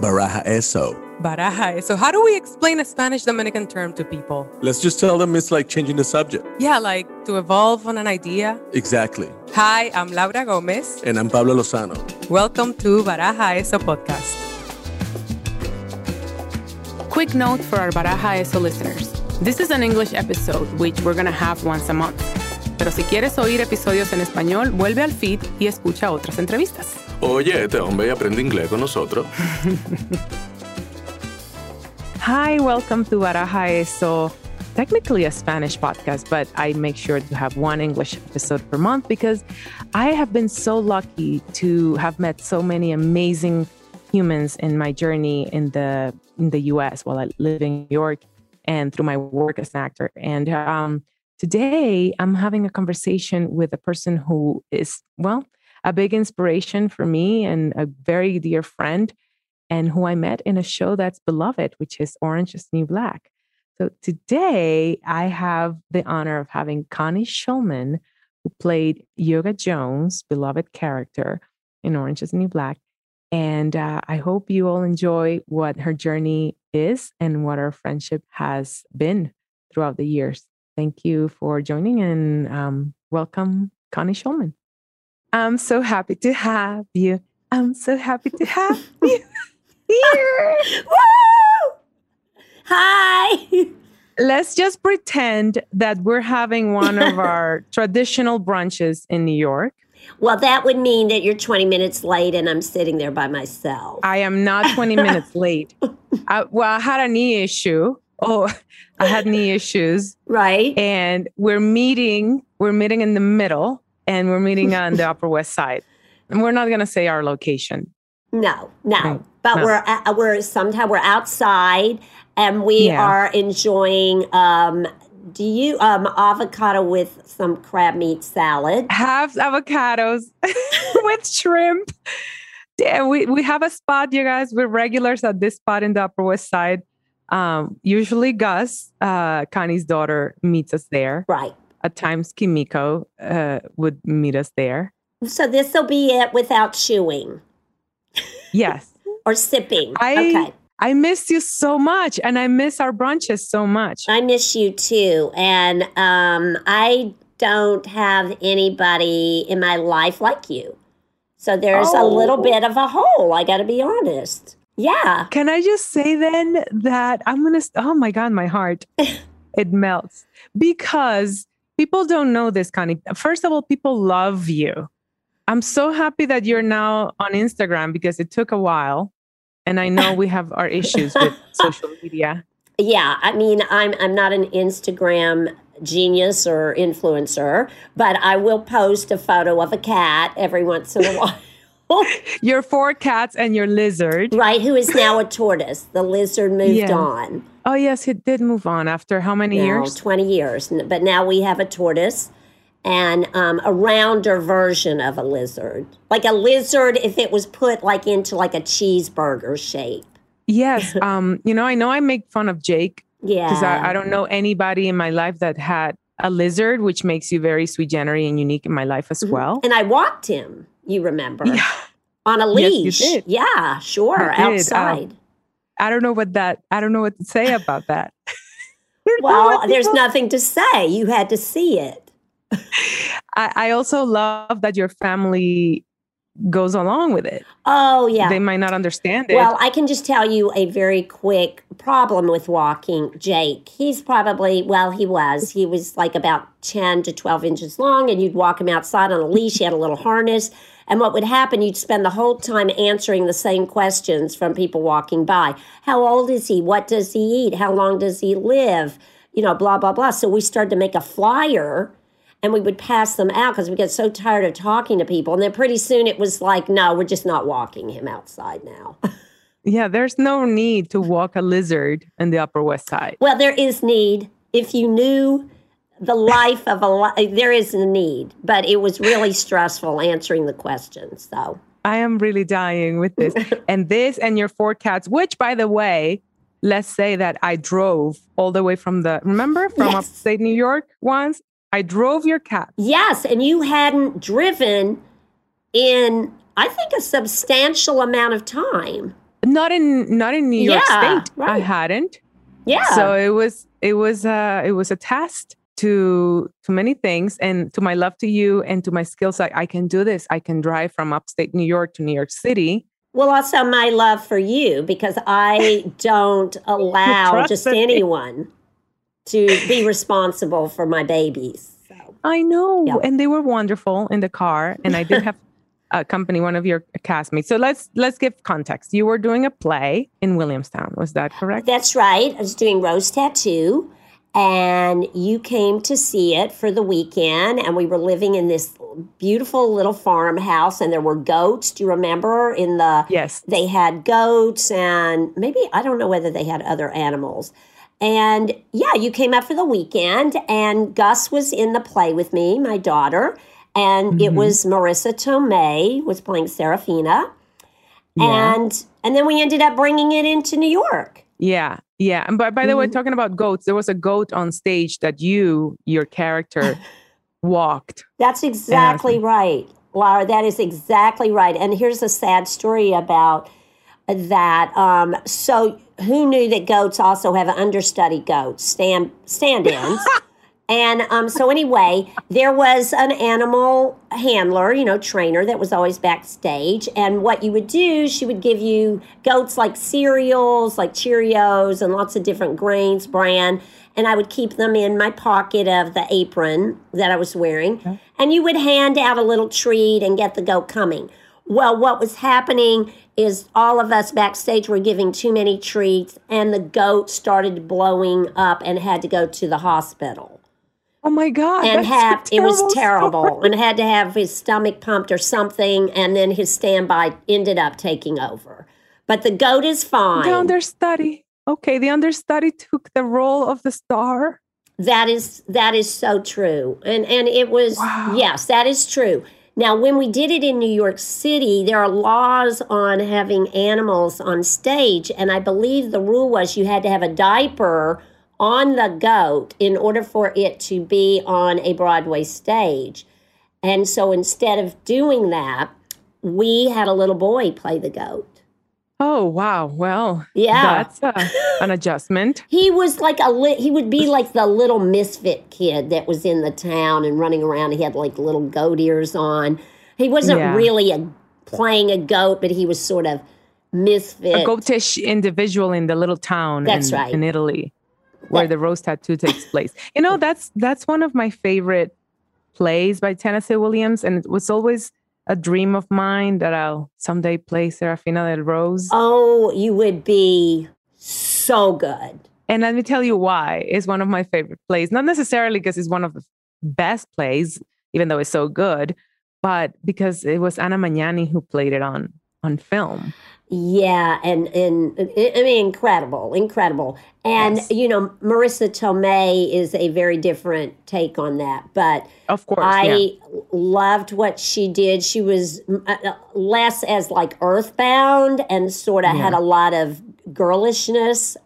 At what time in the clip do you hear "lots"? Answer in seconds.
391.92-392.16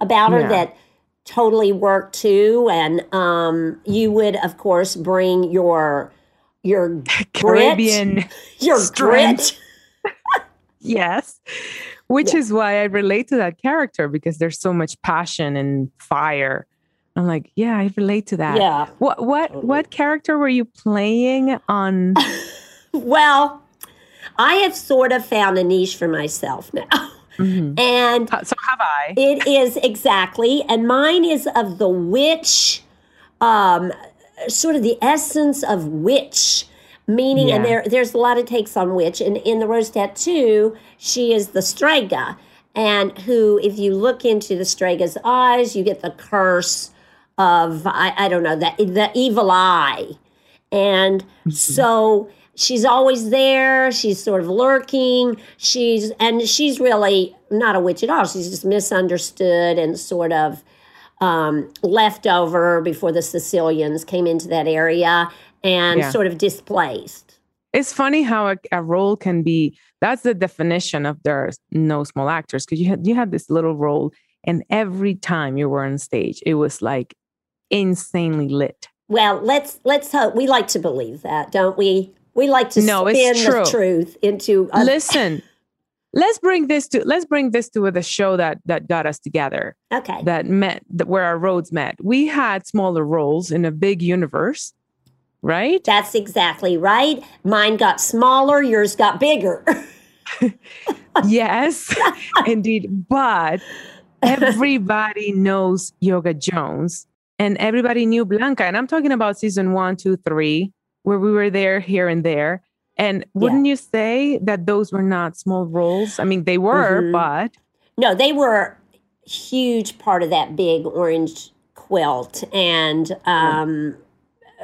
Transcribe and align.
about 0.00 0.32
her 0.32 0.40
Yeah. 0.40 0.48
that 0.48 0.76
totally 1.24 1.72
worked 1.72 2.14
too. 2.16 2.68
And 2.72 3.06
um, 3.14 3.80
you 3.86 4.10
would, 4.10 4.34
of 4.44 4.56
course, 4.58 4.96
bring 4.96 5.44
your 5.52 6.12
your 6.64 6.88
grit, 6.88 7.32
Caribbean. 7.34 8.24
your 8.58 8.78
strength. 8.80 9.52
grit. 9.52 9.58
Yes. 10.82 11.40
Which 12.08 12.34
is 12.34 12.52
why 12.52 12.80
I 12.80 12.84
relate 12.84 13.28
to 13.28 13.36
that 13.36 13.60
character 13.60 14.08
because 14.08 14.38
there's 14.38 14.60
so 14.60 14.72
much 14.72 15.00
passion 15.02 15.56
and 15.56 15.90
fire. 15.98 16.66
I'm 17.16 17.26
like, 17.26 17.50
yeah, 17.56 17.76
I 17.78 17.90
relate 17.96 18.26
to 18.28 18.36
that. 18.38 18.56
Yeah. 18.58 18.86
What 18.98 19.24
what 19.24 19.48
Totally. 19.48 19.66
what 19.66 19.90
character 19.90 20.36
were 20.38 20.48
you 20.48 20.64
playing 20.64 21.58
on 21.68 22.14
Well, 22.92 23.62
I 24.38 24.54
have 24.56 24.74
sort 24.76 25.12
of 25.12 25.24
found 25.24 25.56
a 25.58 25.64
niche 25.64 25.96
for 25.96 26.08
myself 26.08 26.72
now, 26.74 26.86
Mhm. 27.38 27.78
and 27.80 28.32
Uh, 28.32 28.42
so 28.44 28.54
have 28.68 28.80
I. 28.80 29.14
It 29.16 29.46
is 29.46 29.76
exactly, 29.78 30.62
and 30.68 30.86
mine 30.86 31.24
is 31.24 31.48
of 31.54 31.78
the 31.78 31.88
witch, 31.88 32.82
um, 33.40 33.92
sort 34.48 34.76
of 34.76 34.82
the 34.82 34.96
essence 35.02 35.62
of 35.62 35.86
witch, 35.86 36.66
meaning, 37.06 37.50
and 37.50 37.64
there 37.64 37.84
there's 37.86 38.14
a 38.14 38.18
lot 38.18 38.38
of 38.38 38.46
takes 38.46 38.76
on 38.76 38.94
witch. 38.94 39.20
And 39.20 39.36
in 39.38 39.58
the 39.58 39.66
Rose 39.66 39.90
Tattoo, 39.90 40.76
she 40.98 41.32
is 41.32 41.48
the 41.48 41.62
Strega, 41.62 42.38
and 42.74 43.16
who, 43.20 43.60
if 43.62 43.78
you 43.78 43.94
look 43.94 44.24
into 44.24 44.56
the 44.56 44.64
Strega's 44.64 45.18
eyes, 45.24 45.76
you 45.76 45.84
get 45.84 46.02
the 46.02 46.10
curse 46.10 46.90
of 47.38 47.86
I, 47.86 48.14
I 48.16 48.28
don't 48.28 48.42
know 48.42 48.56
that 48.56 48.76
the 48.78 49.10
evil 49.14 49.50
eye, 49.50 50.10
and 50.70 51.24
so 51.50 52.30
she's 52.54 52.84
always 52.84 53.30
there. 53.30 53.90
She's 53.92 54.22
sort 54.22 54.42
of 54.42 54.48
lurking. 54.48 55.36
She's 55.56 56.12
and 56.20 56.42
she's 56.42 56.80
really 56.80 57.36
not 57.50 57.76
a 57.76 57.80
witch 57.80 58.02
at 58.02 58.10
all. 58.10 58.24
She's 58.26 58.50
just 58.50 58.64
misunderstood 58.64 59.78
and 59.78 59.98
sort 59.98 60.32
of 60.32 60.62
um, 61.20 61.72
left 61.82 62.26
over 62.26 62.80
before 62.80 63.12
the 63.12 63.22
sicilians 63.22 64.04
came 64.04 64.26
into 64.26 64.48
that 64.48 64.66
area 64.66 65.30
and 65.64 65.98
Yeah. 66.00 66.10
sort 66.10 66.26
of 66.26 66.38
displaced 66.38 67.38
It's 67.72 67.92
funny 67.92 68.22
how 68.22 68.48
a, 68.48 68.56
a 68.70 68.82
role 68.82 69.16
can 69.16 69.42
be. 69.42 69.78
That's 70.02 70.22
the 70.22 70.34
definition 70.34 71.06
of 71.06 71.16
there's 71.22 71.56
no 71.70 72.04
small 72.04 72.28
actors 72.28 72.66
because 72.66 72.80
you 72.80 72.88
had 72.88 73.06
you 73.06 73.14
had 73.14 73.30
this 73.32 73.48
little 73.48 73.76
role, 73.76 74.12
and 74.44 74.62
every 74.68 75.14
time 75.14 75.56
you 75.56 75.68
were 75.70 75.84
on 75.84 75.96
stage, 75.98 76.42
it 76.44 76.54
was 76.54 76.82
like 76.82 77.14
insanely 77.70 78.48
lit. 78.48 78.88
well 79.08 79.40
let's 79.42 79.80
let's 79.84 80.12
hope 80.12 80.34
we 80.36 80.46
like 80.46 80.68
to 80.68 80.78
believe 80.78 81.22
that 81.22 81.50
don't 81.52 81.76
we 81.78 82.12
we 82.34 82.48
like 82.48 82.68
to 82.70 82.80
No, 82.82 83.06
it's 83.06 83.18
spin 83.18 83.36
the 83.44 83.50
true. 83.50 83.64
truth 83.64 84.16
into 84.22 84.68
a, 84.72 84.84
Listen, 84.84 85.42
let's 86.12 86.38
bring 86.38 86.66
this 86.68 86.86
to 86.88 87.02
let's 87.06 87.24
bring 87.24 87.50
this 87.52 87.68
to 87.70 87.90
the 87.90 88.02
show 88.02 88.36
that 88.36 88.58
that 88.66 88.86
got 88.88 89.06
us 89.06 89.18
together 89.18 89.76
Okay. 89.92 90.22
that 90.24 90.44
met 90.46 90.82
that 90.90 91.08
where 91.08 91.24
our 91.24 91.38
roads 91.38 91.72
met 91.72 91.94
we 92.02 92.26
had 92.26 92.66
smaller 92.66 93.04
roles 93.04 93.50
in 93.50 93.64
a 93.64 93.70
big 93.70 94.02
universe 94.02 94.74
right 95.42 95.82
That's 95.84 96.14
exactly 96.14 96.76
right. 96.76 97.22
Mine 97.44 97.76
got 97.76 98.00
smaller, 98.00 98.62
yours 98.62 98.96
got 98.96 99.20
bigger. 99.20 99.64
yes 101.26 101.94
indeed 102.46 103.06
but 103.08 103.60
everybody 104.22 105.32
knows 105.32 105.92
yoga 106.00 106.32
jones 106.32 107.06
and 107.38 107.56
everybody 107.58 108.06
knew 108.06 108.24
blanca 108.24 108.64
and 108.64 108.76
i'm 108.78 108.86
talking 108.86 109.12
about 109.12 109.38
season 109.38 109.72
one 109.72 109.94
two 109.94 110.16
three 110.16 110.72
where 111.02 111.18
we 111.18 111.30
were 111.30 111.50
there 111.50 111.80
here 111.80 112.08
and 112.08 112.24
there 112.24 112.62
and 112.96 113.26
wouldn't 113.34 113.66
you 113.66 113.76
say 113.76 114.38
that 114.38 114.64
those 114.64 114.90
were 114.90 115.02
not 115.02 115.36
small 115.36 115.66
roles 115.66 116.18
i 116.18 116.24
mean 116.24 116.44
they 116.44 116.56
were 116.58 117.02
Mhm. 117.02 117.12
but 117.12 117.52
no, 117.98 118.14
they 118.14 118.32
were 118.32 118.78
a 119.26 119.28
huge 119.28 119.98
part 119.98 120.22
of 120.22 120.30
that 120.30 120.56
big 120.56 120.86
orange 120.86 121.50
quilt. 121.74 122.42
And, 122.54 123.14
um, 123.26 123.96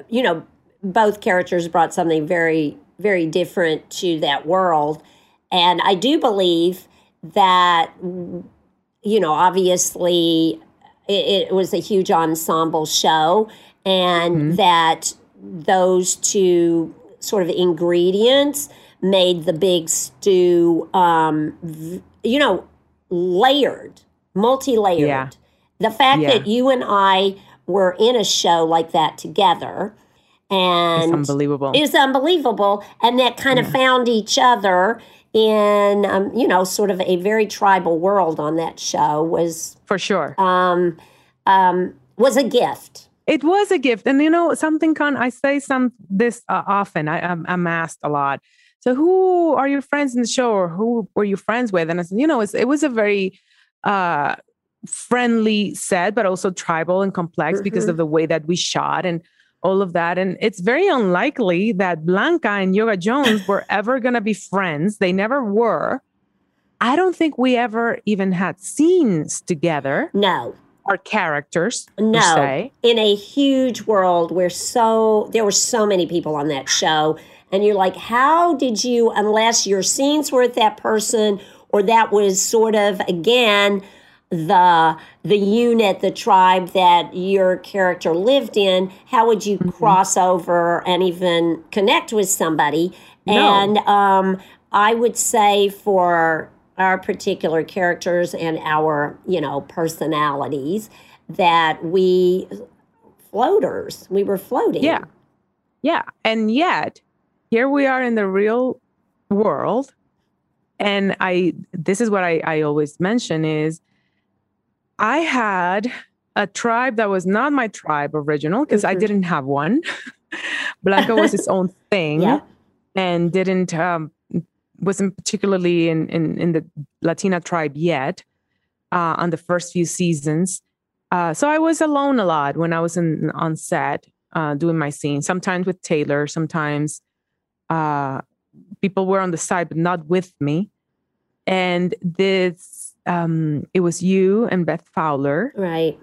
you 0.08 0.22
know, 0.22 0.46
both 0.82 1.20
characters 1.20 1.68
brought 1.68 1.92
something 1.92 2.26
very, 2.26 2.76
very 2.98 3.26
different 3.26 3.88
to 3.90 4.20
that 4.20 4.46
world. 4.46 5.02
And 5.50 5.80
I 5.82 5.94
do 5.94 6.18
believe 6.18 6.86
that, 7.22 7.92
you 8.02 9.20
know, 9.20 9.32
obviously 9.32 10.60
it, 11.08 11.48
it 11.48 11.54
was 11.54 11.72
a 11.72 11.78
huge 11.78 12.10
ensemble 12.10 12.86
show 12.86 13.48
and 13.84 14.56
that 14.56 15.14
those 15.42 16.16
two 16.16 16.94
sort 17.20 17.42
of 17.42 17.48
ingredients 17.48 18.68
made 19.00 19.44
the 19.44 19.52
big 19.52 19.88
stew, 19.88 20.88
um, 20.92 21.56
v- 21.62 22.02
you 22.22 22.38
know, 22.38 22.68
layered, 23.10 24.02
multi 24.34 24.76
layered. 24.76 25.08
Yeah. 25.08 25.30
The 25.78 25.90
fact 25.90 26.22
Yeah. 26.22 26.30
that 26.38 26.46
you 26.46 26.68
and 26.68 26.84
I 26.86 27.36
were 27.66 27.96
in 27.98 28.16
a 28.16 28.24
show 28.24 28.64
like 28.64 28.92
that 28.92 29.16
together 29.18 29.94
and 30.50 31.02
it's 31.02 31.30
unbelievable. 31.30 31.72
is 31.74 31.94
unbelievable 31.94 32.84
and 33.02 33.18
that 33.18 33.36
kind 33.36 33.58
of 33.58 33.70
found 33.70 34.08
each 34.08 34.38
other 34.38 35.00
in 35.34 36.06
um, 36.06 36.32
you 36.34 36.48
know 36.48 36.64
sort 36.64 36.90
of 36.90 37.00
a 37.02 37.16
very 37.16 37.46
tribal 37.46 37.98
world 37.98 38.40
on 38.40 38.56
that 38.56 38.80
show 38.80 39.22
was 39.22 39.76
for 39.86 39.98
sure. 39.98 40.34
um, 40.38 40.96
um, 41.46 41.94
was 42.16 42.36
a 42.36 42.44
gift. 42.44 43.08
It 43.26 43.44
was 43.44 43.70
a 43.70 43.78
gift 43.78 44.06
and 44.06 44.22
you 44.22 44.30
know 44.30 44.54
something 44.54 44.94
con 44.94 45.16
i 45.16 45.28
say 45.28 45.60
some 45.60 45.92
this 46.08 46.42
uh, 46.48 46.62
often 46.66 47.08
I, 47.08 47.20
I'm, 47.20 47.44
I'm 47.48 47.66
asked 47.66 47.98
a 48.02 48.08
lot. 48.08 48.40
So 48.80 48.94
who 48.94 49.54
are 49.54 49.68
your 49.68 49.82
friends 49.82 50.14
in 50.14 50.22
the 50.22 50.28
show 50.28 50.50
or 50.52 50.68
who 50.68 51.08
were 51.16 51.24
you 51.24 51.36
friends 51.36 51.72
with? 51.72 51.90
And 51.90 51.98
I 52.00 52.04
said, 52.04 52.18
you 52.18 52.26
know 52.26 52.40
it's, 52.40 52.54
it 52.54 52.68
was 52.68 52.82
a 52.82 52.88
very 52.88 53.38
uh 53.84 54.36
friendly 54.86 55.74
set 55.74 56.14
but 56.14 56.24
also 56.24 56.50
tribal 56.50 57.02
and 57.02 57.12
complex 57.12 57.60
because 57.60 57.84
Mhm. 57.86 57.90
of 57.90 57.96
the 57.98 58.06
way 58.06 58.26
that 58.26 58.46
we 58.46 58.56
shot 58.56 59.04
and 59.04 59.20
all 59.62 59.82
of 59.82 59.92
that. 59.92 60.18
And 60.18 60.36
it's 60.40 60.60
very 60.60 60.86
unlikely 60.88 61.72
that 61.72 62.06
blanca 62.06 62.48
and 62.50 62.74
yoga 62.76 62.96
jones 62.96 63.46
were 63.48 63.64
ever 63.70 63.98
going 64.00 64.14
to 64.14 64.20
be 64.20 64.34
friends. 64.34 64.98
They 64.98 65.12
never 65.12 65.42
were. 65.44 66.00
I 66.80 66.94
don't 66.94 67.16
think 67.16 67.38
we 67.38 67.56
ever 67.56 67.98
even 68.06 68.32
had 68.32 68.60
scenes 68.60 69.40
together. 69.40 70.10
No. 70.14 70.54
Our 70.86 70.96
characters 70.98 71.86
No. 71.98 72.70
in 72.82 72.98
a 72.98 73.14
huge 73.14 73.82
world 73.82 74.30
where 74.30 74.48
so 74.48 75.28
there 75.32 75.44
were 75.44 75.50
so 75.50 75.84
many 75.86 76.06
people 76.06 76.34
on 76.36 76.48
that 76.48 76.68
show. 76.68 77.18
And 77.50 77.64
you're 77.64 77.74
like 77.74 77.96
how 77.96 78.54
did 78.54 78.84
you 78.84 79.10
unless 79.10 79.66
your 79.66 79.82
scenes 79.82 80.30
were 80.30 80.42
with 80.42 80.54
that 80.54 80.76
person 80.76 81.40
or 81.70 81.82
that 81.82 82.12
was 82.12 82.40
sort 82.40 82.74
of 82.74 83.00
again 83.00 83.82
the 84.30 84.96
the 85.22 85.36
unit 85.38 86.00
the 86.00 86.10
tribe 86.10 86.68
that 86.68 87.16
your 87.16 87.56
character 87.58 88.12
lived 88.14 88.56
in 88.56 88.90
how 89.06 89.26
would 89.26 89.46
you 89.46 89.58
cross 89.58 90.16
over 90.18 90.86
and 90.86 91.02
even 91.02 91.62
connect 91.70 92.12
with 92.12 92.28
somebody 92.28 92.92
No. 93.26 93.34
and 93.34 93.78
um 93.78 94.38
i 94.70 94.92
would 94.92 95.16
say 95.16 95.70
for 95.70 96.50
our 96.76 96.98
particular 96.98 97.64
characters 97.64 98.34
and 98.34 98.58
our 98.64 99.18
you 99.26 99.40
know 99.40 99.62
personalities 99.62 100.90
that 101.30 101.82
we 101.82 102.46
floaters 103.30 104.06
we 104.10 104.22
were 104.24 104.38
floating 104.38 104.84
Yeah. 104.84 105.04
Yeah. 105.82 106.02
And 106.24 106.50
yet, 106.52 107.00
here 107.50 107.68
we 107.68 107.86
are 107.86 108.02
in 108.02 108.16
the 108.16 108.26
real 108.26 108.80
world. 109.30 109.94
And 110.80 111.16
I, 111.20 111.54
this 111.72 112.00
is 112.00 112.10
what 112.10 112.24
I, 112.24 112.40
I 112.44 112.62
always 112.62 112.98
mention 112.98 113.44
is 113.44 113.80
I 114.98 115.18
had 115.18 115.92
a 116.36 116.46
tribe 116.46 116.96
that 116.96 117.08
was 117.08 117.26
not 117.26 117.52
my 117.52 117.68
tribe 117.68 118.14
original 118.14 118.64
because 118.64 118.84
I 118.84 118.94
Mhm. 118.94 119.00
didn't 119.00 119.22
have 119.24 119.44
one. 119.44 119.80
Blanca 120.82 121.14
was 121.16 121.34
its 121.34 121.48
own 121.48 121.68
thing 121.90 122.22
Yeah. 122.22 122.40
and 122.94 123.32
didn't, 123.32 123.74
um, 123.74 124.10
wasn't 124.80 125.16
particularly 125.16 125.88
in, 125.88 126.08
in, 126.08 126.38
in 126.38 126.52
the 126.52 126.64
Latina 127.02 127.40
tribe 127.40 127.72
yet 127.76 128.22
uh, 128.92 129.14
on 129.18 129.30
the 129.30 129.36
first 129.36 129.72
few 129.72 129.84
seasons. 129.84 130.62
Uh, 131.10 131.32
so 131.34 131.48
I 131.48 131.58
was 131.58 131.80
alone 131.80 132.20
a 132.20 132.24
lot 132.24 132.56
when 132.56 132.72
I 132.72 132.80
was 132.80 132.96
in, 132.96 133.30
on 133.34 133.56
set 133.56 134.06
uh, 134.34 134.54
doing 134.54 134.78
my 134.78 134.90
scene. 134.90 135.22
Sometimes 135.22 135.66
with 135.66 135.80
Taylor, 135.82 136.26
sometimes 136.26 137.00
uh, 137.70 138.20
people 138.82 139.06
were 139.06 139.20
on 139.20 139.30
the 139.30 139.36
side, 139.38 139.68
but 139.68 139.78
not 139.78 140.06
with 140.06 140.32
me. 140.40 140.70
And 141.46 141.94
this, 142.02 142.87
um, 143.08 143.64
it 143.74 143.80
was 143.80 144.02
you 144.02 144.46
and 144.46 144.66
Beth 144.66 144.86
Fowler 144.94 145.52
right 145.56 145.98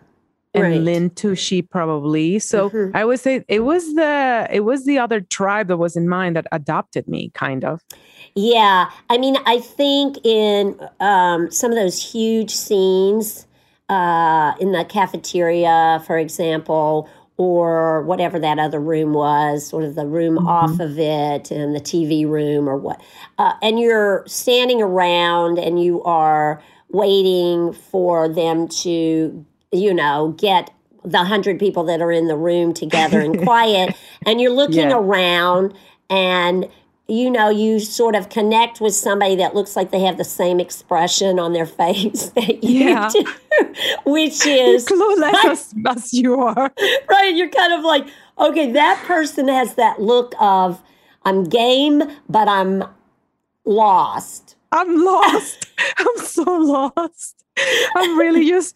and 0.56 0.64
right. 0.64 0.82
Lin 0.82 1.10
Tucci 1.10 1.70
probably. 1.70 2.40
So 2.40 2.70
Mhm. 2.70 2.92
I 2.96 3.06
would 3.06 3.20
say 3.20 3.44
it 3.48 3.60
was 3.60 3.94
the 3.96 4.48
it 4.50 4.62
was 4.62 4.86
the 4.86 4.98
other 4.98 5.22
tribe 5.22 5.68
that 5.68 5.78
was 5.78 5.96
in 5.96 6.08
mine 6.08 6.34
that 6.34 6.48
adopted 6.52 7.08
me, 7.08 7.32
kind 7.34 7.64
of. 7.66 7.82
Yeah, 8.36 8.90
I 9.10 9.18
mean, 9.18 9.38
I 9.46 9.60
think 9.60 10.18
in 10.26 10.76
um, 11.00 11.52
some 11.52 11.72
of 11.72 11.78
those 11.78 12.02
huge 12.02 12.52
scenes 12.52 13.48
uh, 13.90 14.54
in 14.60 14.72
the 14.72 14.84
cafeteria, 14.84 16.02
for 16.08 16.18
example, 16.18 17.08
or 17.38 18.02
whatever 18.04 18.40
that 18.40 18.60
other 18.60 18.80
room 18.80 19.14
was, 19.14 19.68
sort 19.68 19.84
of 19.84 19.96
the 19.96 20.06
room 20.06 20.38
off 20.38 20.80
of 20.80 20.98
it, 20.98 21.52
and 21.52 21.76
the 21.76 21.82
TV 21.82 22.26
room, 22.28 22.68
or 22.68 22.78
what, 22.78 23.02
uh, 23.38 23.54
and 23.62 23.80
you're 23.80 24.24
standing 24.26 24.82
around 24.82 25.60
and 25.60 25.82
you 25.84 26.02
are 26.04 26.62
waiting 26.92 27.74
for 27.74 28.28
them 28.30 28.68
to, 28.68 29.46
you 29.72 29.94
know, 29.94 30.36
get 30.38 30.72
the 31.04 31.24
hundred 31.24 31.60
people 31.60 31.84
that 31.84 32.02
are 32.02 32.12
in 32.12 32.28
the 32.28 32.36
room 32.38 32.74
together 32.74 33.20
and 33.20 33.38
quiet, 33.44 33.96
and 34.26 34.42
you're 34.42 34.52
looking 34.52 34.90
Yeah. 34.90 34.98
around 34.98 35.74
and 36.10 36.68
you 37.08 37.30
know, 37.30 37.50
you 37.50 37.80
sort 37.80 38.16
of 38.16 38.30
connect 38.30 38.82
with 38.82 38.96
somebody 38.96 39.36
that 39.36 39.54
looks 39.54 39.76
like 39.76 39.92
they 39.92 40.00
have 40.00 40.18
the 40.18 40.24
same 40.24 40.60
expression 40.60 41.38
on 41.40 41.54
their 41.54 41.66
face 41.84 42.30
that 42.32 42.64
you 42.64 42.80
Yeah. 42.90 43.10
do, 43.14 43.24
which 44.08 44.44
is 44.48 44.86
Clueless 44.90 45.46
as, 45.46 45.74
as 45.88 46.14
you 46.16 46.34
are. 46.42 46.72
right. 47.08 47.36
You're 47.36 47.50
kind 47.52 47.74
of 47.74 47.84
like, 47.84 48.08
okay, 48.40 48.72
that 48.72 49.04
person 49.06 49.48
has 49.50 49.76
that 49.76 50.02
look 50.02 50.34
of 50.40 50.82
I'm 51.24 51.44
game, 51.44 52.02
but 52.28 52.48
I'm 52.48 52.84
lost. 53.66 54.56
I'm 54.76 55.04
lost. 55.04 55.68
I'm 55.98 56.18
so 56.18 56.44
lost. 56.44 57.44
I'm 57.96 58.18
really 58.20 58.46
just 58.48 58.76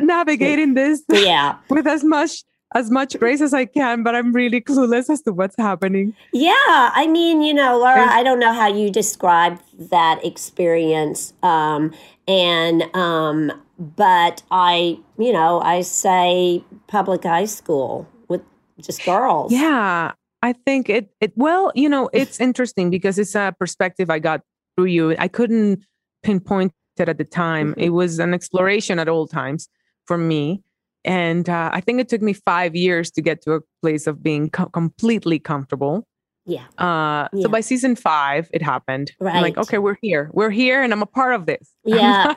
navigating 0.00 0.74
this 0.74 1.02
Yeah. 1.12 1.56
with 1.68 1.86
as 1.86 2.04
much 2.04 2.44
as 2.74 2.90
much 2.90 3.18
grace 3.18 3.42
as 3.42 3.52
I 3.52 3.66
can, 3.66 4.02
but 4.02 4.14
I'm 4.14 4.32
really 4.32 4.60
clueless 4.60 5.10
as 5.10 5.20
to 5.22 5.32
what's 5.32 5.56
happening. 5.58 6.14
Yeah, 6.32 6.52
I 6.66 7.06
mean, 7.06 7.42
you 7.42 7.52
know, 7.52 7.78
Laura, 7.78 8.06
I 8.06 8.22
don't 8.22 8.38
know 8.38 8.54
how 8.54 8.66
you 8.66 8.90
describe 8.90 9.60
that 9.78 10.24
experience. 10.24 11.34
Um, 11.42 11.92
and, 12.26 12.84
um, 12.96 13.52
but 13.78 14.42
I, 14.50 14.98
you 15.18 15.34
know, 15.34 15.60
I 15.60 15.82
say 15.82 16.64
public 16.86 17.24
high 17.24 17.44
school 17.44 18.08
with 18.28 18.40
just 18.80 19.04
girls. 19.04 19.52
Yeah, 19.52 20.12
I 20.42 20.52
think 20.54 20.88
it. 20.88 21.10
It 21.20 21.32
well, 21.36 21.72
you 21.74 21.90
know, 21.90 22.08
it's 22.14 22.40
interesting 22.40 22.88
because 22.88 23.18
it's 23.18 23.34
a 23.34 23.54
perspective 23.58 24.08
I 24.08 24.18
got 24.18 24.40
through 24.76 24.86
you. 24.86 25.14
I 25.18 25.28
couldn't 25.28 25.84
pinpoint 26.22 26.72
it 26.98 27.08
at 27.08 27.18
the 27.18 27.24
time. 27.24 27.74
Mhm. 27.74 27.82
It 27.82 27.90
was 27.90 28.18
an 28.18 28.34
exploration 28.34 28.98
at 28.98 29.08
all 29.08 29.26
times 29.26 29.68
for 30.06 30.18
me, 30.18 30.62
and 31.04 31.48
uh, 31.48 31.70
I 31.72 31.80
think 31.80 32.00
it 32.00 32.08
took 32.08 32.22
me 32.22 32.32
five 32.32 32.76
years 32.76 33.10
to 33.12 33.22
get 33.22 33.42
to 33.42 33.54
a 33.54 33.60
place 33.80 34.06
of 34.06 34.22
being 34.22 34.50
co- 34.50 34.66
completely 34.68 35.38
comfortable. 35.38 36.06
Yeah. 36.44 36.64
Uh, 36.78 37.28
Yeah. 37.32 37.42
So 37.42 37.48
by 37.48 37.60
season 37.60 37.94
five, 37.96 38.48
it 38.52 38.62
happened. 38.62 39.12
I'm 39.20 39.42
like, 39.42 39.56
okay, 39.58 39.78
we're 39.78 39.96
here. 40.02 40.28
We're 40.32 40.50
here, 40.50 40.82
and 40.82 40.92
I'm 40.92 41.02
a 41.02 41.06
part 41.06 41.34
of 41.34 41.46
this. 41.46 41.70
Yeah. 41.84 42.34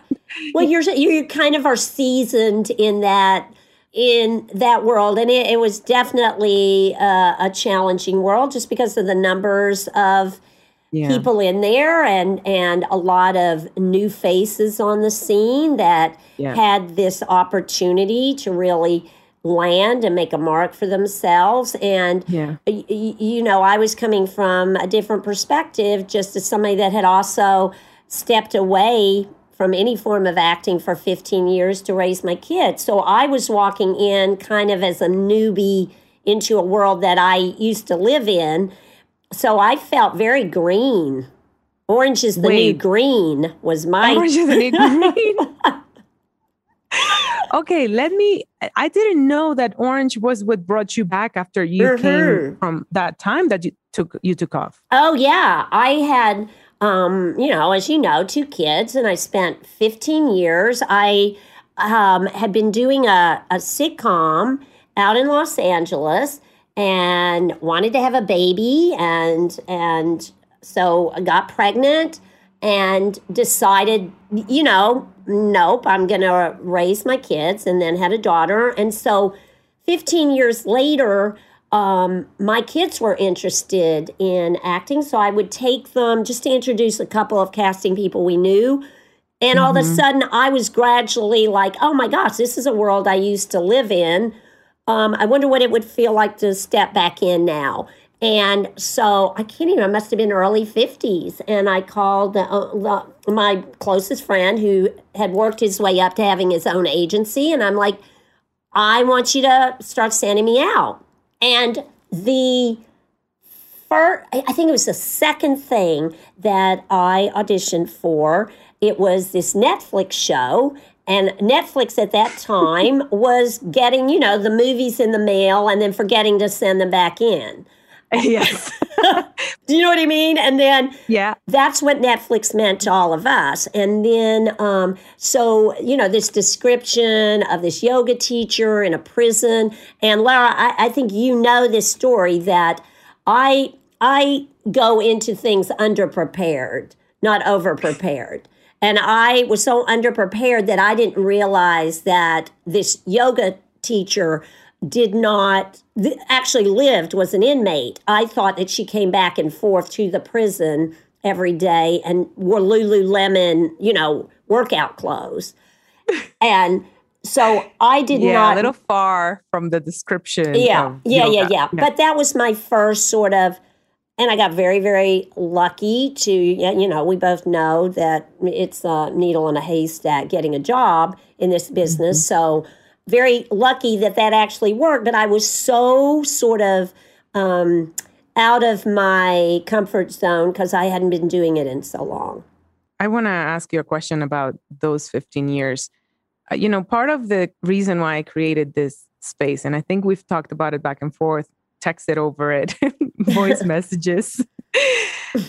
Well, 0.54 0.66
you're 0.66 0.82
you 0.82 1.26
kind 1.28 1.56
of 1.56 1.66
are 1.66 1.76
seasoned 1.76 2.70
in 2.72 3.02
that 3.02 3.52
in 3.94 4.50
that 4.54 4.84
world, 4.84 5.18
and 5.18 5.30
it, 5.32 5.48
it 5.48 5.60
was 5.60 5.80
definitely 5.80 6.96
uh, 7.00 7.36
a 7.40 7.50
challenging 7.54 8.22
world 8.24 8.52
just 8.52 8.70
because 8.70 8.98
of 8.98 9.06
the 9.06 9.16
numbers 9.16 9.88
of 9.96 10.40
Yeah. 10.92 11.10
people 11.10 11.40
in 11.40 11.62
there 11.62 12.04
and 12.06 12.40
and 12.48 12.86
a 12.90 12.96
lot 12.98 13.36
of 13.36 13.76
new 13.78 14.10
faces 14.10 14.80
on 14.80 15.02
the 15.02 15.12
scene 15.12 15.78
that 15.78 16.18
Yeah. 16.38 16.56
had 16.56 16.96
this 16.96 17.22
opportunity 17.28 18.34
to 18.36 18.52
really 18.52 19.12
land 19.44 20.04
and 20.04 20.16
make 20.16 20.34
a 20.34 20.38
mark 20.38 20.74
for 20.74 20.86
themselves 20.88 21.76
and 21.82 22.24
Yeah. 22.28 22.56
y- 22.66 22.84
you 22.88 23.44
know 23.44 23.62
i 23.62 23.78
was 23.78 23.94
coming 23.94 24.26
from 24.28 24.76
a 24.76 24.88
different 24.88 25.24
perspective 25.24 26.08
just 26.08 26.36
as 26.36 26.46
somebody 26.46 26.76
that 26.76 26.92
had 26.94 27.06
also 27.06 27.72
stepped 28.08 28.56
away 28.56 29.28
from 29.52 29.74
any 29.74 29.96
form 29.96 30.26
of 30.26 30.38
acting 30.38 30.80
for 30.80 30.96
15 30.96 31.48
years 31.48 31.82
to 31.84 31.94
raise 31.94 32.24
my 32.24 32.36
kids 32.36 32.84
so 32.84 33.00
i 33.00 33.26
was 33.28 33.50
walking 33.50 33.96
in 33.96 34.36
kind 34.38 34.72
of 34.72 34.82
as 34.84 35.02
a 35.02 35.08
newbie 35.08 35.90
into 36.26 36.58
a 36.58 36.64
world 36.64 37.02
that 37.02 37.18
i 37.20 37.36
used 37.38 37.86
to 37.88 37.96
live 37.96 38.28
in 38.28 38.72
so 39.36 39.60
i 39.60 39.76
felt 39.76 40.16
very 40.16 40.44
green 40.44 41.28
orange 41.88 42.24
is 42.24 42.36
the 42.42 42.50
new 42.50 42.74
green 42.74 43.54
was 43.62 43.86
my 43.86 44.16
Orange 44.16 44.36
is 44.36 44.48
the 44.48 44.56
new 44.56 44.72
green. 45.12 45.56
okay, 47.54 47.88
let 47.88 48.12
me. 48.14 48.44
I 48.76 48.88
didn't 48.88 49.28
know 49.28 49.54
that 49.54 49.74
orange 49.78 50.18
was 50.18 50.44
what 50.44 50.66
brought 50.66 50.98
you 50.98 51.06
back 51.06 51.32
after 51.36 51.64
you 51.64 51.88
Mhm. 51.90 52.00
came 52.02 52.58
from 52.58 52.88
that 52.92 53.20
time 53.20 53.50
that 53.50 53.66
you 53.66 53.72
took 53.94 54.18
you 54.24 54.36
took 54.36 54.56
off. 54.56 54.82
Oh 54.92 55.14
yeah, 55.14 55.68
I 55.72 55.92
had 56.14 56.50
um, 56.82 57.38
you 57.40 57.50
know, 57.50 57.72
as 57.72 57.90
you 57.90 57.98
know, 57.98 58.24
two 58.24 58.46
kids, 58.46 58.96
and 58.96 59.08
I 59.08 59.16
spent 59.16 59.66
15 59.66 60.36
years. 60.36 60.82
I 60.90 61.36
um, 61.78 62.26
had 62.28 62.52
been 62.52 62.72
doing 62.72 63.06
a, 63.08 63.44
a 63.52 63.56
sitcom 63.56 64.60
out 64.98 65.16
in 65.18 65.28
Los 65.28 65.58
Angeles 65.58 66.42
and 66.78 67.60
wanted 67.62 67.94
to 67.94 68.00
have 68.00 68.14
a 68.14 68.22
baby, 68.22 68.96
and 68.98 69.60
and 69.68 70.32
so 70.62 71.12
I 71.16 71.22
got 71.22 71.50
pregnant 71.50 72.20
and 72.62 73.20
decided, 73.32 74.12
you 74.32 74.64
know, 74.64 75.08
nope, 75.28 75.86
I'm 75.86 76.08
gonna 76.08 76.58
raise 76.60 77.06
my 77.06 77.18
kids, 77.18 77.66
and 77.66 77.82
then 77.82 77.98
had 77.98 78.12
a 78.12 78.18
daughter, 78.18 78.70
and 78.70 78.94
so 78.94 79.36
15 79.86 80.32
years 80.32 80.66
later, 80.66 81.38
um, 81.72 82.28
my 82.40 82.62
kids 82.62 83.02
were 83.02 83.16
interested 83.16 84.12
in 84.18 84.58
acting. 84.64 85.02
So 85.02 85.18
I 85.18 85.30
would 85.30 85.52
take 85.52 85.94
them 85.94 86.24
just 86.24 86.44
to 86.44 86.50
introduce 86.50 87.00
a 87.00 87.06
couple 87.06 87.40
of 87.40 87.52
casting 87.52 87.96
people 87.96 88.24
we 88.24 88.38
knew. 88.38 88.84
And 89.42 89.60
all 89.60 89.72
of 89.72 89.78
a 89.78 89.84
sudden, 89.84 90.24
I 90.32 90.50
was 90.50 90.70
gradually 90.70 91.48
like, 91.48 91.76
oh 91.82 91.94
my 91.94 92.08
gosh, 92.08 92.38
this 92.38 92.58
is 92.58 92.66
a 92.66 92.74
world 92.74 93.08
I 93.08 93.16
used 93.16 93.52
to 93.52 93.60
live 93.60 93.92
in. 93.92 94.34
Um, 94.88 95.16
I 95.16 95.26
wonder 95.26 95.48
what 95.48 95.62
it 95.62 95.72
would 95.72 95.86
feel 95.86 96.14
like 96.14 96.38
to 96.38 96.54
step 96.54 96.94
back 96.94 97.24
in 97.24 97.44
now. 97.44 97.88
And 98.22 98.70
so 98.78 99.34
I 99.36 99.44
can't 99.44 99.70
even, 99.70 99.84
I 99.84 99.88
must 99.88 100.10
have 100.12 100.18
been 100.18 100.32
early 100.32 100.66
50s. 100.66 101.42
And 101.48 101.70
I 101.70 101.82
called 101.82 102.38
uh, 102.38 102.46
the, 102.48 103.32
my 103.32 103.64
closest 103.80 104.24
friend 104.26 104.60
who 104.60 104.90
had 105.16 105.32
worked 105.32 105.60
his 105.60 105.80
way 105.80 106.00
up 106.00 106.16
to 106.16 106.24
having 106.24 106.52
his 106.52 106.66
own 106.66 106.88
agency. 106.88 107.52
And 107.52 107.62
I'm 107.64 107.76
like, 107.76 108.00
I 108.74 109.04
want 109.04 109.36
you 109.36 109.42
to 109.42 109.78
start 109.82 110.14
sending 110.14 110.46
me 110.46 110.60
out. 110.60 111.04
And 111.42 111.84
the 112.12 112.78
first, 113.90 114.28
I 114.34 114.54
think 114.54 114.70
it 114.70 114.74
was 114.74 114.86
the 114.86 114.94
second 114.94 115.58
thing 115.58 116.16
that 116.38 116.86
I 116.90 117.32
auditioned 117.36 117.90
for. 117.90 118.52
It 118.82 119.00
was 119.00 119.32
this 119.32 119.54
Netflix 119.54 120.14
show. 120.14 120.76
And 121.08 121.30
Netflix 121.40 121.98
at 122.02 122.12
that 122.12 122.38
time 122.38 123.04
was 123.12 123.60
getting, 123.72 124.10
you 124.10 124.20
know, 124.20 124.38
the 124.38 124.50
movies 124.50 125.00
in 125.00 125.12
the 125.12 125.20
mail 125.20 125.68
and 125.70 125.82
then 125.82 125.94
forgetting 125.94 126.40
to 126.40 126.50
send 126.50 126.82
them 126.82 126.90
back 126.90 127.22
in. 127.22 127.66
yes. 128.14 128.72
Do 129.68 129.76
you 129.76 129.82
know 129.82 129.90
what 129.90 130.00
I 130.00 130.06
mean? 130.06 130.38
And 130.38 130.60
then 130.60 130.96
Yeah. 131.08 131.36
that's 131.48 131.82
what 131.82 132.02
Netflix 132.02 132.54
meant 132.56 132.80
to 132.82 132.92
all 132.92 133.14
of 133.14 133.26
us. 133.26 133.68
And 133.68 134.06
then, 134.06 134.56
um, 134.60 134.96
so, 135.18 135.78
you 135.80 135.98
know, 135.98 136.08
this 136.08 136.30
description 136.30 137.44
of 137.44 137.62
this 137.62 137.84
yoga 137.84 138.16
teacher 138.16 138.84
in 138.84 138.94
a 138.94 139.00
prison. 139.00 139.72
And 140.02 140.22
Laura, 140.22 140.54
I, 140.56 140.76
I 140.78 140.90
think 140.90 141.12
you 141.12 141.40
know 141.40 141.68
this 141.68 141.92
story 141.92 142.40
that 142.40 142.82
I, 143.28 143.74
I 144.02 144.48
go 144.72 145.00
into 145.00 145.36
things 145.36 145.70
underprepared, 145.80 146.92
not 147.22 147.42
overprepared. 147.44 148.44
And 148.86 149.00
I 149.00 149.46
was 149.46 149.64
so 149.64 149.84
underprepared 149.88 150.68
that 150.68 150.78
I 150.78 150.94
didn't 150.94 151.18
realize 151.18 152.02
that 152.02 152.52
this 152.68 153.02
yoga 153.08 153.58
teacher 153.82 154.44
did 154.88 155.16
not 155.16 155.82
th- 156.00 156.20
actually 156.30 156.66
lived 156.66 157.16
was 157.16 157.34
an 157.34 157.42
inmate. 157.42 158.00
I 158.08 158.28
thought 158.28 158.58
that 158.58 158.70
she 158.70 158.86
came 158.86 159.10
back 159.10 159.40
and 159.40 159.52
forth 159.52 159.90
to 159.94 160.12
the 160.12 160.20
prison 160.20 160.96
every 161.24 161.52
day 161.52 162.00
and 162.06 162.28
wore 162.36 162.60
Lululemon, 162.60 163.72
you 163.80 163.92
know, 163.92 164.30
workout 164.48 164.98
clothes. 164.98 165.56
and 166.40 166.86
so 167.24 167.66
I 167.82 168.04
did 168.04 168.22
Yeah, 168.22 168.34
not 168.34 168.54
a 168.54 168.56
little 168.58 168.74
far 168.74 169.42
from 169.50 169.72
the 169.72 169.80
description. 169.80 170.54
yeah, 170.54 170.86
of 170.90 171.02
yeah, 171.06 171.26
yeah, 171.26 171.48
yeah. 171.50 171.68
But 171.74 171.98
that 171.98 172.16
was 172.16 172.36
my 172.36 172.54
first 172.54 173.10
sort 173.10 173.34
of, 173.34 173.60
and 174.18 174.32
I 174.32 174.36
got 174.38 174.54
very, 174.54 174.80
very 174.80 175.30
lucky 175.36 176.14
to, 176.14 176.32
you 176.32 176.88
know, 176.88 177.04
we 177.04 177.18
both 177.18 177.46
know 177.46 177.90
that 177.90 178.30
it's 178.42 178.86
a 178.86 179.10
needle 179.12 179.50
in 179.50 179.58
a 179.58 179.62
haystack 179.62 180.30
getting 180.30 180.56
a 180.56 180.60
job 180.60 181.18
in 181.38 181.50
this 181.50 181.70
business. 181.70 182.26
So 182.26 182.66
very 183.10 183.46
lucky 183.52 183.98
that 183.98 184.16
that 184.16 184.32
actually 184.32 184.74
worked. 184.74 185.04
But 185.04 185.16
I 185.16 185.26
was 185.26 185.50
so 185.50 186.24
sort 186.24 186.62
of 186.62 186.94
um, 187.34 187.94
out 188.38 188.64
of 188.64 188.86
my 188.86 189.62
comfort 189.66 190.12
zone 190.12 190.52
because 190.52 190.74
I 190.74 190.86
hadn't 190.86 191.10
been 191.10 191.28
doing 191.28 191.58
it 191.58 191.68
in 191.68 191.84
so 191.84 192.04
long. 192.04 192.44
I 193.02 193.10
want 193.10 193.26
to 193.26 193.32
ask 193.32 193.74
you 193.74 193.82
a 193.82 193.84
question 193.84 194.22
about 194.22 194.58
those 194.80 195.10
15 195.10 195.50
years. 195.50 195.90
Uh, 196.50 196.56
you 196.56 196.70
know, 196.70 196.84
part 196.84 197.10
of 197.10 197.28
the 197.28 197.52
reason 197.64 198.00
why 198.00 198.18
I 198.18 198.24
created 198.24 198.74
this 198.74 199.06
space, 199.20 199.66
and 199.66 199.76
I 199.76 199.82
think 199.82 200.06
we've 200.06 200.26
talked 200.26 200.54
about 200.54 200.74
it 200.74 200.82
back 200.82 201.00
and 201.02 201.14
forth, 201.14 201.50
texted 201.86 202.18
over 202.18 202.52
it, 202.52 202.76
voice 203.20 203.64
messages. 203.74 204.46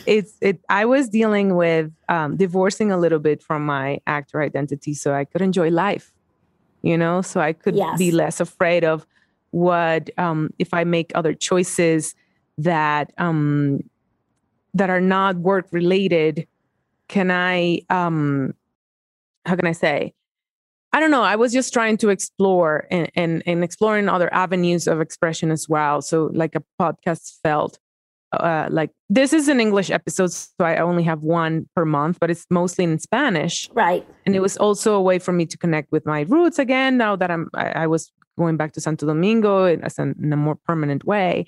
it's 0.07 0.37
it. 0.41 0.61
I 0.69 0.85
was 0.85 1.09
dealing 1.09 1.57
with 1.57 1.91
um, 2.09 2.37
divorcing 2.37 2.93
a 2.93 2.99
little 2.99 3.19
bit 3.19 3.43
from 3.43 3.65
my 3.67 3.99
actor 4.07 4.43
identity, 4.43 4.95
so 4.95 5.15
I 5.15 5.25
could 5.25 5.43
enjoy 5.43 5.71
life. 5.71 6.13
You 6.83 6.97
know, 6.99 7.23
so 7.23 7.41
I 7.41 7.53
could 7.53 7.75
Yes. 7.75 7.99
be 7.99 8.11
less 8.13 8.41
afraid 8.41 8.85
of 8.85 9.07
what 9.51 10.11
um, 10.19 10.51
if 10.59 10.73
I 10.75 10.85
make 10.85 11.13
other 11.15 11.35
choices 11.35 12.15
that 12.59 13.13
um, 13.19 13.81
that 14.75 14.91
are 14.91 15.01
not 15.01 15.37
work 15.37 15.67
related 15.73 16.47
can 17.09 17.31
I 17.31 17.81
um 17.89 18.53
how 19.47 19.57
can 19.57 19.67
I 19.67 19.73
say? 19.73 20.13
I 20.97 21.01
don't 21.01 21.11
know. 21.11 21.23
I 21.23 21.37
was 21.37 21.53
just 21.53 21.75
trying 21.75 21.99
to 21.99 22.09
explore 22.09 22.87
and, 22.91 23.11
and, 23.15 23.43
and 23.45 23.63
exploring 23.63 24.09
other 24.09 24.33
avenues 24.33 24.87
of 24.87 25.03
expression 25.03 25.51
as 25.51 25.69
well. 25.69 26.01
So 26.01 26.31
like 26.33 26.55
a 26.55 26.63
podcast 26.81 27.35
felt 27.43 27.79
uh, 28.33 28.69
like 28.71 28.93
this 29.11 29.35
is 29.35 29.49
an 29.49 29.61
English 29.61 29.91
episode, 29.91 30.33
so 30.33 30.49
I 30.61 30.79
only 30.79 31.03
have 31.03 31.23
one 31.23 31.69
per 31.77 31.85
month, 31.85 32.19
but 32.19 32.31
it's 32.31 32.47
mostly 32.49 32.85
in 32.85 32.99
Spanish. 32.99 33.69
Right. 33.75 34.07
And 34.25 34.35
it 34.35 34.41
was 34.41 34.57
also 34.57 34.95
a 34.95 35.03
way 35.03 35.19
for 35.19 35.33
me 35.33 35.45
to 35.45 35.59
connect 35.59 35.93
with 35.93 36.07
my 36.07 36.23
roots 36.23 36.59
again. 36.59 36.97
Now 36.97 37.15
that 37.15 37.31
I'm, 37.31 37.51
I, 37.53 37.83
I 37.83 37.87
was 37.89 38.11
going 38.39 38.57
back 38.57 38.73
to 38.73 38.81
Santo 38.81 39.07
Domingo 39.07 39.67
in, 39.67 39.85
as 39.85 39.99
an, 39.99 40.17
in 40.23 40.33
a 40.33 40.37
more 40.37 40.57
permanent 40.67 41.05
way. 41.05 41.45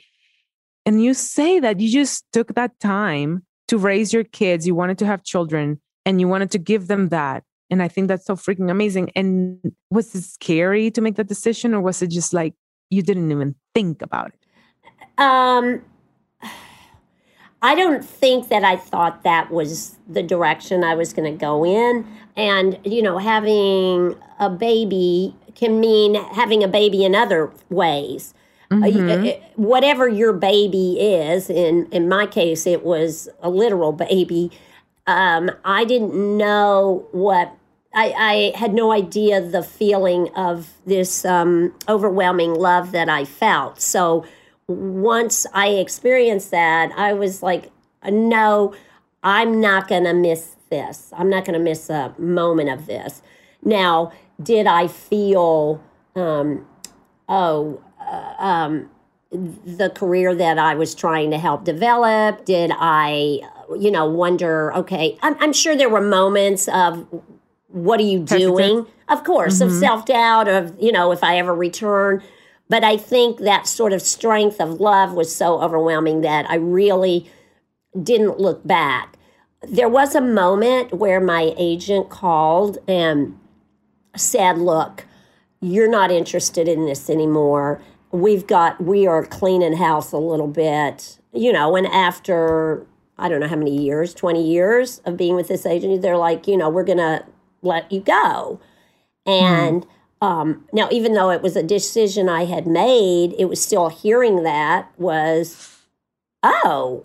And 0.85 1.03
you 1.03 1.15
say 1.15 1.59
that 1.59 1.81
you 1.81 1.91
just 1.91 2.27
took 2.35 2.55
that 2.55 2.79
time 2.81 3.47
to 3.69 3.79
raise 3.79 4.13
your 4.13 4.25
kids. 4.25 4.67
You 4.67 4.75
wanted 4.75 4.99
to 4.99 5.07
have 5.07 5.25
children, 5.25 5.81
and 6.05 6.21
you 6.21 6.29
wanted 6.29 6.51
to 6.51 6.59
give 6.59 6.87
them 6.87 7.09
that. 7.09 7.45
And 7.71 7.83
I 7.83 7.89
think 7.89 8.09
that's 8.09 8.25
so 8.25 8.35
freaking 8.35 8.71
amazing. 8.71 9.11
And 9.15 9.73
was 9.91 10.15
it 10.15 10.23
scary 10.23 10.91
to 10.93 11.01
make 11.01 11.17
that 11.17 11.29
decision, 11.29 11.75
or 11.75 11.81
was 11.81 12.03
it 12.03 12.11
just 12.11 12.33
like 12.33 12.55
you 12.91 13.03
didn't 13.03 13.31
even 13.31 13.55
think 13.75 14.03
about 14.03 14.29
it? 14.29 14.41
Um, 15.19 15.83
I 17.61 17.75
don't 17.75 18.05
think 18.05 18.49
that 18.49 18.65
I 18.65 18.77
thought 18.77 19.25
that 19.25 19.51
was 19.51 19.97
the 20.09 20.23
direction 20.23 20.85
I 20.85 20.95
was 20.95 21.13
going 21.13 21.31
to 21.31 21.39
go 21.39 21.65
in. 21.65 22.07
And, 22.37 22.79
you 22.85 23.03
know, 23.03 23.19
having 23.19 24.15
a 24.39 24.49
baby 24.49 25.35
can 25.57 25.81
mean 25.81 26.15
having 26.15 26.63
a 26.63 26.69
baby 26.69 27.05
in 27.05 27.15
other 27.17 27.51
ways. 27.69 28.33
Uh, 28.71 28.77
Mhm. 28.77 29.27
uh, 29.27 29.41
whatever 29.57 30.09
your 30.09 30.33
baby 30.33 31.01
is, 31.01 31.51
in, 31.51 31.89
in 31.91 32.09
my 32.09 32.27
case, 32.27 32.67
it 32.67 32.85
was 32.85 33.29
a 33.43 33.51
literal 33.51 33.93
baby. 34.07 34.53
Um, 35.09 35.51
I 35.65 35.85
didn't 35.85 36.15
know 36.37 37.07
what 37.11 37.51
I, 37.99 38.15
I 38.17 38.59
had 38.59 38.75
no 38.75 38.93
idea 38.93 39.41
the 39.41 39.63
feeling 39.63 40.29
of 40.37 40.71
this 40.87 41.25
um, 41.25 41.75
overwhelming 41.89 42.55
love 42.55 42.93
that 42.93 43.09
I 43.09 43.25
felt. 43.25 43.81
So 43.81 44.25
once 44.69 45.47
I 45.53 45.71
experienced 45.71 46.53
that, 46.53 46.93
I 46.97 47.13
was 47.13 47.43
like, 47.43 47.73
no, 48.09 48.73
I'm 49.25 49.61
not 49.61 49.89
going 49.89 50.05
to 50.05 50.15
miss 50.15 50.55
this. 50.71 51.13
I'm 51.17 51.29
not 51.29 51.45
going 51.45 51.59
to 51.59 51.65
miss 51.65 51.91
a 51.91 52.15
moment 52.19 52.69
of 52.69 52.87
this. 52.87 53.21
Now, 53.65 54.13
did 54.41 54.69
I 54.69 54.87
feel, 54.87 55.83
um, 56.15 56.67
oh, 57.29 57.83
uh, 58.01 58.35
um, 58.39 58.91
the 59.33 59.91
career 59.91 60.37
that 60.37 60.57
I 60.57 60.77
was 60.77 60.95
trying 60.95 61.33
to 61.33 61.39
help 61.39 61.65
develop? 61.65 62.45
Did 62.45 62.71
I 62.79 63.41
you 63.77 63.91
know, 63.91 64.07
wonder, 64.07 64.73
okay, 64.73 65.19
I'm, 65.21 65.37
I'm 65.41 65.53
sure 65.53 65.77
there 65.77 65.91
were 65.91 66.01
moments 66.01 66.69
of 66.69 67.07
what 67.69 68.01
are 68.01 68.05
you 68.05 68.21
doing? 68.21 68.87
Of 69.09 69.25
course, 69.25 69.61
of 69.61 69.71
mm-hmm. 69.71 69.81
self 69.81 70.07
doubt, 70.07 70.49
of, 70.49 70.75
you 70.81 70.93
know, 70.93 71.13
if 71.13 71.23
I 71.23 71.39
ever 71.39 71.55
return. 71.55 72.23
But 72.69 72.85
I 72.85 72.97
think 72.97 73.39
that 73.41 73.67
sort 73.67 73.93
of 73.93 74.03
strength 74.03 74.61
of 74.61 74.81
love 74.81 75.15
was 75.15 75.35
so 75.35 75.61
overwhelming 75.63 76.21
that 76.21 76.49
I 76.51 76.57
really 76.57 77.31
didn't 78.03 78.39
look 78.39 78.67
back. 78.67 79.17
There 79.63 79.89
was 79.89 80.15
a 80.15 80.21
moment 80.21 80.93
where 80.93 81.21
my 81.21 81.55
agent 81.57 82.11
called 82.11 82.79
and 82.87 83.39
said, 84.17 84.59
Look, 84.59 85.07
you're 85.61 85.91
not 85.91 86.11
interested 86.11 86.69
in 86.69 86.87
this 86.87 87.09
anymore. 87.09 87.81
We've 88.11 88.47
got, 88.47 88.83
we 88.83 89.07
are 89.07 89.25
cleaning 89.25 89.77
house 89.77 90.13
a 90.13 90.19
little 90.19 90.47
bit, 90.47 91.19
you 91.33 91.53
know, 91.53 91.77
and 91.77 91.87
after, 91.87 92.87
I 93.19 93.29
don't 93.29 93.41
know 93.41 93.49
how 93.49 93.57
many 93.57 93.77
years, 93.77 94.15
20 94.15 94.43
years 94.43 95.01
of 95.05 95.17
being 95.17 95.35
with 95.35 95.49
this 95.49 95.67
agent, 95.67 96.01
they're 96.01 96.17
like, 96.17 96.47
you 96.47 96.57
know, 96.57 96.71
we're 96.71 96.85
going 96.85 96.99
to 96.99 97.25
let 97.63 97.91
you 97.93 98.01
go. 98.01 98.61
And 99.27 99.87
um, 100.21 100.67
now, 100.73 100.89
even 100.91 101.15
though 101.15 101.31
it 101.31 101.43
was 101.43 101.55
a 101.57 101.63
decision 101.63 102.29
I 102.29 102.45
had 102.45 102.67
made, 102.67 103.35
it 103.39 103.45
was 103.47 103.61
still 103.63 103.89
hearing 103.89 104.43
that 104.45 104.91
was, 104.99 105.77
oh, 106.43 107.05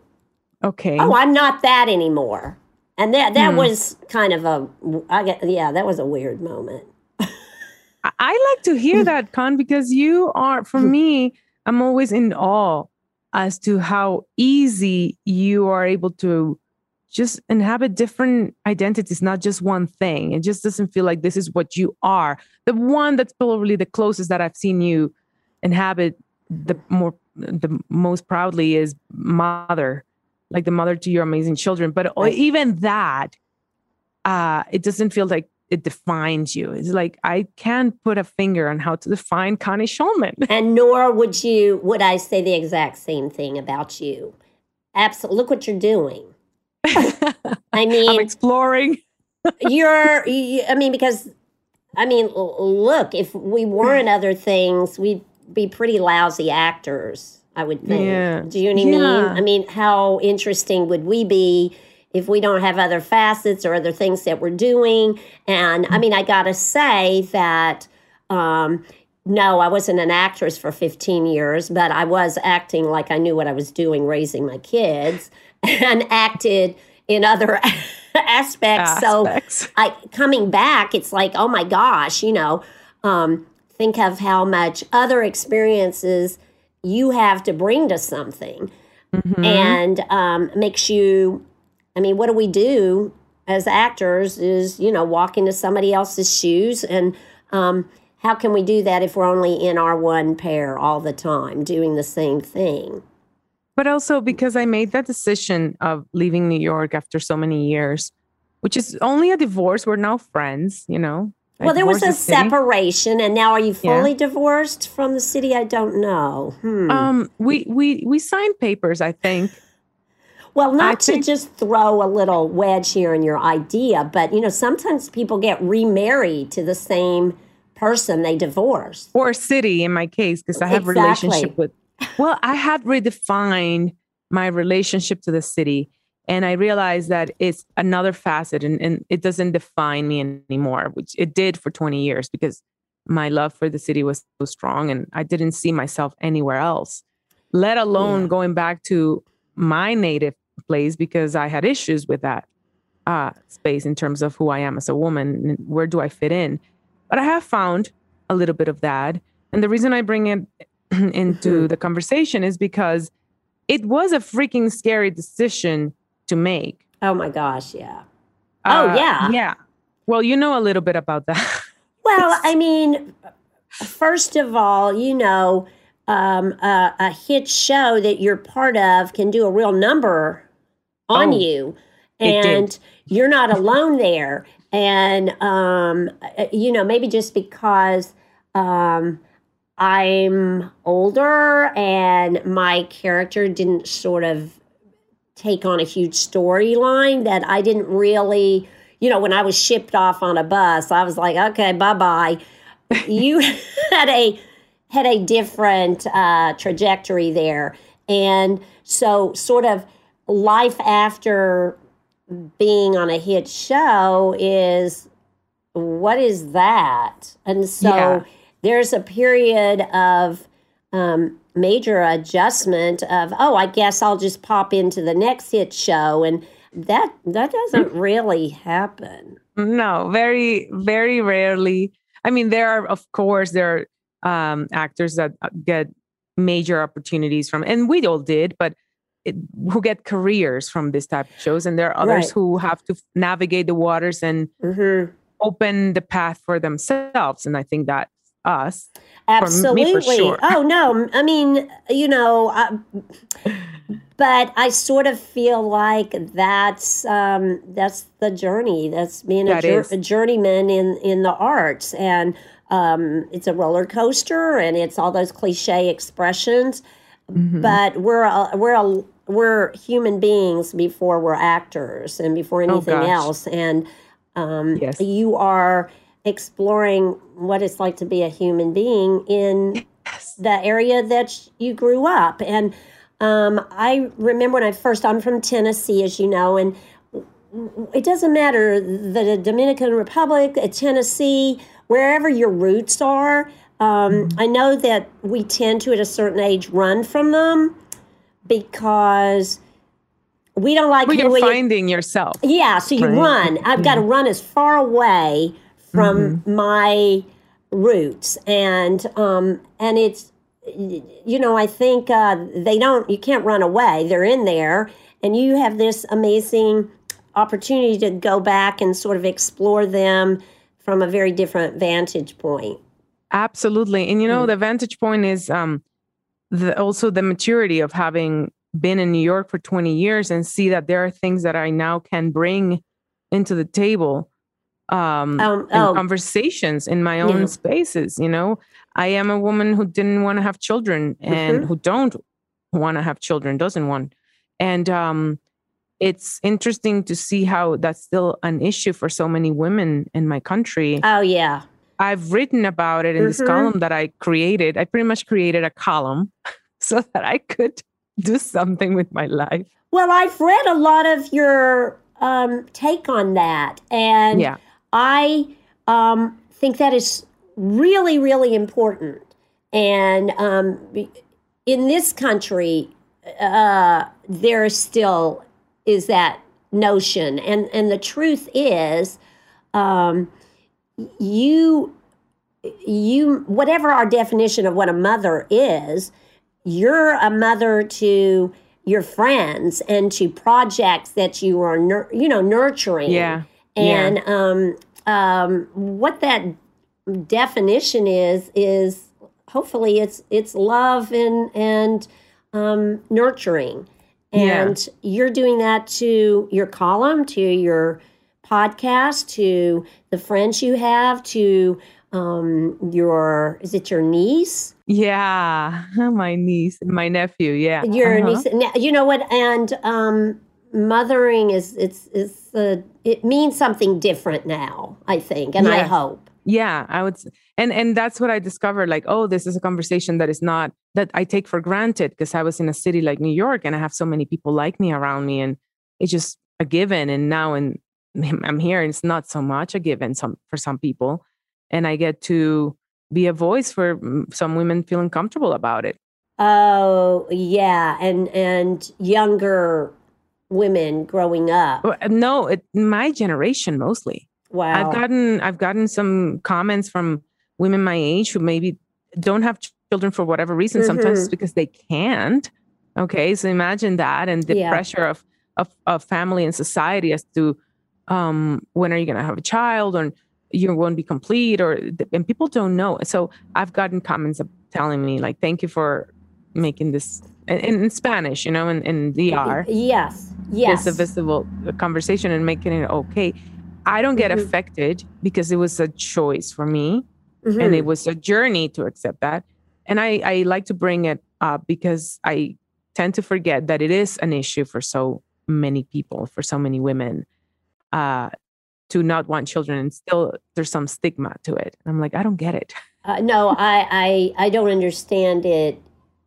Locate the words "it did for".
141.18-141.72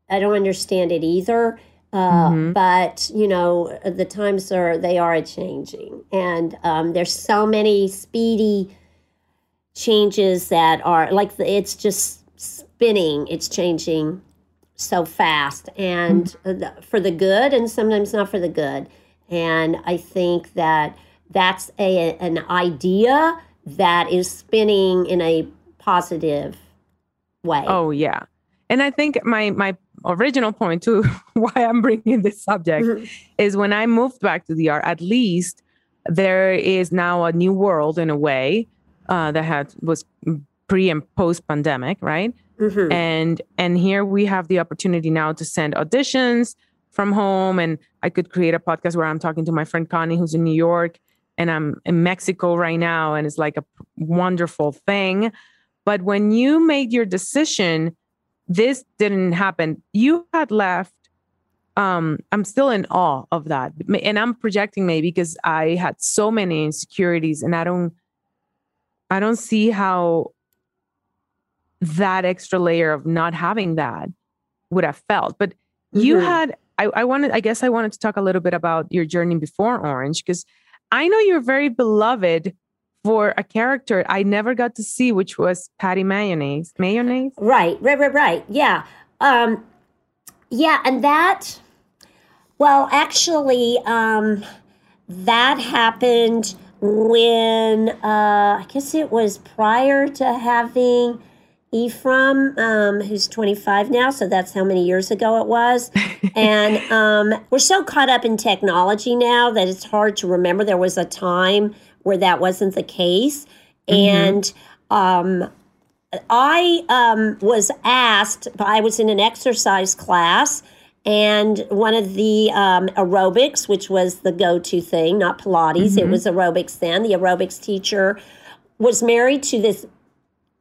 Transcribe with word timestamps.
I 0.09 0.21
don't 0.21 0.35
understand 0.35 0.93
it 0.93 1.03
either. 1.05 1.59
Uh, 1.93 2.31
Mhm. 2.31 2.53
But 2.55 3.11
you 3.15 3.27
know, 3.29 3.79
the 3.85 4.05
times 4.05 4.51
are 4.53 4.77
they 4.77 4.99
are 4.99 5.21
changing, 5.23 6.03
and 6.13 6.57
um, 6.63 6.93
there's 6.93 7.13
so 7.13 7.47
many 7.47 7.89
speedy 7.89 8.69
changes 9.75 10.49
that 10.49 10.81
are 10.85 11.11
like 11.13 11.37
the- 11.37 11.51
it's 11.51 11.75
just 11.75 12.21
spinning. 12.39 13.27
It's 13.29 13.49
changing 13.49 14.21
so 14.75 15.05
fast, 15.05 15.69
and 15.77 16.35
uh, 16.45 16.53
the- 16.53 16.73
for 16.83 17.01
the 17.01 17.11
good, 17.11 17.55
and 17.55 17.71
sometimes 17.71 18.13
not 18.13 18.29
for 18.29 18.39
the 18.39 18.49
good. 18.49 18.89
And 19.31 19.79
I 19.85 19.97
think 19.97 20.55
that 20.55 20.97
that's 21.31 21.71
a 21.79 22.15
an 22.19 22.45
idea 22.51 23.41
that 23.65 24.11
is 24.13 24.31
spinning 24.31 25.07
in 25.07 25.21
a 25.21 25.47
positive 25.79 26.57
way. 27.43 27.65
Oh, 27.67 27.91
yeah. 27.91 28.21
And 28.69 28.83
I 28.83 28.91
think 28.91 29.25
my, 29.25 29.51
my 29.51 29.77
original 30.07 30.53
point 30.53 30.83
to 30.85 31.03
why 31.35 31.53
I'm 31.57 31.83
bringing 31.83 32.23
this 32.23 32.43
subject 32.43 32.87
Mhm. 32.87 33.11
is 33.39 33.57
when 33.57 33.73
I 33.73 33.87
moved 33.87 34.21
back 34.21 34.47
to 34.47 34.55
the 34.55 34.67
DR, 34.67 34.81
at 34.85 35.01
least 35.01 35.63
there 36.07 36.53
is 36.53 36.93
now 36.93 37.25
a 37.25 37.33
new 37.33 37.53
world 37.53 37.99
in 37.99 38.11
a 38.11 38.17
way 38.17 38.69
uh, 39.09 39.33
that 39.33 39.45
had 39.45 39.75
was 39.83 40.05
pre 40.69 40.91
and 40.91 41.03
post 41.17 41.47
pandemic, 41.49 41.99
right? 42.01 42.33
Mhm. 42.61 42.93
And 42.93 43.43
and 43.59 43.77
here 43.79 44.05
we 44.05 44.25
have 44.27 44.49
the 44.49 44.59
opportunity 44.59 45.11
now 45.11 45.33
to 45.33 45.45
send 45.45 45.75
auditions 45.75 46.55
from 46.91 47.13
home, 47.13 47.59
and 47.59 47.79
I 48.03 48.09
could 48.11 48.31
create 48.31 48.55
a 48.55 48.59
podcast 48.59 48.97
where 48.97 49.07
I'm 49.07 49.19
talking 49.19 49.45
to 49.45 49.53
my 49.53 49.65
friend 49.65 49.89
Connie, 49.89 50.17
who's 50.17 50.33
in 50.35 50.43
New 50.45 50.55
York, 50.55 50.99
and 51.39 51.51
I'm 51.51 51.81
in 51.85 52.03
Mexico 52.03 52.57
right 52.57 52.79
now, 52.81 53.15
and 53.15 53.27
it's 53.27 53.37
like 53.39 53.57
a 53.59 53.65
wonderful 53.99 54.73
thing. 54.73 55.31
But 55.85 56.03
when 56.03 56.31
you 56.31 56.59
made 56.67 56.93
your 56.93 57.05
decision, 57.05 57.95
this 58.49 58.85
didn't 58.99 59.33
happen. 59.33 59.83
You 59.93 60.27
had 60.33 60.51
left. 60.51 60.93
Um, 61.77 62.21
I'm 62.33 62.45
still 62.45 62.71
in 62.71 62.87
awe 62.87 63.25
of 63.31 63.47
that, 63.47 63.73
and 64.03 64.19
I'm 64.19 64.35
projecting 64.35 64.87
maybe 64.87 65.09
because 65.09 65.37
I 65.45 65.75
had 65.75 66.01
so 66.01 66.31
many 66.31 66.65
insecurities, 66.65 67.43
and 67.43 67.55
I 67.55 67.65
don't, 67.65 67.93
I 69.11 69.21
don't 69.21 69.37
see 69.37 69.69
how 69.71 70.33
that 71.83 72.25
extra 72.25 72.59
layer 72.59 72.93
of 72.93 73.05
not 73.05 73.35
having 73.35 73.75
that 73.75 74.09
would 74.71 74.85
have 74.85 75.03
felt. 75.07 75.37
But 75.39 75.53
you 75.93 76.17
Mhm. 76.17 76.25
had, 76.25 76.57
I, 76.79 76.85
I 76.87 77.05
wanted, 77.05 77.31
I 77.33 77.41
guess 77.41 77.63
I 77.63 77.69
wanted 77.69 77.93
to 77.93 77.99
talk 77.99 78.17
a 78.17 78.23
little 78.23 78.41
bit 78.41 78.55
about 78.55 78.87
your 78.91 79.05
journey 79.05 79.37
before 79.37 79.79
Orange, 79.87 80.25
because 80.25 80.47
I 80.91 81.09
know 81.09 81.19
you're 81.19 81.43
very 81.43 81.69
beloved 81.69 82.55
for 83.07 83.35
a 83.37 83.45
character 83.45 84.05
I 84.09 84.25
never 84.25 84.55
got 84.55 84.75
to 84.75 84.83
see, 84.83 85.13
which 85.13 85.39
was 85.39 85.71
Patti 85.79 86.03
Mayonnaise. 86.03 86.75
Mayonnaise? 86.77 87.33
Right, 87.39 87.81
right, 87.81 87.99
right, 87.99 88.13
right. 88.13 88.45
Yeah. 88.49 88.85
Um, 89.21 89.65
yeah, 90.51 90.83
and 90.85 91.05
that, 91.05 91.61
well, 92.59 92.89
actually, 92.91 93.79
um, 93.87 94.45
that 95.09 95.61
happened 95.61 96.57
when, 96.81 97.91
uh, 98.03 98.61
I 98.61 98.67
guess 98.69 98.93
it 98.93 99.13
was 99.13 99.39
prior 99.39 100.09
to 100.09 100.25
having 100.35 101.23
Ephraim, 101.73 102.59
um, 102.59 103.01
who's 103.01 103.29
25 103.29 103.91
now, 103.91 104.11
so 104.11 104.29
that's 104.29 104.53
how 104.53 104.65
many 104.65 104.85
years 104.85 105.11
ago 105.13 105.41
it 105.41 105.47
was. 105.47 105.91
and 106.35 106.79
um, 106.91 107.45
we're 107.51 107.59
so 107.59 107.85
caught 107.85 108.09
up 108.09 108.25
in 108.25 108.37
technology 108.37 109.15
now 109.15 109.51
that 109.53 109.69
it's 109.69 109.85
hard 109.85 110.17
to 110.17 110.27
remember 110.27 110.65
there 110.65 110.77
was 110.77 110.97
a 110.99 111.05
time 111.05 111.73
where 112.07 112.17
that 112.17 112.41
wasn't 112.41 112.75
the 112.75 112.83
case. 112.83 113.47
And 113.89 114.53
um, 114.91 115.51
I 116.31 116.85
um, 116.89 117.37
was 117.41 117.71
asked, 117.85 118.49
I 118.59 118.81
was 118.81 119.01
in 119.01 119.09
an 119.09 119.21
exercise 119.21 119.95
class, 119.95 120.63
and 121.05 121.65
one 121.69 121.95
of 121.95 122.15
the 122.15 122.51
um, 122.53 122.89
aerobics, 122.89 123.69
which 123.69 123.91
was 123.91 124.21
the 124.21 124.33
go 124.33 124.59
to 124.59 124.81
thing, 124.81 125.19
not 125.19 125.41
Pilates, 125.41 125.97
it 125.97 126.09
was 126.09 126.25
aerobics 126.25 126.79
then. 126.79 127.03
The 127.03 127.11
aerobics 127.11 127.63
teacher 127.63 128.19
was 128.79 129.03
married 129.03 129.43
to 129.45 129.61
this 129.61 129.87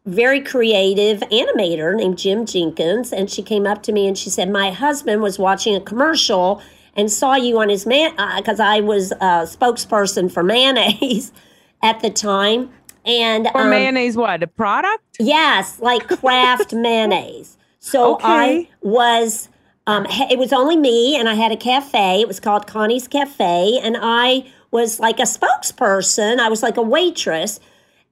very 0.06 0.40
creative 0.40 1.20
animator 1.32 1.96
named 1.96 2.18
Jim 2.18 2.46
Jenkins. 2.46 3.12
And 3.12 3.30
she 3.30 3.42
came 3.42 3.66
up 3.66 3.82
to 3.84 3.92
me 3.92 4.08
and 4.08 4.18
she 4.18 4.30
said, 4.30 4.52
My 4.52 4.70
husband 4.70 5.22
was 5.22 5.40
watching 5.40 5.76
a 5.76 5.82
commercial 5.82 6.62
and 6.96 7.12
saw 7.12 7.36
you 7.36 7.60
on 7.60 7.70
his 7.70 7.86
man, 7.86 8.12
because 8.38 8.60
I 8.60 8.80
was 8.82 9.12
a 9.14 9.46
spokesperson 9.46 10.32
for 10.32 10.44
mayonnaise 10.44 11.32
at 11.84 12.02
the 12.02 12.10
time. 12.10 12.72
And 13.06 13.48
Or 13.54 13.62
um, 13.62 13.70
mayonnaise, 13.70 14.18
what? 14.18 14.42
A 14.42 14.48
product? 14.48 15.04
Yes, 15.20 15.80
like 15.80 16.08
Kraft 16.20 16.74
mayonnaise. 16.74 17.58
So 17.80 18.18
I 18.24 18.68
was, 18.82 19.48
um, 19.86 20.08
it 20.10 20.40
was 20.40 20.52
only 20.52 20.76
me, 20.76 21.16
and 21.16 21.30
I 21.30 21.36
had 21.36 21.52
a 21.52 21.58
cafe. 21.58 22.22
It 22.22 22.28
was 22.28 22.40
called 22.40 22.66
Connie's 22.66 23.08
Cafe, 23.08 23.80
and 23.84 23.96
I 24.02 24.52
was 24.72 25.00
like 25.00 25.20
a 25.20 25.24
spokesperson. 25.24 26.40
I 26.40 26.50
was 26.50 26.64
like 26.64 26.78
a 26.78 26.82
waitress, 26.82 27.60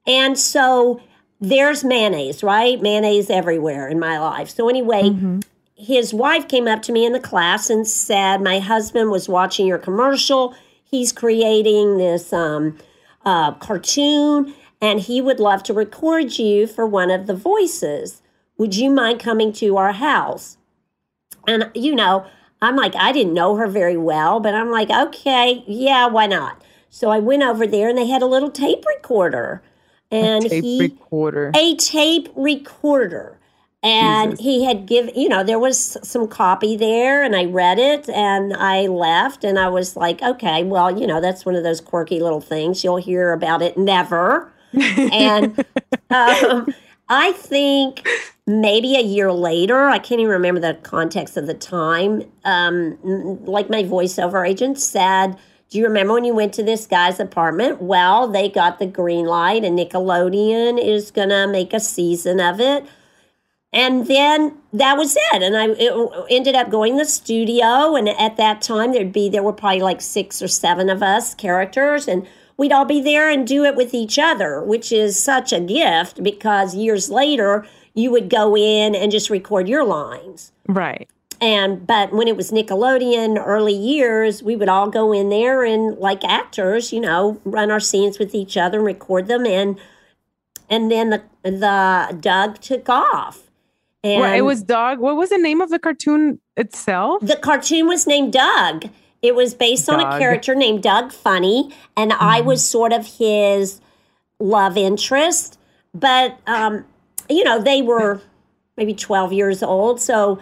and 0.05 0.37
so 0.37 1.01
there's 1.41 1.83
mayonnaise, 1.83 2.43
right? 2.43 2.79
Mayonnaise 2.79 3.31
everywhere 3.31 3.87
in 3.87 3.99
my 3.99 4.19
life. 4.19 4.49
So 4.49 4.69
anyway, 4.69 5.09
his 5.83 6.13
wife 6.13 6.47
came 6.47 6.67
up 6.67 6.81
to 6.83 6.91
me 6.91 7.05
in 7.05 7.13
the 7.13 7.19
class 7.19 7.69
and 7.69 7.87
said, 7.87 8.41
"My 8.41 8.59
husband 8.59 9.11
was 9.11 9.27
watching 9.27 9.67
your 9.67 9.77
commercial. 9.77 10.55
He's 10.83 11.11
creating 11.11 11.97
this 11.97 12.31
um, 12.31 12.77
uh, 13.25 13.53
cartoon, 13.53 14.53
and 14.81 14.99
he 14.99 15.21
would 15.21 15.39
love 15.39 15.63
to 15.63 15.73
record 15.73 16.37
you 16.37 16.67
for 16.67 16.85
one 16.85 17.11
of 17.11 17.27
the 17.27 17.35
voices. 17.35 18.21
Would 18.57 18.75
you 18.75 18.89
mind 18.89 19.19
coming 19.19 19.51
to 19.53 19.77
our 19.77 19.91
house?" 19.91 20.57
And 21.47 21.69
you 21.73 21.93
know, 21.93 22.25
I'm 22.61 22.77
like, 22.77 22.95
I 22.95 23.11
didn't 23.11 23.33
know 23.33 23.55
her 23.57 23.67
very 23.67 23.97
well, 23.97 24.39
but 24.39 24.55
I'm 24.55 24.71
like, 24.71 24.89
okay, 24.89 25.63
yeah, 25.67 26.07
why 26.07 26.27
not? 26.27 26.61
So 26.89 27.09
I 27.09 27.19
went 27.19 27.43
over 27.43 27.67
there, 27.67 27.89
and 27.89 27.97
they 27.97 28.07
had 28.07 28.21
a 28.21 28.27
little 28.27 28.51
tape 28.51 28.85
recorder, 28.85 29.61
and 30.11 30.47
Tape 30.47 30.63
he 30.63 30.79
recorder. 30.79 31.51
a 31.55 31.75
tape 31.75 32.29
recorder. 32.35 33.37
And 33.83 34.31
Jesus. 34.31 34.45
he 34.45 34.63
had 34.63 34.85
given, 34.85 35.13
you 35.13 35.27
know, 35.27 35.43
there 35.43 35.59
was 35.59 35.97
some 36.03 36.27
copy 36.27 36.77
there, 36.77 37.21
and 37.21 37.35
I 37.35 37.45
read 37.45 37.79
it 37.79 38.07
and 38.09 38.53
I 38.53 38.87
left. 38.87 39.43
And 39.43 39.59
I 39.59 39.67
was 39.67 39.97
like, 39.97 40.21
okay, 40.21 40.63
well, 40.63 40.97
you 40.97 41.05
know, 41.05 41.19
that's 41.19 41.45
one 41.45 41.55
of 41.55 41.63
those 41.63 41.81
quirky 41.81 42.21
little 42.21 42.39
things. 42.39 42.83
You'll 42.83 42.97
hear 42.97 43.33
about 43.33 43.61
it 43.61 43.77
never. 43.77 44.51
and 44.73 45.65
um, 46.09 46.73
I 47.09 47.33
think 47.33 48.07
maybe 48.47 48.95
a 48.95 49.01
year 49.01 49.31
later, 49.33 49.89
I 49.89 49.99
can't 49.99 50.21
even 50.21 50.31
remember 50.31 50.61
the 50.61 50.75
context 50.75 51.35
of 51.35 51.45
the 51.45 51.53
time, 51.53 52.23
um, 52.45 52.97
like 53.45 53.69
my 53.69 53.83
voiceover 53.83 54.47
agent 54.47 54.79
said, 54.79 55.37
do 55.69 55.79
you 55.79 55.85
remember 55.85 56.13
when 56.13 56.23
you 56.23 56.35
went 56.35 56.53
to 56.53 56.63
this 56.63 56.85
guy's 56.85 57.19
apartment? 57.19 57.81
Well, 57.81 58.27
they 58.27 58.47
got 58.47 58.77
the 58.77 58.85
green 58.85 59.25
light, 59.25 59.63
and 59.63 59.77
Nickelodeon 59.77 60.79
is 60.79 61.09
going 61.09 61.29
to 61.29 61.47
make 61.47 61.73
a 61.73 61.79
season 61.79 62.39
of 62.39 62.59
it. 62.59 62.85
And 63.73 64.07
then 64.07 64.55
that 64.71 64.97
was 64.97 65.17
it. 65.33 65.41
And 65.41 65.57
I 65.57 65.69
it 65.69 66.25
ended 66.29 66.55
up 66.55 66.69
going 66.69 66.93
to 66.93 66.99
the 66.99 67.09
studio. 67.09 67.95
And 67.95 68.07
at 68.07 68.37
that 68.37 68.61
time, 68.61 68.93
there'd 68.93 69.11
be, 69.11 69.29
there 69.29 69.41
were 69.41 69.53
probably 69.53 69.81
like 69.81 69.99
six 69.99 70.41
or 70.41 70.47
seven 70.47 70.89
of 70.89 71.01
us 71.01 71.33
characters. 71.33 72.07
And 72.07 72.27
we'd 72.55 72.71
all 72.71 72.85
be 72.85 73.01
there 73.01 73.29
and 73.29 73.47
do 73.47 73.63
it 73.65 73.75
with 73.75 73.95
each 73.95 74.19
other, 74.19 74.61
which 74.61 74.91
is 74.91 75.21
such 75.21 75.51
a 75.51 75.59
gift 75.59 76.21
because 76.21 76.75
years 76.75 77.09
later, 77.09 77.65
you 77.95 78.11
would 78.11 78.29
go 78.29 78.55
in 78.55 78.95
and 78.95 79.11
just 79.11 79.29
record 79.29 79.67
your 79.67 79.83
lines. 79.83 80.51
Right. 80.67 81.09
And 81.41 81.85
but 81.85 82.13
when 82.13 82.27
it 82.27 82.37
was 82.37 82.51
Nickelodeon 82.51 83.41
early 83.43 83.73
years, 83.73 84.41
we 84.41 84.55
would 84.55 84.69
all 84.69 84.89
go 84.89 85.11
in 85.11 85.29
there 85.29 85.63
and 85.63 85.97
like 85.97 86.23
actors, 86.23 86.93
you 86.93 87.01
know, 87.01 87.41
run 87.43 87.69
our 87.69 87.79
scenes 87.79 88.17
with 88.17 88.33
each 88.33 88.55
other 88.55 88.77
and 88.77 88.85
record 88.85 89.27
them 89.27 89.45
and 89.45 89.79
and 90.69 90.89
then 90.89 91.09
the 91.09 91.23
the 91.43 92.17
Doug 92.19 92.61
took 92.61 92.87
off. 92.87 93.42
And 94.03 94.19
Well, 94.21 94.33
it 94.33 94.41
was 94.41 94.61
dog. 94.63 94.99
What 94.99 95.15
was 95.15 95.29
the 95.29 95.37
name 95.37 95.61
of 95.61 95.69
the 95.69 95.79
cartoon 95.79 96.39
itself? 96.57 97.21
the 97.25 97.37
cartoon 97.37 97.87
was 97.87 98.05
named 98.05 98.33
Doug. 98.33 98.89
It 99.21 99.35
was 99.35 99.53
based 99.53 99.89
on 99.89 100.01
a 100.01 100.19
character 100.19 100.53
named 100.53 100.83
Doug 100.83 101.13
Funnie, 101.13 101.71
and 101.95 102.11
I 102.11 102.41
was 102.41 102.67
sort 102.67 102.91
of 102.91 103.05
his 103.17 103.79
love 104.39 104.75
interest. 104.75 105.57
But 105.93 106.37
um, 106.47 106.83
you 107.29 107.45
know, 107.45 107.61
they 107.61 107.81
were 107.81 108.19
maybe 108.75 108.93
twelve 108.93 109.31
years 109.31 109.63
old, 109.63 110.01
so 110.01 110.39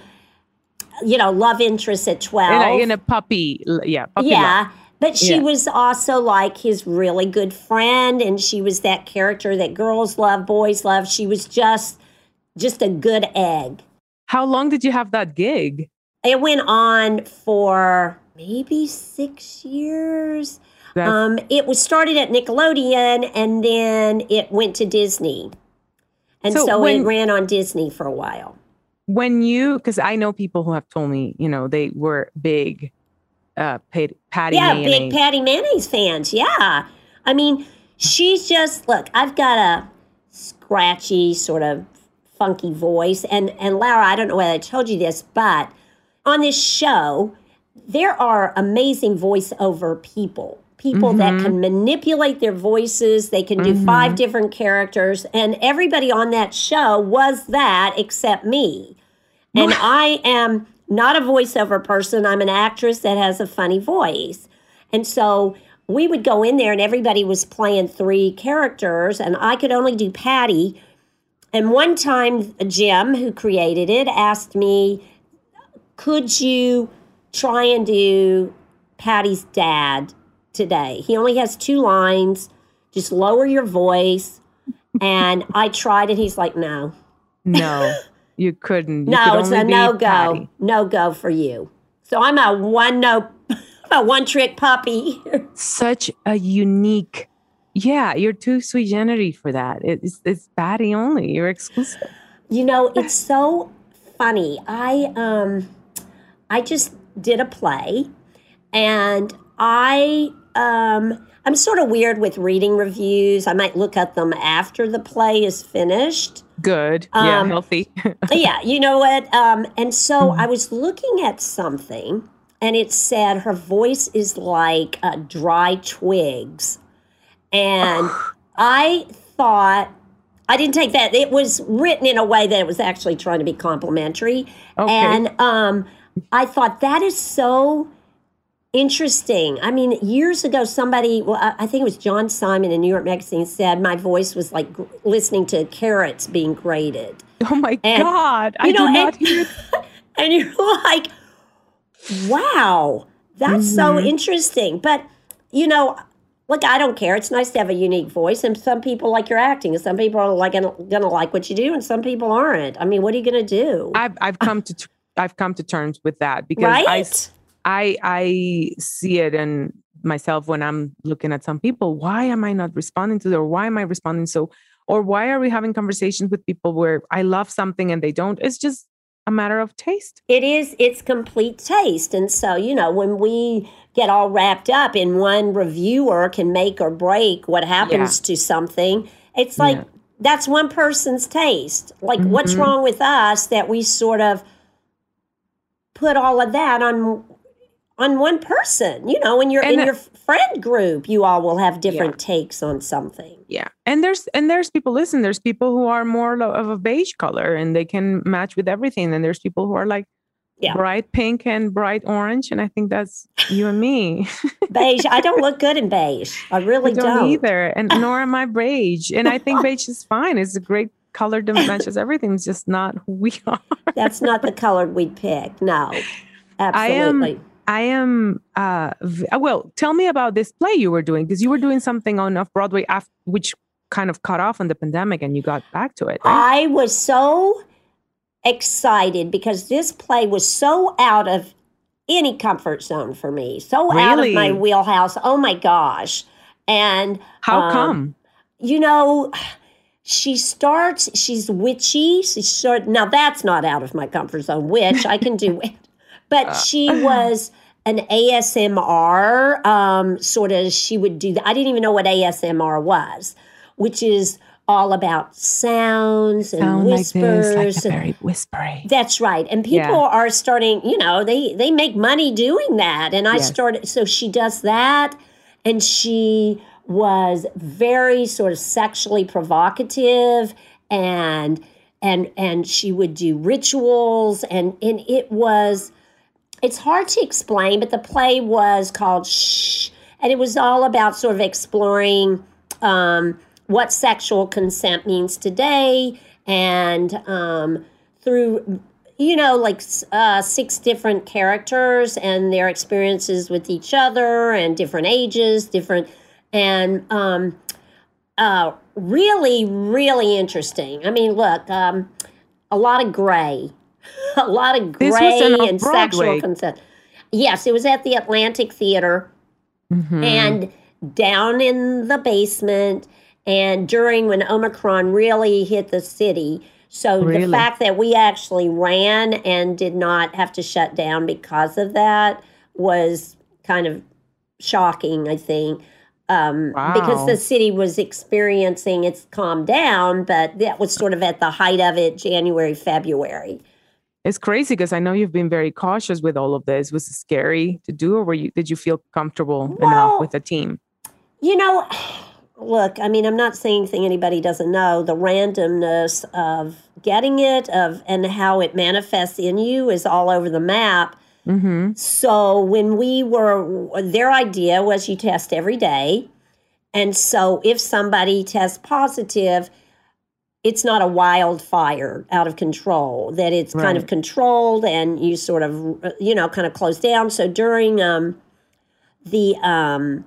you 1.04 1.18
know, 1.20 1.30
love 1.32 1.62
interest 1.62 2.08
at 2.08 2.16
In 2.24 2.30
twelve. 2.30 2.80
a, 2.80 2.82
in 2.82 2.90
a 2.90 2.98
puppy. 2.98 3.64
Yeah. 3.84 4.08
Puppy 4.08 4.30
love. 4.30 4.40
yeah. 4.42 4.72
But 5.00 5.16
she 5.18 5.36
Yeah. 5.36 5.42
was 5.42 5.68
also 5.68 6.20
like 6.20 6.58
his 6.58 6.88
really 6.88 7.28
good 7.28 7.54
friend, 7.54 8.20
and 8.20 8.42
she 8.42 8.64
was 8.64 8.80
that 8.80 9.06
character 9.06 9.56
that 9.58 9.76
girls 9.76 10.18
love, 10.18 10.48
boys 10.48 10.84
love. 10.84 11.08
She 11.08 11.28
was 11.28 11.46
just 11.46 12.00
just 12.58 12.82
a 12.82 12.90
good 12.90 13.26
egg. 13.36 13.82
How 14.28 14.46
long 14.46 14.70
did 14.70 14.84
you 14.84 14.92
have 14.92 15.12
that 15.12 15.36
gig? 15.36 15.90
It 16.24 16.40
went 16.40 16.62
on 16.68 17.26
for 17.26 18.18
maybe 18.36 18.88
six 18.88 19.66
years. 19.66 20.60
Um, 20.96 21.40
it 21.50 21.66
was 21.66 21.82
started 21.82 22.18
at 22.18 22.30
Nickelodeon 22.30 23.32
and 23.34 23.64
then 23.64 24.22
it 24.30 24.52
went 24.52 24.76
to 24.78 24.86
Disney. 24.86 25.52
And 26.44 26.54
So 26.54 26.66
so, 26.66 26.80
when- 26.82 27.02
it 27.02 27.06
ran 27.06 27.30
on 27.30 27.46
Disney 27.46 27.90
for 27.90 28.06
a 28.06 28.12
while. 28.12 28.58
when 29.08 29.42
you, 29.42 29.78
because 29.78 30.00
I 30.00 30.16
know 30.16 30.32
people 30.32 30.64
who 30.64 30.72
have 30.74 30.88
told 30.90 31.10
me, 31.10 31.36
you 31.38 31.50
know, 31.50 31.68
they 31.68 31.90
were 31.94 32.30
big 32.42 32.92
uh, 33.58 33.80
Pat- 33.92 34.16
Patti 34.32 34.56
yeah, 34.56 34.74
Mayonnaise. 34.74 35.00
big 35.00 35.12
Patti 35.12 35.42
Mayonnaise 35.42 35.88
fans. 35.88 36.34
Yeah. 36.34 36.88
I 37.26 37.34
mean, 37.34 37.66
she's 37.98 38.48
just, 38.48 38.88
look, 38.88 39.08
I've 39.14 39.36
got 39.36 39.58
a 39.58 39.88
scratchy, 40.30 41.34
sort 41.34 41.62
of 41.64 41.86
funky 42.42 42.74
voice. 42.74 43.24
And, 43.26 43.52
and 43.60 43.78
Laura, 43.78 44.04
I 44.04 44.16
don't 44.16 44.28
know 44.28 44.36
whether 44.36 44.54
I 44.54 44.58
told 44.58 44.90
you 44.90 44.98
this, 44.98 45.22
but 45.22 45.72
on 46.26 46.42
this 46.42 46.60
show, 46.60 47.36
there 47.88 48.20
are 48.20 48.52
amazing 48.56 49.20
voiceover 49.20 50.02
people. 50.02 50.58
People 50.78 51.14
that 51.14 51.34
Mhm. 51.36 51.44
can 51.44 51.60
manipulate 51.60 52.40
their 52.40 52.52
voices. 52.52 53.30
They 53.30 53.44
can 53.44 53.62
do 53.62 53.76
five 53.86 54.16
different 54.16 54.52
characters. 54.52 55.28
And 55.36 55.56
everybody 55.62 56.12
on 56.12 56.32
that 56.32 56.56
show 56.56 56.98
was 56.98 57.46
that 57.46 57.94
except 57.96 58.44
me. 58.44 58.96
And 59.54 59.72
I 59.80 60.20
am 60.24 60.66
not 60.90 61.16
a 61.16 61.22
voiceover 61.22 61.84
person. 61.84 62.26
I'm 62.26 62.42
an 62.42 62.50
actress 62.50 63.00
that 63.02 63.20
has 63.20 63.40
a 63.40 63.46
funny 63.46 63.78
voice. 63.78 64.48
And 64.92 65.06
so 65.06 65.54
we 65.88 66.08
would 66.08 66.24
go 66.24 66.42
in 66.42 66.58
there 66.58 66.72
and 66.72 66.82
everybody 66.82 67.24
was 67.24 67.46
playing 67.46 67.88
three 67.88 68.32
characters 68.32 69.22
and 69.22 69.38
I 69.40 69.58
could 69.58 69.72
only 69.72 69.96
do 69.96 70.10
Patti. 70.10 70.82
And 71.54 71.72
one 71.72 71.96
time, 71.96 72.56
Jim, 72.68 73.16
who 73.16 73.32
created 73.32 73.90
it, 73.90 74.08
asked 74.08 74.56
me, 74.56 75.04
"Could 75.98 76.40
you 76.40 76.90
try 77.34 77.64
and 77.64 77.86
do 77.86 78.54
Patti's 78.98 79.44
dad 79.52 80.14
today? 80.54 81.02
He 81.06 81.18
only 81.18 81.36
has 81.38 81.56
two 81.58 81.80
lines. 81.82 82.50
Just 82.92 83.12
lower 83.12 83.46
your 83.46 83.66
voice." 83.66 84.40
And 85.02 85.46
I 85.54 85.70
tried, 85.70 86.10
and 86.10 86.20
he's 86.20 86.38
like, 86.38 86.56
"No, 86.56 86.92
No, 87.46 87.94
you 88.38 88.54
couldn't. 88.60 89.06
You 89.06 89.12
no, 89.12 89.32
could 89.32 89.40
it's 89.42 89.52
a 89.52 89.64
no 89.64 89.94
go, 89.94 89.98
Patti. 90.34 90.50
no 90.60 90.86
go 90.86 91.14
for 91.14 91.30
you." 91.30 91.70
So 92.04 92.22
I'm 92.22 92.38
a 92.38 92.58
one 92.58 93.00
no, 93.00 93.28
a 93.92 94.04
one 94.04 94.26
trick 94.26 94.58
puppy. 94.58 95.22
Such 95.54 96.12
a 96.26 96.36
unique. 96.36 97.28
Yeah, 97.74 98.16
you're 98.16 98.34
too 98.34 98.62
sui 98.62 98.86
generis 98.86 99.36
for 99.38 99.52
that. 99.52 99.80
It's 99.84 100.22
it's 100.26 100.50
Patti 100.58 100.94
only. 100.94 101.32
You're 101.32 101.50
exclusive. 101.50 102.10
You 102.50 102.66
know, 102.66 102.92
it's 102.96 103.14
so 103.14 103.72
funny. 104.18 104.60
I 104.68 105.14
um 105.16 105.70
I 106.50 106.62
just 106.62 106.94
did 107.20 107.40
a 107.40 107.46
play 107.46 108.08
and 108.74 109.34
I 109.58 110.32
um 110.56 111.28
I'm 111.46 111.56
sort 111.56 111.80
of 111.80 111.90
weird 111.90 112.20
with 112.20 112.38
reading 112.38 112.76
reviews. 112.78 113.48
I 113.48 113.54
might 113.54 113.76
look 113.76 113.96
at 113.98 114.16
them 114.16 114.34
after 114.34 114.88
the 114.88 115.00
play 115.00 115.44
is 115.44 115.64
finished. 115.64 116.44
Good. 116.62 117.08
yeah, 117.16 117.40
Um, 117.40 117.48
healthy. 117.48 117.90
yeah, 118.32 118.62
you 118.64 118.80
know 118.82 119.00
what? 119.00 119.34
Um 119.34 119.66
and 119.78 119.94
so 119.94 120.32
I 120.32 120.46
was 120.46 120.74
looking 120.74 121.24
at 121.24 121.40
something 121.40 122.28
and 122.62 122.76
it 122.76 122.92
said 122.92 123.40
her 123.40 123.54
voice 123.54 124.10
is 124.14 124.38
like 124.38 125.00
uh, 125.02 125.16
dry 125.16 125.76
twigs. 125.84 126.80
And 127.54 128.10
I 128.58 129.06
thought 129.38 129.92
I 130.50 130.58
didn't 130.58 130.74
take 130.74 130.92
that. 130.94 131.14
It 131.14 131.32
was 131.32 131.62
written 131.68 132.06
in 132.06 132.18
a 132.18 132.24
way 132.26 132.48
that 132.48 132.60
it 132.60 132.68
was 132.68 132.80
actually 132.80 133.16
trying 133.16 133.40
to 133.40 133.46
be 133.46 133.54
complimentary. 133.54 134.46
Okay. 134.78 134.92
And 134.94 135.34
um, 135.40 135.86
I 136.32 136.46
thought 136.46 136.82
that 136.82 137.02
is 137.02 137.18
so 137.18 137.88
interesting. 138.74 139.60
I 139.62 139.72
mean, 139.72 139.94
years 140.02 140.44
ago, 140.44 140.64
somebody, 140.64 141.22
well, 141.22 141.56
I 141.60 141.68
think 141.68 141.82
it 141.82 141.86
was 141.86 141.98
John 141.98 142.30
Simon 142.30 142.72
in 142.72 142.82
New 142.82 142.88
York 142.88 143.04
Magazine, 143.06 143.46
said 143.46 143.82
my 143.82 143.96
voice 143.96 144.34
was 144.36 144.52
like 144.52 144.68
listening 145.04 145.46
to 145.48 145.66
carrots 145.66 146.28
being 146.28 146.54
grated. 146.54 147.22
oh 147.50 147.56
my 147.56 147.80
and, 147.84 148.04
God. 148.04 148.56
I 148.60 148.68
you 148.68 148.74
know, 148.74 148.88
do 148.88 148.94
not 148.94 149.18
and- 149.18 149.28
hear 149.28 149.46
And 150.18 150.34
you're 150.34 150.54
like, 150.84 151.08
wow, 152.28 153.08
that's 153.38 153.74
so 153.74 153.96
Mm-hmm. 153.96 154.08
interesting. 154.08 154.78
But, 154.80 155.04
you 155.52 155.68
know, 155.68 155.98
look, 156.48 156.64
I 156.64 156.78
don't 156.78 156.98
care. 156.98 157.16
It's 157.16 157.32
nice 157.32 157.50
to 157.52 157.60
have 157.60 157.70
a 157.70 157.74
unique 157.74 158.10
voice. 158.10 158.44
And 158.44 158.58
some 158.58 158.82
people 158.82 159.12
like 159.12 159.30
your 159.30 159.40
acting, 159.40 159.74
and 159.74 159.84
some 159.84 159.98
people 159.98 160.20
are 160.20 160.34
like 160.34 160.54
gonna, 160.54 160.72
gonna 160.90 161.08
like 161.08 161.34
what 161.34 161.50
you 161.50 161.56
do, 161.56 161.74
and 161.74 161.84
some 161.84 162.02
people 162.02 162.32
aren't. 162.32 162.80
I 162.80 162.86
mean, 162.86 163.02
what 163.02 163.14
are 163.14 163.18
you 163.18 163.24
gonna 163.24 163.44
do? 163.44 163.92
I've 163.96 164.18
I've 164.22 164.40
come 164.40 164.62
to 164.64 164.88
I've 165.18 165.36
come 165.36 165.54
to 165.56 165.64
terms 165.64 166.00
with 166.04 166.20
that 166.20 166.48
because 166.48 166.66
I 166.66 166.84
right? 166.84 167.32
I 167.66 167.98
I 168.04 168.72
see 168.80 169.20
it 169.20 169.34
in 169.34 169.74
myself 170.04 170.48
when 170.48 170.64
I'm 170.64 170.96
looking 171.04 171.32
at 171.32 171.44
some 171.44 171.60
people. 171.60 171.96
Why 171.96 172.24
am 172.26 172.44
I 172.44 172.54
not 172.54 172.76
responding 172.76 173.20
to 173.20 173.30
them? 173.30 173.42
Or 173.42 173.48
why 173.48 173.68
am 173.68 173.78
I 173.78 173.84
responding 173.84 174.26
so? 174.26 174.50
Or 174.88 175.02
why 175.02 175.30
are 175.30 175.40
we 175.40 175.50
having 175.50 175.74
conversations 175.74 176.32
with 176.32 176.46
people 176.46 176.74
where 176.74 177.04
I 177.12 177.22
love 177.22 177.50
something 177.50 177.92
and 177.92 178.02
they 178.02 178.12
don't? 178.12 178.40
It's 178.42 178.58
just 178.58 178.88
a 179.28 179.32
matter 179.32 179.60
of 179.60 179.76
taste. 179.76 180.22
It 180.28 180.44
is, 180.44 180.76
it's 180.80 181.02
complete 181.02 181.58
taste. 181.60 182.14
And 182.14 182.32
so, 182.32 182.56
you 182.56 182.74
know, 182.74 182.92
when 182.92 183.18
we 183.20 183.70
get 183.94 184.10
all 184.10 184.30
wrapped 184.30 184.70
up 184.70 184.96
in 184.96 185.18
one 185.18 185.54
reviewer 185.54 186.30
can 186.30 186.52
make 186.52 186.82
or 186.82 186.90
break 186.90 187.48
what 187.48 187.64
happens 187.64 188.20
to 188.22 188.36
something, 188.36 189.10
it's 189.36 189.60
like 189.60 189.78
Yeah. 189.78 189.84
that's 190.20 190.48
one 190.48 190.70
person's 190.70 191.28
taste. 191.28 191.92
Like, 192.02 192.22
what's 192.22 192.56
Mhm. 192.56 192.60
wrong 192.60 192.84
with 192.84 193.02
us 193.02 193.46
that 193.48 193.70
we 193.70 193.82
sort 193.84 194.22
of 194.22 194.44
put 195.94 196.18
all 196.18 196.42
of 196.42 196.52
that 196.54 196.82
on 196.82 197.24
on 197.98 198.18
one 198.18 198.40
person 198.40 199.08
you 199.08 199.20
know 199.20 199.40
in 199.40 199.52
your 199.52 199.64
And 199.64 199.82
your 199.82 199.94
friend 200.32 200.64
group 200.64 201.08
you 201.10 201.24
all 201.24 201.42
will 201.42 201.58
have 201.58 201.82
different 201.82 202.18
takes 202.20 202.62
on 202.64 202.80
something 202.82 203.38
Yeah, 203.48 203.68
and 203.86 204.04
there's 204.04 204.28
and 204.34 204.50
there's 204.50 204.70
people. 204.70 204.94
Listen, 204.94 205.22
there's 205.22 205.40
people 205.40 205.72
who 205.72 205.86
are 205.88 206.06
more 206.06 206.42
of 206.42 206.68
a 206.70 206.78
beige 206.78 207.14
color 207.14 207.54
and 207.56 207.76
they 207.76 207.86
can 207.86 208.22
match 208.26 208.56
with 208.56 208.68
everything. 208.68 209.14
And 209.14 209.24
there's 209.26 209.40
people 209.40 209.68
who 209.68 209.74
are 209.74 209.86
like 209.96 210.06
Yeah. 210.60 210.76
bright 210.76 211.12
pink 211.12 211.46
and 211.46 211.74
bright 211.74 212.04
orange. 212.06 212.52
And 212.52 212.62
I 212.62 212.68
think 212.74 212.90
that's 212.90 213.28
you 213.50 213.68
and 213.68 213.80
me. 213.80 214.28
beige 214.72 215.06
i 215.10 215.20
don't 215.20 215.42
look 215.42 215.60
good 215.60 215.76
in 215.76 215.90
beige 215.90 216.34
i 216.50 216.58
really 216.60 216.92
I 216.92 216.96
don't, 216.96 217.18
don't, 217.18 217.30
either, 217.34 217.60
and 217.76 217.90
nor 218.00 218.22
am 218.22 218.34
I 218.36 218.46
beige. 218.46 219.12
And 219.12 219.28
I 219.28 219.38
think 219.38 219.62
beige 219.68 219.90
is 219.90 220.04
fine. 220.06 220.38
It's 220.38 220.56
a 220.56 220.62
great 220.72 220.90
color 221.14 221.42
that 221.42 221.54
matches 221.72 221.98
everything. 221.98 222.34
It's 222.36 222.46
just 222.46 222.68
not 222.70 222.96
who 223.06 223.14
we 223.26 223.32
are. 223.48 223.60
that's 223.96 224.22
not 224.22 224.42
the 224.44 224.52
color 224.54 224.88
we'd 224.88 225.16
pick 225.18 225.62
no 225.62 225.92
I 226.60 226.88
am- 226.90 227.22
absolutely 227.24 227.51
I 227.72 227.80
am. 227.84 228.42
Uh, 228.58 228.92
v- 229.02 229.28
uh, 229.28 229.40
well, 229.40 229.72
tell 229.78 229.94
me 229.94 230.08
about 230.08 230.36
this 230.36 230.52
play 230.52 230.74
you 230.74 230.92
were 230.92 231.02
doing 231.02 231.26
because 231.26 231.42
you 231.42 231.50
were 231.50 231.58
doing 231.58 231.80
something 231.80 232.20
on 232.20 232.36
off 232.36 232.52
Broadway, 232.52 232.86
after, 232.90 233.10
which 233.24 233.54
kind 233.90 234.10
of 234.10 234.24
cut 234.24 234.42
off 234.42 234.60
on 234.60 234.68
the 234.68 234.76
pandemic, 234.76 235.22
and 235.22 235.38
you 235.38 235.42
got 235.42 235.64
back 235.72 235.96
to 235.96 236.08
it. 236.08 236.20
Right? 236.26 236.64
I 236.64 236.68
was 236.68 236.94
so 236.98 237.64
excited 238.44 239.32
because 239.32 239.70
this 239.70 239.94
play 239.94 240.28
was 240.28 240.46
so 240.50 240.96
out 241.00 241.30
of 241.30 241.54
any 242.10 242.36
comfort 242.38 242.84
zone 242.84 243.14
for 243.14 243.32
me, 243.32 243.62
so 243.62 243.98
out 243.98 244.20
of 244.20 244.34
my 244.34 244.52
wheelhouse. 244.52 245.18
Oh 245.24 245.38
my 245.38 245.54
gosh. 245.54 246.26
And 246.68 247.20
How 247.40 247.62
um, 247.62 247.72
come? 247.72 248.16
you 248.60 248.82
know, 248.82 249.32
she 250.04 250.36
starts, 250.36 251.10
she's 251.18 251.50
witchy. 251.50 252.22
She 252.22 252.42
start, 252.42 252.86
now 252.86 253.06
that's 253.06 253.46
not 253.46 253.64
out 253.64 253.82
of 253.82 253.94
my 253.94 254.08
comfort 254.08 254.42
zone, 254.42 254.68
witch. 254.68 255.06
I 255.06 255.18
can 255.18 255.38
do 255.38 255.62
it. 255.64 255.74
But 256.30 256.54
she 256.54 256.90
was 257.02 257.52
an 257.86 258.00
ASMR 258.12 259.66
um, 259.66 260.22
sort 260.22 260.52
of, 260.52 260.72
she 260.72 260.98
would 260.98 261.20
do 261.20 261.34
that. 261.34 261.48
I 261.48 261.54
didn't 261.54 261.68
even 261.70 261.82
know 261.82 261.92
what 261.92 262.06
ASMR 262.06 262.82
was, 262.82 263.36
which 263.76 264.04
is 264.04 264.38
all 264.68 264.94
about 264.94 265.36
sounds 265.36 266.54
and 266.54 266.62
Sound 266.62 266.90
like 266.90 267.00
whispers. 267.00 267.54
this, 267.54 267.84
like 267.86 267.94
very 267.94 268.16
whispery. 268.22 268.84
that's 268.88 269.20
right. 269.20 269.48
And 269.50 269.64
people 269.66 269.78
Yeah. 269.80 270.08
are 270.08 270.30
starting, 270.30 270.82
you 270.88 270.98
know, 270.98 271.24
they 271.24 271.54
they 271.56 271.72
make 271.72 271.96
money 271.96 272.32
doing 272.32 272.78
that. 272.78 273.14
And 273.14 273.28
I 273.28 273.36
Yes. 273.38 273.48
started 273.48 273.88
so 273.88 274.06
she 274.06 274.30
does 274.30 274.62
that 274.62 275.16
and 275.66 275.84
she 275.84 276.62
was 276.88 277.46
very 277.56 278.26
sort 278.26 278.52
of 278.54 278.60
sexually 278.60 279.26
provocative 279.26 280.54
and 280.90 281.62
and 282.02 282.30
and 282.38 282.66
she 282.68 282.92
would 282.92 283.14
do 283.14 283.38
rituals 283.38 284.44
and 284.46 284.78
and 284.82 285.02
it 285.08 285.32
was 285.32 285.92
it's 286.62 286.78
hard 286.78 287.08
to 287.10 287.22
explain, 287.22 287.80
but 287.80 287.90
the 287.90 287.98
play 287.98 288.40
was 288.40 288.92
called 288.92 289.28
Shh, 289.28 289.90
and 290.20 290.32
it 290.32 290.38
was 290.38 290.58
all 290.58 290.84
about 290.84 291.16
sort 291.16 291.36
of 291.36 291.42
exploring 291.42 292.44
um, 292.82 293.40
what 293.68 293.92
sexual 293.92 294.48
consent 294.48 295.06
means 295.08 295.38
today, 295.38 296.20
and 296.46 297.14
um, 297.28 297.86
through 298.22 298.82
you 299.18 299.36
know 299.36 299.56
like 299.56 299.82
uh, 300.12 300.42
six 300.42 300.78
different 300.78 301.26
characters 301.26 302.18
and 302.18 302.52
their 302.52 302.68
experiences 302.70 303.50
with 303.50 303.70
each 303.70 303.94
other 303.94 304.52
and 304.52 304.78
different 304.78 305.08
ages, 305.08 305.66
different 305.66 306.10
and 306.54 307.06
um, 307.12 307.58
uh, 308.38 308.74
really, 308.96 309.66
really 309.66 310.38
interesting. 310.38 311.06
I 311.06 311.12
mean, 311.12 311.34
look, 311.34 311.70
um, 311.70 312.10
a 312.70 312.78
lot 312.78 313.06
of 313.06 313.14
gray, 313.14 313.72
a 314.38 314.48
lot 314.48 314.80
of 314.80 314.92
gray 314.92 315.40
an 315.42 315.62
and 315.62 315.82
sexual 315.82 316.40
consent. 316.40 316.80
Yes, 317.32 317.66
it 317.66 317.74
was 317.74 317.86
at 317.86 318.04
the 318.04 318.16
Atlantic 318.16 318.74
Theater 318.74 319.30
Mhm. 319.92 320.24
and 320.24 320.72
down 321.16 321.62
in 321.62 322.08
the 322.08 322.18
basement 322.18 323.08
and 323.46 323.88
during 323.88 324.28
when 324.28 324.44
Omicron 324.44 325.12
really 325.14 325.64
hit 325.64 325.90
the 325.90 326.00
city. 326.02 326.62
So 326.90 327.24
the 327.24 327.48
fact 327.52 327.80
that 327.80 327.98
we 327.98 328.14
actually 328.14 328.70
ran 328.70 329.34
and 329.34 329.78
did 329.78 329.96
not 329.96 330.36
have 330.36 330.52
to 330.54 330.62
shut 330.62 330.94
down 330.94 331.26
because 331.26 331.78
of 331.78 331.94
that 331.94 332.44
was 332.76 333.36
kind 333.66 333.88
of 333.88 334.02
shocking, 334.60 335.28
I 335.30 335.38
think. 335.38 335.82
Um, 336.30 336.74
Because 336.94 337.26
the 337.26 337.36
city 337.38 337.72
was 337.72 337.98
experiencing 337.98 339.04
it's 339.04 339.26
calmed 339.32 339.68
down, 339.68 340.24
but 340.24 340.58
that 340.60 340.80
was 340.80 340.94
sort 340.94 341.14
of 341.14 341.22
at 341.24 341.40
the 341.40 341.52
height 341.52 341.80
of 341.82 341.98
it, 341.98 342.18
January, 342.18 342.74
February. 342.74 343.60
It's 344.24 344.38
crazy 344.38 344.76
because 344.76 344.94
I 344.94 345.00
know 345.00 345.14
you've 345.14 345.32
been 345.32 345.50
very 345.50 345.72
cautious 345.72 346.22
with 346.22 346.38
all 346.38 346.54
of 346.54 346.66
this. 346.66 346.92
Was 346.92 347.08
it 347.08 347.14
scary 347.14 347.80
to 347.86 347.92
do, 347.92 348.16
or 348.16 348.24
were 348.24 348.36
you? 348.36 348.52
Did 348.52 348.70
you 348.70 348.76
feel 348.76 349.02
comfortable 349.14 349.76
Well, 349.80 349.90
enough 349.90 350.20
with 350.20 350.32
the 350.32 350.40
team? 350.40 350.80
You 351.42 351.58
know, 351.58 351.88
look, 352.58 353.00
I 353.00 353.08
mean, 353.08 353.26
I'm 353.26 353.36
not 353.36 353.56
saying 353.56 353.82
anything 353.82 354.06
anybody 354.06 354.40
doesn't 354.40 354.72
know. 354.72 355.02
The 355.02 355.16
randomness 355.16 356.24
of 356.36 356.76
getting 357.02 357.40
it, 357.40 357.68
of 357.70 358.04
and 358.06 358.24
how 358.28 358.62
it 358.62 358.76
manifests 358.76 359.40
in 359.40 359.58
you 359.58 359.90
is 359.90 360.06
all 360.06 360.30
over 360.30 360.52
the 360.52 360.60
map. 360.60 361.16
Mm-hmm. 361.48 361.94
So 361.96 362.62
when 362.62 362.98
we 362.98 363.24
were, 363.24 364.00
their 364.04 364.32
idea 364.32 364.84
was 364.84 365.10
you 365.10 365.16
test 365.16 365.52
every 365.52 365.78
day, 365.78 366.30
and 366.94 367.18
so 367.18 367.60
if 367.64 367.80
somebody 367.80 368.44
tests 368.44 368.78
positive, 368.78 369.72
it's 370.64 370.84
not 370.84 371.02
a 371.02 371.08
wildfire 371.08 372.26
out 372.32 372.48
of 372.48 372.56
control 372.56 373.32
that 373.32 373.52
it's 373.52 373.74
kind 373.74 373.98
of 373.98 374.06
controlled 374.06 374.86
and 374.86 375.20
you 375.20 375.36
sort 375.36 375.64
of 375.64 375.74
you 376.20 376.36
know 376.36 376.48
kind 376.48 376.68
of 376.68 376.74
close 376.74 377.00
down. 377.00 377.30
So 377.30 377.48
during 377.48 378.02
um 378.02 378.40
the 379.26 379.56
um 379.64 380.26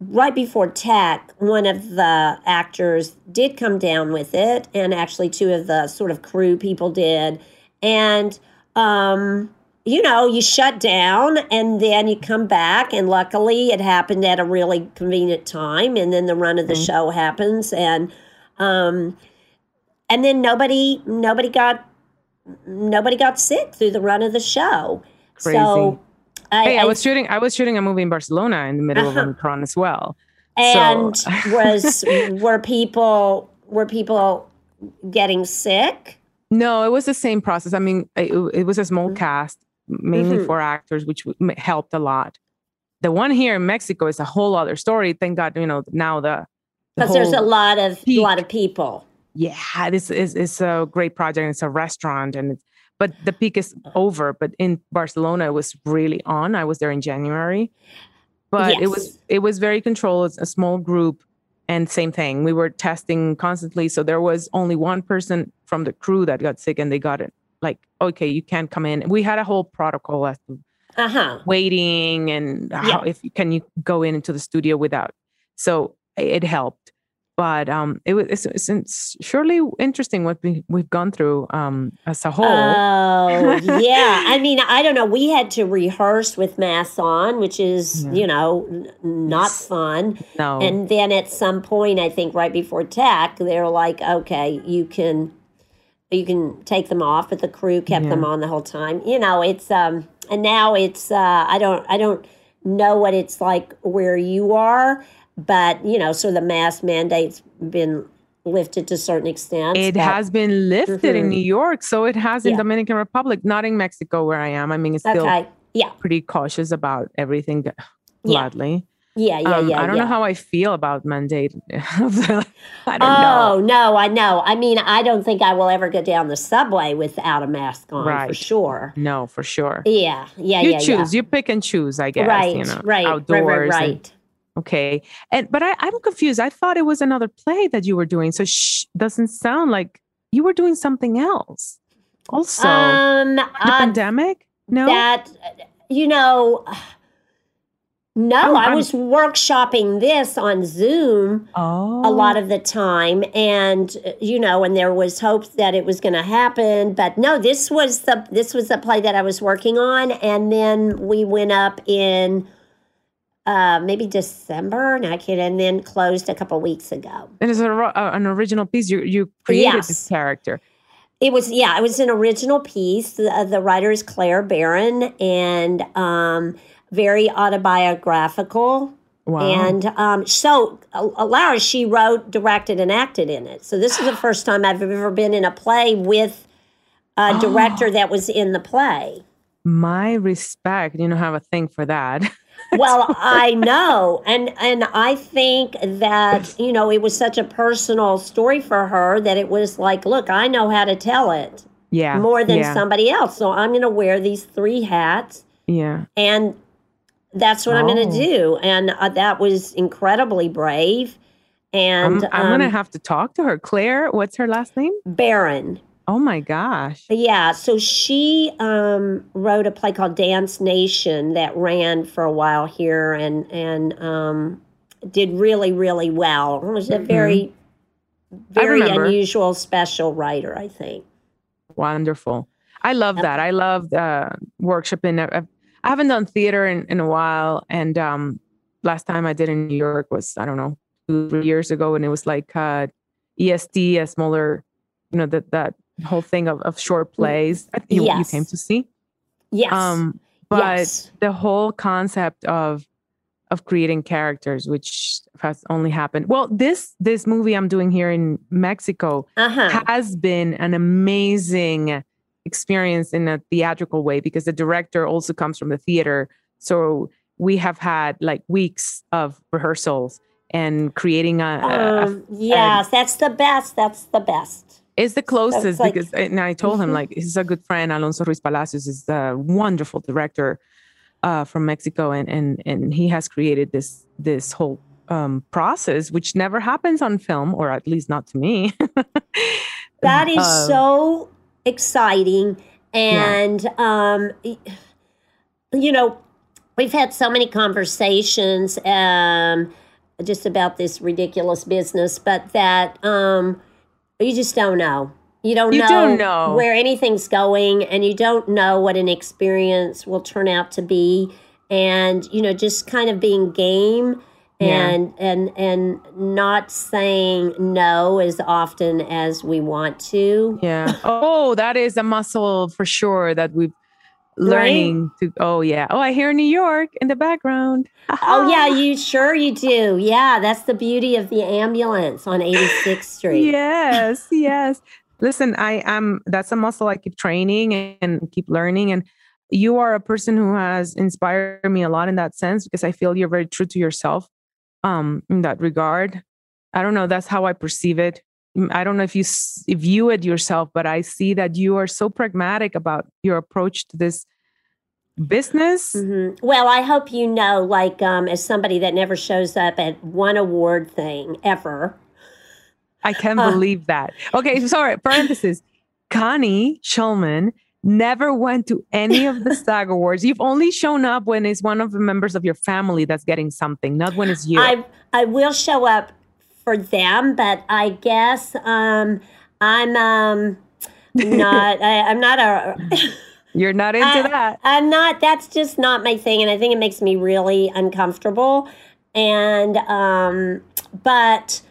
right 0.00 0.34
before 0.34 0.68
tech 0.68 1.32
one 1.38 1.66
of 1.66 1.90
the 1.90 2.38
actors 2.46 3.16
did 3.32 3.56
come 3.56 3.78
down 3.78 4.12
with 4.12 4.32
it 4.32 4.68
and 4.74 4.94
actually 4.94 5.28
two 5.28 5.52
of 5.52 5.66
the 5.66 5.88
sort 5.88 6.12
of 6.12 6.22
crew 6.22 6.56
people 6.56 6.90
did. 6.90 7.40
And 7.82 8.38
um 8.76 9.52
you 9.84 10.02
know 10.02 10.26
you 10.26 10.40
shut 10.40 10.78
down 10.78 11.38
and 11.50 11.80
then 11.80 12.06
you 12.06 12.14
come 12.14 12.46
back 12.46 12.92
and 12.92 13.08
luckily 13.08 13.70
it 13.70 13.80
happened 13.80 14.24
at 14.24 14.38
a 14.38 14.44
really 14.44 14.88
convenient 14.94 15.46
time 15.46 15.96
and 15.96 16.12
then 16.12 16.26
the 16.26 16.36
run 16.36 16.60
of 16.60 16.68
the 16.68 16.76
show 16.76 17.10
happens 17.10 17.72
and 17.72 18.12
um 18.58 19.16
and 20.10 20.24
then 20.24 20.40
nobody 20.40 21.02
nobody 21.06 21.48
got 21.48 21.84
nobody 22.66 23.16
got 23.16 23.38
sick 23.38 23.74
through 23.74 23.90
the 23.90 24.00
run 24.00 24.22
of 24.22 24.32
the 24.32 24.40
show 24.40 25.02
Crazy. 25.34 25.58
so 25.58 25.98
I, 26.50 26.64
Hey, 26.64 26.78
I 26.78 26.82
I- 26.82 26.84
was 26.86 27.02
shooting. 27.02 27.26
I 27.28 27.38
was 27.38 27.54
shooting 27.54 27.76
a 27.76 27.82
movie 27.82 28.02
in 28.02 28.08
Barcelona 28.08 28.64
in 28.66 28.76
the 28.78 28.82
middle 28.82 29.08
Uh-huh. 29.08 29.20
of 29.20 29.24
Omicron 29.26 29.62
as 29.62 29.76
well. 29.76 30.16
and 30.56 31.16
So- 31.16 31.30
was 31.54 32.04
were 32.40 32.58
people 32.58 33.50
were 33.66 33.86
people 33.86 34.48
getting 35.10 35.44
sick 35.44 36.18
No, 36.50 36.82
it 36.84 36.88
was 36.90 37.04
the 37.04 37.12
same 37.14 37.42
process. 37.42 37.74
I 37.74 37.78
mean, 37.78 38.08
it, 38.16 38.32
it 38.54 38.64
was 38.64 38.78
a 38.78 38.84
small 38.86 39.10
Mhm. 39.10 39.16
cast, 39.16 39.58
mainly 39.88 40.38
Mhm. 40.38 40.46
four 40.46 40.60
actors, 40.62 41.04
which 41.04 41.24
helped 41.58 41.92
a 41.92 41.98
lot. 41.98 42.38
The 43.02 43.12
one 43.12 43.30
here 43.30 43.56
in 43.56 43.66
Mexico 43.66 44.06
is 44.06 44.18
a 44.18 44.24
whole 44.24 44.56
other 44.56 44.74
story. 44.74 45.12
Thank 45.12 45.36
God, 45.36 45.54
you 45.56 45.66
know, 45.66 45.82
now 45.92 46.20
the, 46.20 46.46
the 46.96 47.02
because 47.02 47.12
there's 47.12 47.32
a 47.34 47.42
lot 47.42 47.76
of 47.78 48.02
peak. 48.02 48.20
lot 48.22 48.38
of 48.40 48.48
people 48.48 49.04
yeah, 49.38 49.88
this 49.88 50.10
is 50.10 50.34
it's 50.34 50.60
a 50.60 50.88
great 50.90 51.14
project. 51.14 51.48
It's 51.48 51.62
a 51.62 51.68
restaurant, 51.68 52.34
and 52.34 52.52
it's, 52.52 52.64
but 52.98 53.12
the 53.24 53.32
peak 53.32 53.56
is 53.56 53.72
over. 53.94 54.32
But 54.32 54.50
in 54.58 54.80
Barcelona, 54.90 55.46
it 55.46 55.54
was 55.54 55.76
really 55.84 56.20
on. 56.24 56.56
I 56.56 56.64
was 56.64 56.78
there 56.78 56.90
in 56.90 57.00
January, 57.00 57.70
but 58.50 58.82
it 58.82 58.88
was 58.88 59.16
it 59.28 59.38
was 59.38 59.60
very 59.60 59.80
controlled. 59.80 60.26
It's 60.26 60.38
a 60.38 60.46
small 60.46 60.78
group, 60.78 61.22
and 61.68 61.88
same 61.88 62.10
thing. 62.10 62.42
We 62.42 62.52
were 62.52 62.68
testing 62.68 63.36
constantly, 63.36 63.88
so 63.88 64.02
there 64.02 64.20
was 64.20 64.48
only 64.52 64.74
one 64.74 65.02
person 65.02 65.52
from 65.66 65.84
the 65.84 65.92
crew 65.92 66.26
that 66.26 66.40
got 66.40 66.58
sick, 66.58 66.80
and 66.80 66.90
they 66.90 66.98
got 66.98 67.20
it. 67.20 67.32
Like, 67.62 67.78
okay, 68.00 68.26
you 68.26 68.42
can't 68.42 68.68
come 68.72 68.86
in. 68.86 69.08
We 69.08 69.22
had 69.22 69.38
a 69.38 69.44
whole 69.44 69.62
protocol 69.62 70.26
as 70.26 70.38
to 70.48 70.58
uh-huh 70.96 71.38
waiting 71.46 72.28
and 72.32 72.72
how 72.72 73.02
if 73.02 73.22
you 73.22 73.30
can 73.30 73.52
you 73.52 73.62
go 73.84 74.02
in 74.02 74.16
into 74.16 74.32
the 74.32 74.40
studio 74.40 74.76
without. 74.76 75.12
So 75.54 75.94
it 76.16 76.42
helped, 76.42 76.90
but 77.38 77.68
um, 77.68 78.00
it 78.04 78.14
was 78.14 78.26
it's, 78.28 78.46
it's, 78.46 78.68
it's 78.68 79.16
surely 79.20 79.60
interesting 79.78 80.24
what 80.24 80.38
we 80.42 80.64
we've 80.68 80.90
gone 80.90 81.12
through 81.12 81.46
um 81.50 81.92
as 82.04 82.24
a 82.24 82.32
whole. 82.32 82.44
Oh, 82.44 83.28
yeah. 83.80 84.24
I 84.26 84.38
mean, 84.40 84.58
I 84.60 84.82
don't 84.82 84.96
know. 84.98 85.06
We 85.06 85.28
had 85.30 85.48
to 85.52 85.62
rehearse 85.64 86.36
with 86.36 86.58
masks 86.58 86.98
on, 86.98 87.38
which 87.38 87.60
is, 87.60 88.04
Yeah. 88.04 88.12
you 88.18 88.26
know, 88.26 88.66
n- 88.68 88.90
not 89.04 89.50
fun. 89.52 90.18
no, 90.38 90.58
And 90.60 90.88
then 90.88 91.12
at 91.12 91.28
some 91.28 91.62
point, 91.62 92.00
I 92.00 92.08
think 92.10 92.34
right 92.34 92.52
before 92.52 92.82
tech, 92.82 93.36
they're 93.38 93.68
like, 93.68 94.02
okay, 94.02 94.60
you 94.66 94.84
can 94.84 95.32
you 96.10 96.24
can 96.26 96.60
take 96.64 96.88
them 96.88 97.02
off, 97.02 97.28
but 97.30 97.38
the 97.38 97.48
crew 97.48 97.80
kept 97.82 98.08
them 98.08 98.24
on 98.24 98.40
the 98.40 98.48
whole 98.48 98.62
time. 98.62 99.00
You 99.06 99.18
know, 99.20 99.42
it's 99.42 99.70
um 99.70 100.08
and 100.30 100.42
now 100.42 100.74
it's 100.74 101.10
uh 101.12 101.44
I 101.54 101.58
don't 101.58 101.86
I 101.88 101.96
don't 101.98 102.26
know 102.64 102.96
what 102.96 103.14
it's 103.14 103.40
like 103.40 103.74
where 103.82 104.16
you 104.16 104.52
are, 104.54 105.04
but 105.38 105.82
you 105.86 105.98
know, 105.98 106.12
so 106.12 106.30
the 106.32 106.40
mask 106.42 106.82
mandate's 106.82 107.40
been 107.70 108.04
lifted 108.44 108.86
to 108.88 108.94
a 108.94 108.98
certain 108.98 109.26
extent. 109.26 109.76
it 109.78 109.94
but- 109.94 110.02
has 110.02 110.30
been 110.30 110.68
lifted 110.68 111.14
in 111.16 111.26
Mhm. 111.26 111.28
New 111.30 111.40
York, 111.40 111.82
so 111.82 112.04
it 112.04 112.16
has 112.16 112.44
in 112.44 112.52
Yeah. 112.52 112.56
Dominican 112.58 112.96
Republic, 112.96 113.40
not 113.44 113.64
in 113.64 113.76
Mexico 113.76 114.24
where 114.26 114.40
I 114.40 114.48
am. 114.48 114.72
I 114.72 114.76
mean, 114.76 114.94
it's 114.94 115.04
still 115.04 115.24
okay. 115.24 115.46
Yeah. 115.74 115.90
pretty 115.98 116.20
cautious 116.22 116.70
about 116.72 117.10
everything. 117.18 117.64
Gladly, 118.24 118.84
Yeah, 119.16 119.38
yeah, 119.40 119.50
um, 119.56 119.68
yeah. 119.68 119.82
I 119.82 119.86
don't 119.86 119.96
yeah. 119.96 120.02
know 120.02 120.08
how 120.08 120.22
I 120.22 120.34
feel 120.34 120.72
about 120.74 121.04
mandate. 121.04 121.54
I 121.72 122.98
don't 122.98 123.02
Oh 123.02 123.58
know. 123.58 123.66
no, 123.66 123.96
I 123.96 124.08
know. 124.08 124.42
I 124.44 124.54
mean, 124.54 124.78
I 124.78 125.02
don't 125.02 125.24
think 125.24 125.42
I 125.42 125.52
will 125.54 125.68
ever 125.68 125.88
go 125.88 126.02
down 126.02 126.28
the 126.28 126.36
subway 126.36 126.94
without 126.94 127.42
a 127.42 127.46
mask 127.46 127.92
on 127.92 128.28
for 128.28 128.34
sure. 128.34 128.92
No, 128.96 129.26
for 129.26 129.42
sure. 129.42 129.82
Yeah, 129.84 130.26
yeah, 130.36 130.60
you 130.62 130.70
yeah, 130.70 130.78
You 130.80 130.86
choose, 130.86 131.14
you 131.14 131.22
pick 131.22 131.48
and 131.48 131.62
choose. 131.62 132.00
I 132.00 132.10
guess. 132.10 132.26
Right, 132.28 132.56
you 132.56 132.64
know, 132.64 132.80
right, 132.84 133.06
outdoors. 133.06 133.42
right, 133.42 133.58
right, 133.58 133.60
and- 133.60 133.72
right. 133.72 134.12
Okay. 134.58 135.02
And 135.30 135.50
but 135.50 135.62
I, 135.62 135.74
I'm 135.78 135.98
confused. 136.00 136.40
I 136.40 136.50
thought 136.50 136.76
it 136.76 136.86
was 136.86 137.00
another 137.00 137.28
play 137.28 137.68
that 137.68 137.86
you 137.86 137.96
were 137.96 138.06
doing. 138.06 138.32
So 138.32 138.44
shh, 138.44 138.86
doesn't 138.96 139.28
sound 139.28 139.70
like 139.70 140.00
you 140.32 140.42
were 140.42 140.52
doing 140.52 140.74
something 140.74 141.18
else. 141.18 141.78
Also, 142.30 142.68
um, 142.68 143.36
the 143.36 143.42
uh, 143.42 143.78
pandemic? 143.78 144.46
No. 144.68 144.86
that 144.86 145.30
you 145.88 146.06
know, 146.06 146.64
no, 148.14 148.56
I 148.56 148.74
was 148.74 148.92
workshopping 148.92 150.00
this 150.00 150.36
on 150.36 150.66
Zoom 150.66 151.48
oh. 151.54 152.02
a 152.04 152.10
lot 152.10 152.36
of 152.36 152.48
the 152.48 152.58
time, 152.58 153.24
and 153.34 153.96
uh, 154.04 154.10
you 154.20 154.38
know, 154.38 154.64
and 154.64 154.76
there 154.76 154.92
was 154.92 155.20
hopes 155.20 155.50
that 155.50 155.74
it 155.74 155.84
was 155.84 156.00
going 156.00 156.14
to 156.14 156.22
happen, 156.22 156.94
but 156.94 157.16
no, 157.16 157.38
this 157.38 157.70
was 157.70 158.00
the 158.00 158.26
this 158.30 158.52
was 158.52 158.68
the 158.68 158.78
play 158.78 159.00
that 159.00 159.14
I 159.14 159.22
was 159.22 159.40
working 159.40 159.78
on, 159.78 160.12
and 160.12 160.52
then 160.52 160.96
we 160.98 161.24
went 161.24 161.52
up 161.52 161.80
in. 161.86 162.46
Uh, 163.48 163.80
maybe 163.80 164.06
December, 164.06 164.98
no, 164.98 165.10
I 165.10 165.16
can't, 165.16 165.40
and 165.40 165.58
then 165.58 165.82
closed 165.82 166.28
a 166.28 166.34
couple 166.34 166.60
weeks 166.60 166.92
ago. 166.92 167.30
And 167.40 167.50
it's 167.50 167.60
a, 167.60 167.72
uh, 167.72 168.10
an 168.12 168.26
original 168.26 168.66
piece. 168.66 168.90
You 168.90 169.00
you 169.00 169.32
created 169.44 169.84
this 169.84 170.06
character. 170.06 170.60
It 171.20 171.32
was, 171.32 171.50
yeah, 171.50 171.78
it 171.78 171.80
was 171.80 171.98
an 171.98 172.10
original 172.10 172.60
piece. 172.60 173.12
The, 173.14 173.46
the 173.48 173.60
writer 173.60 173.90
is 173.90 174.02
Claire 174.02 174.42
Barron 174.42 175.14
and 175.18 175.80
um, 175.96 176.56
very 176.92 177.30
autobiographical. 177.30 178.92
Wow. 179.24 179.40
And 179.40 179.86
um, 179.96 180.26
so, 180.26 180.78
uh, 180.92 181.24
Laura, 181.24 181.58
she 181.58 181.86
wrote, 181.86 182.30
directed, 182.30 182.78
and 182.80 182.92
acted 182.92 183.30
in 183.30 183.46
it. 183.46 183.64
So, 183.64 183.78
this 183.78 183.98
is 183.98 184.04
the 184.04 184.16
first 184.26 184.44
time 184.46 184.64
I've 184.64 184.82
ever 184.82 185.10
been 185.10 185.32
in 185.32 185.44
a 185.46 185.50
play 185.50 185.94
with 185.94 186.46
a 187.16 187.32
Oh. 187.34 187.40
director 187.46 187.90
that 187.90 188.10
was 188.10 188.28
in 188.28 188.52
the 188.52 188.60
play. 188.60 189.22
My 189.64 190.12
respect. 190.14 190.96
You 190.98 191.08
know, 191.08 191.16
have 191.16 191.34
a 191.34 191.40
thing 191.40 191.68
for 191.68 191.84
that. 191.86 192.22
Well, 192.72 193.06
I 193.18 193.54
know, 193.54 194.22
and 194.26 194.52
and 194.60 194.84
I 194.92 195.14
think 195.14 195.76
that 195.82 196.54
you 196.58 196.72
know 196.72 196.90
it 196.90 197.00
was 197.02 197.16
such 197.16 197.38
a 197.38 197.44
personal 197.44 198.18
story 198.18 198.60
for 198.60 198.86
her 198.88 199.20
that 199.20 199.36
it 199.36 199.48
was 199.48 199.78
like, 199.78 200.04
look, 200.04 200.28
I 200.30 200.48
know 200.48 200.68
how 200.68 200.84
to 200.84 200.94
tell 200.96 201.30
it 201.30 201.64
yeah. 201.90 202.18
more 202.18 202.44
than 202.44 202.58
yeah, 202.58 202.74
somebody 202.74 203.10
else, 203.10 203.36
so 203.36 203.50
I'm 203.52 203.70
going 203.70 203.82
to 203.82 203.88
wear 203.88 204.20
these 204.20 204.44
three 204.44 204.82
hats, 204.82 205.44
Yeah. 205.66 206.04
and 206.16 206.54
that's 207.32 207.66
what 207.66 207.76
I'm 207.76 207.86
going 207.86 208.06
Oh. 208.06 208.10
to 208.10 208.16
do, 208.26 208.56
and 208.62 208.90
uh, 208.90 209.08
that 209.10 209.38
was 209.40 209.72
incredibly 209.74 210.48
brave. 210.48 211.18
I'm, 211.74 211.78
And 212.14 212.28
I'm 212.32 212.50
gonna 212.50 212.64
um, 212.66 212.70
have 212.70 212.90
to 212.92 212.98
talk 212.98 213.34
to 213.34 213.42
her. 213.44 213.58
Claire, 213.58 214.10
what's 214.10 214.36
her 214.36 214.46
last 214.48 214.74
name? 214.76 214.92
Barron. 215.04 215.80
Oh 216.08 216.18
my 216.18 216.40
gosh. 216.40 217.04
Yeah, 217.10 217.52
so 217.52 217.76
she 217.78 218.50
um, 218.60 219.22
wrote 219.34 219.66
a 219.66 219.70
play 219.70 219.92
called 219.92 220.16
Dance 220.16 220.58
Nation 220.58 221.34
that 221.34 221.54
ran 221.54 222.06
for 222.06 222.24
a 222.24 222.32
while 222.32 222.64
here 222.64 223.12
and 223.12 223.46
and 223.52 223.92
um, 224.00 224.62
did 225.10 225.30
really 225.34 225.70
really 225.70 226.08
well. 226.08 226.56
It 226.66 226.72
was 226.72 226.88
a 226.88 226.98
very 226.98 227.52
very 228.50 228.80
unusual 228.80 229.52
special 229.52 230.14
writer, 230.14 230.58
I 230.58 230.68
think. 230.68 231.04
Wonderful. 231.76 232.48
I 232.82 232.94
love 232.94 233.16
Yep. 233.16 233.22
that. 233.22 233.40
I 233.40 233.50
love 233.50 233.92
uh, 233.92 234.30
workshopping. 234.62 235.20
I've, 235.20 235.46
I 235.84 235.88
haven't 235.88 236.08
done 236.08 236.26
theater 236.26 236.66
in, 236.66 236.86
in 236.88 237.00
a 237.00 237.06
while. 237.06 237.64
And 237.68 237.96
um, 237.98 238.40
last 238.82 239.06
time 239.06 239.26
I 239.26 239.32
did 239.32 239.48
in 239.48 239.68
New 239.68 239.76
York 239.76 240.08
was, 240.10 240.34
I 240.36 240.44
don't 240.44 240.56
know, 240.56 240.78
two, 241.06 241.28
three 241.28 241.44
years 241.44 241.70
ago. 241.70 241.94
And 241.94 242.04
it 242.04 242.08
was 242.08 242.26
like 242.26 242.54
uh, 242.54 242.88
EST, 243.38 243.96
a 243.98 244.06
smaller, 244.06 244.64
you 245.10 245.18
know, 245.18 245.26
that, 245.26 245.50
that 245.52 245.74
whole 246.04 246.22
thing 246.22 246.48
of, 246.48 246.60
of 246.62 246.78
short 246.78 247.12
plays 247.12 247.68
I 247.74 247.78
think 247.80 247.90
you, 248.02 248.12
you 248.18 248.24
came 248.24 248.44
to 248.46 248.56
see. 248.56 248.86
Yes. 249.50 249.72
Um, 249.72 250.20
but 250.48 250.78
yes. 250.78 251.10
the 251.20 251.32
whole 251.32 251.72
concept 251.72 252.44
of 252.44 252.86
of 253.50 253.64
creating 253.64 254.02
characters, 254.02 254.66
which 254.68 255.20
has 255.40 255.64
only 255.70 255.88
happened. 255.90 256.28
Well, 256.28 256.48
this 256.50 256.94
this 257.00 257.26
movie 257.26 257.54
I'm 257.54 257.68
doing 257.68 257.90
here 257.90 258.10
in 258.10 258.38
Mexico 258.50 259.26
Uh-huh. 259.36 259.82
has 259.86 260.14
been 260.16 260.54
an 260.54 260.74
amazing 260.74 262.04
experience 262.44 263.12
in 263.12 263.26
a 263.28 263.38
theatrical 263.50 264.02
way 264.02 264.20
because 264.20 264.44
the 264.44 264.52
director 264.52 265.06
also 265.06 265.32
comes 265.32 265.58
from 265.58 265.70
the 265.70 265.78
theater. 265.78 266.28
So 266.58 267.10
we 267.38 267.56
have 267.56 267.78
had 267.78 268.16
like 268.20 268.42
weeks 268.48 269.02
of 269.12 269.40
rehearsals 269.52 270.20
and 270.50 270.94
creating 270.94 271.40
a, 271.40 271.44
a- 271.44 271.68
a- 271.68 272.02
Um, 272.06 272.24
yes, 272.30 272.88
that's 272.88 273.16
the 273.16 273.30
best. 273.30 273.76
That's 273.76 274.04
the 274.04 274.20
best. 274.20 274.77
It's 275.02 275.14
the 275.14 275.22
closest 275.22 275.78
like- 275.80 275.94
because 275.94 276.10
and 276.12 276.40
I 276.40 276.52
told 276.64 276.76
him 276.82 276.90
Mhm. 276.90 276.98
like 277.00 277.10
he's 277.14 277.36
a 277.36 277.44
good 277.50 277.62
friend. 277.68 277.92
Alonso 277.92 278.24
Ruiz 278.24 278.40
Palacios 278.40 278.86
is 278.86 279.08
a 279.08 279.34
wonderful 279.36 280.00
director 280.00 280.58
uh, 281.22 281.44
from 281.50 281.62
Mexico 281.72 282.04
and 282.18 282.28
and 282.36 282.48
and 282.70 282.80
he 282.98 283.08
has 283.14 283.28
created 283.28 283.66
this 283.72 283.88
this 284.18 284.52
whole 284.58 284.78
um, 285.10 285.42
process, 285.50 286.10
which 286.10 286.34
never 286.34 286.60
happens 286.60 287.00
on 287.00 287.18
film, 287.18 287.54
or 287.54 287.70
at 287.70 287.86
least 287.86 288.08
not 288.14 288.26
to 288.30 288.36
me. 288.38 288.72
That 290.02 290.28
is 290.28 290.38
Uh, 290.38 290.66
so 290.68 291.28
exciting. 291.64 292.56
And, 292.94 293.60
um, 293.78 294.30
you 295.72 295.92
know, 295.92 296.18
we've 296.76 296.92
had 296.92 297.12
so 297.12 297.28
many 297.30 297.46
conversations 297.48 298.78
um, 298.84 299.72
just 300.22 300.46
about 300.46 300.76
this 300.76 301.00
ridiculous 301.00 301.64
business, 301.64 302.18
but 302.18 302.52
that 302.52 302.98
um, 303.04 303.60
you 304.20 304.34
just 304.34 304.54
don't 304.54 304.78
know. 304.78 305.12
You 305.42 305.54
don't 305.54 305.72
You 305.72 305.80
know, 305.82 305.88
don't 305.88 306.18
know. 306.18 306.54
where 306.54 306.74
anything's 306.74 307.28
going, 307.28 307.84
and 307.84 308.04
you 308.04 308.14
don't 308.14 308.48
know 308.48 308.80
what 308.80 308.96
an 308.96 309.08
experience 309.08 310.06
will 310.06 310.20
turn 310.20 310.48
out 310.48 310.72
to 310.72 310.82
be. 310.82 311.32
And, 311.70 312.26
you 312.32 312.42
know, 312.42 312.52
just 312.52 312.86
kind 312.86 313.08
of 313.10 313.20
being 313.20 313.52
game 313.52 314.20
Yeah. 314.58 314.88
and 314.88 315.14
and 315.18 315.50
and 315.56 316.00
not 316.16 316.70
saying 316.72 317.54
no 317.58 318.18
as 318.18 318.40
often 318.46 319.02
as 319.02 319.44
we 319.44 319.60
want 319.60 320.00
to. 320.10 320.58
Yeah. 320.62 320.96
Oh, 321.04 321.54
that 321.54 321.76
is 321.76 321.96
a 321.96 322.02
muscle 322.02 322.68
for 322.70 322.84
sure 322.84 323.34
that 323.34 323.52
we've 323.52 323.72
learning 324.38 325.10
to. 325.20 325.32
Oh 325.40 325.60
yeah. 325.60 325.86
Oh, 325.90 326.00
I 326.00 326.12
hear 326.12 326.32
New 326.32 326.42
York 326.44 326.90
in 327.00 327.08
the 327.08 327.16
background. 327.16 327.88
Oh 328.22 328.48
yeah, 328.50 328.66
you 328.74 328.96
sure 328.96 329.34
you 329.34 329.54
do. 329.54 329.98
Yeah, 329.98 330.38
that's 330.40 330.62
the 330.62 330.74
beauty 330.74 331.16
of 331.16 331.30
the 331.30 331.42
ambulance 331.42 332.26
on 332.26 332.40
86th 332.40 333.04
Street. 333.04 333.50
yes, 333.50 334.28
yes. 334.32 334.80
Listen, 335.20 335.54
I 335.56 335.82
am. 335.84 336.20
That's 336.26 336.52
a 336.52 336.56
muscle 336.56 336.88
I 336.88 336.96
keep 336.96 337.16
training 337.16 337.74
and 338.00 338.30
keep 338.30 338.48
learning. 338.48 338.92
And 338.92 339.04
you 339.50 339.78
are 339.78 339.94
a 339.94 340.00
person 340.00 340.36
who 340.36 340.54
has 340.54 340.94
inspired 340.94 341.68
me 341.68 341.82
a 341.82 341.88
lot 341.88 342.08
in 342.08 342.14
that 342.16 342.36
sense 342.36 342.64
because 342.64 342.84
I 342.84 342.92
feel 342.92 343.16
you're 343.16 343.28
very 343.28 343.46
true 343.46 343.66
to 343.66 343.78
yourself. 343.78 344.28
Um, 344.84 345.24
in 345.28 345.42
that 345.42 345.60
regard, 345.60 346.22
I 346.72 346.82
don't 346.82 346.94
know. 346.94 347.08
That's 347.08 347.26
how 347.26 347.46
I 347.46 347.52
perceive 347.52 347.98
it. 347.98 348.22
Mm, 348.58 348.68
I 348.74 348.82
don't 348.84 348.96
know 348.96 349.04
if 349.04 349.14
you 349.14 349.24
view 349.76 350.10
it 350.10 350.24
yourself, 350.24 350.68
but 350.74 350.84
I 350.86 351.00
see 351.02 351.32
that 351.34 351.56
you 351.56 351.76
are 351.76 351.86
so 351.86 352.08
pragmatic 352.10 352.74
about 352.74 353.06
your 353.22 353.36
approach 353.36 353.86
to 353.88 353.96
this 353.96 354.26
business. 355.26 355.94
Mhm. 355.94 356.38
Well, 356.42 356.68
I 356.68 356.80
hope 356.82 357.12
you 357.12 357.26
know, 357.26 357.64
like, 357.64 358.02
um, 358.02 358.28
as 358.28 358.42
somebody 358.42 358.78
that 358.80 358.94
never 358.94 359.16
shows 359.16 359.56
up 359.56 359.78
at 359.78 360.02
one 360.04 360.36
award 360.36 360.90
thing 360.90 361.36
ever. 361.44 361.94
I 363.04 363.12
can't 363.12 363.38
Uh. 363.38 363.50
believe 363.50 363.86
that. 363.86 364.12
Okay, 364.34 364.64
sorry, 364.66 364.96
parenthesis. 364.98 365.62
Connie 366.10 366.80
Shulman 366.82 367.52
never 367.84 368.32
went 368.34 368.66
to 368.68 368.84
any 368.92 369.26
of 369.26 369.44
the 369.44 369.54
SAG 369.54 369.88
Awards. 369.90 370.24
You've 370.24 370.40
only 370.40 370.70
shown 370.70 371.04
up 371.04 371.24
when 371.26 371.46
it's 371.46 371.62
one 371.62 371.80
of 371.80 371.92
the 371.92 372.00
members 372.00 372.34
of 372.34 372.44
your 372.44 372.54
family 372.54 373.04
that's 373.04 373.24
getting 373.24 373.50
something, 373.50 373.96
not 373.96 374.14
when 374.16 374.30
it's 374.30 374.46
you. 374.46 374.58
I 374.60 374.84
I 375.12 375.24
will 375.26 375.52
show 375.52 375.86
up 375.86 376.12
for 376.68 376.76
them, 376.76 377.34
but 377.34 377.64
I 377.70 377.88
guess 377.88 378.54
um, 378.56 379.22
I'm 379.58 379.96
um, 379.96 380.58
not. 381.14 381.80
I, 381.82 382.10
I'm 382.10 382.20
not 382.20 382.38
a. 382.38 382.76
You're 383.54 383.72
not 383.72 383.94
into 383.94 384.06
I- 384.06 384.28
that. 384.28 384.60
I'm 384.64 384.90
not. 384.90 385.18
That's 385.18 385.48
just 385.48 385.78
not 385.78 386.04
my 386.04 386.18
thing, 386.18 386.42
and 386.42 386.50
I 386.50 386.58
think 386.58 386.74
it 386.74 386.78
makes 386.78 387.00
me 387.00 387.16
really 387.16 387.72
uncomfortable. 387.74 388.68
And 389.14 389.78
um, 389.78 390.60
but 391.02 391.62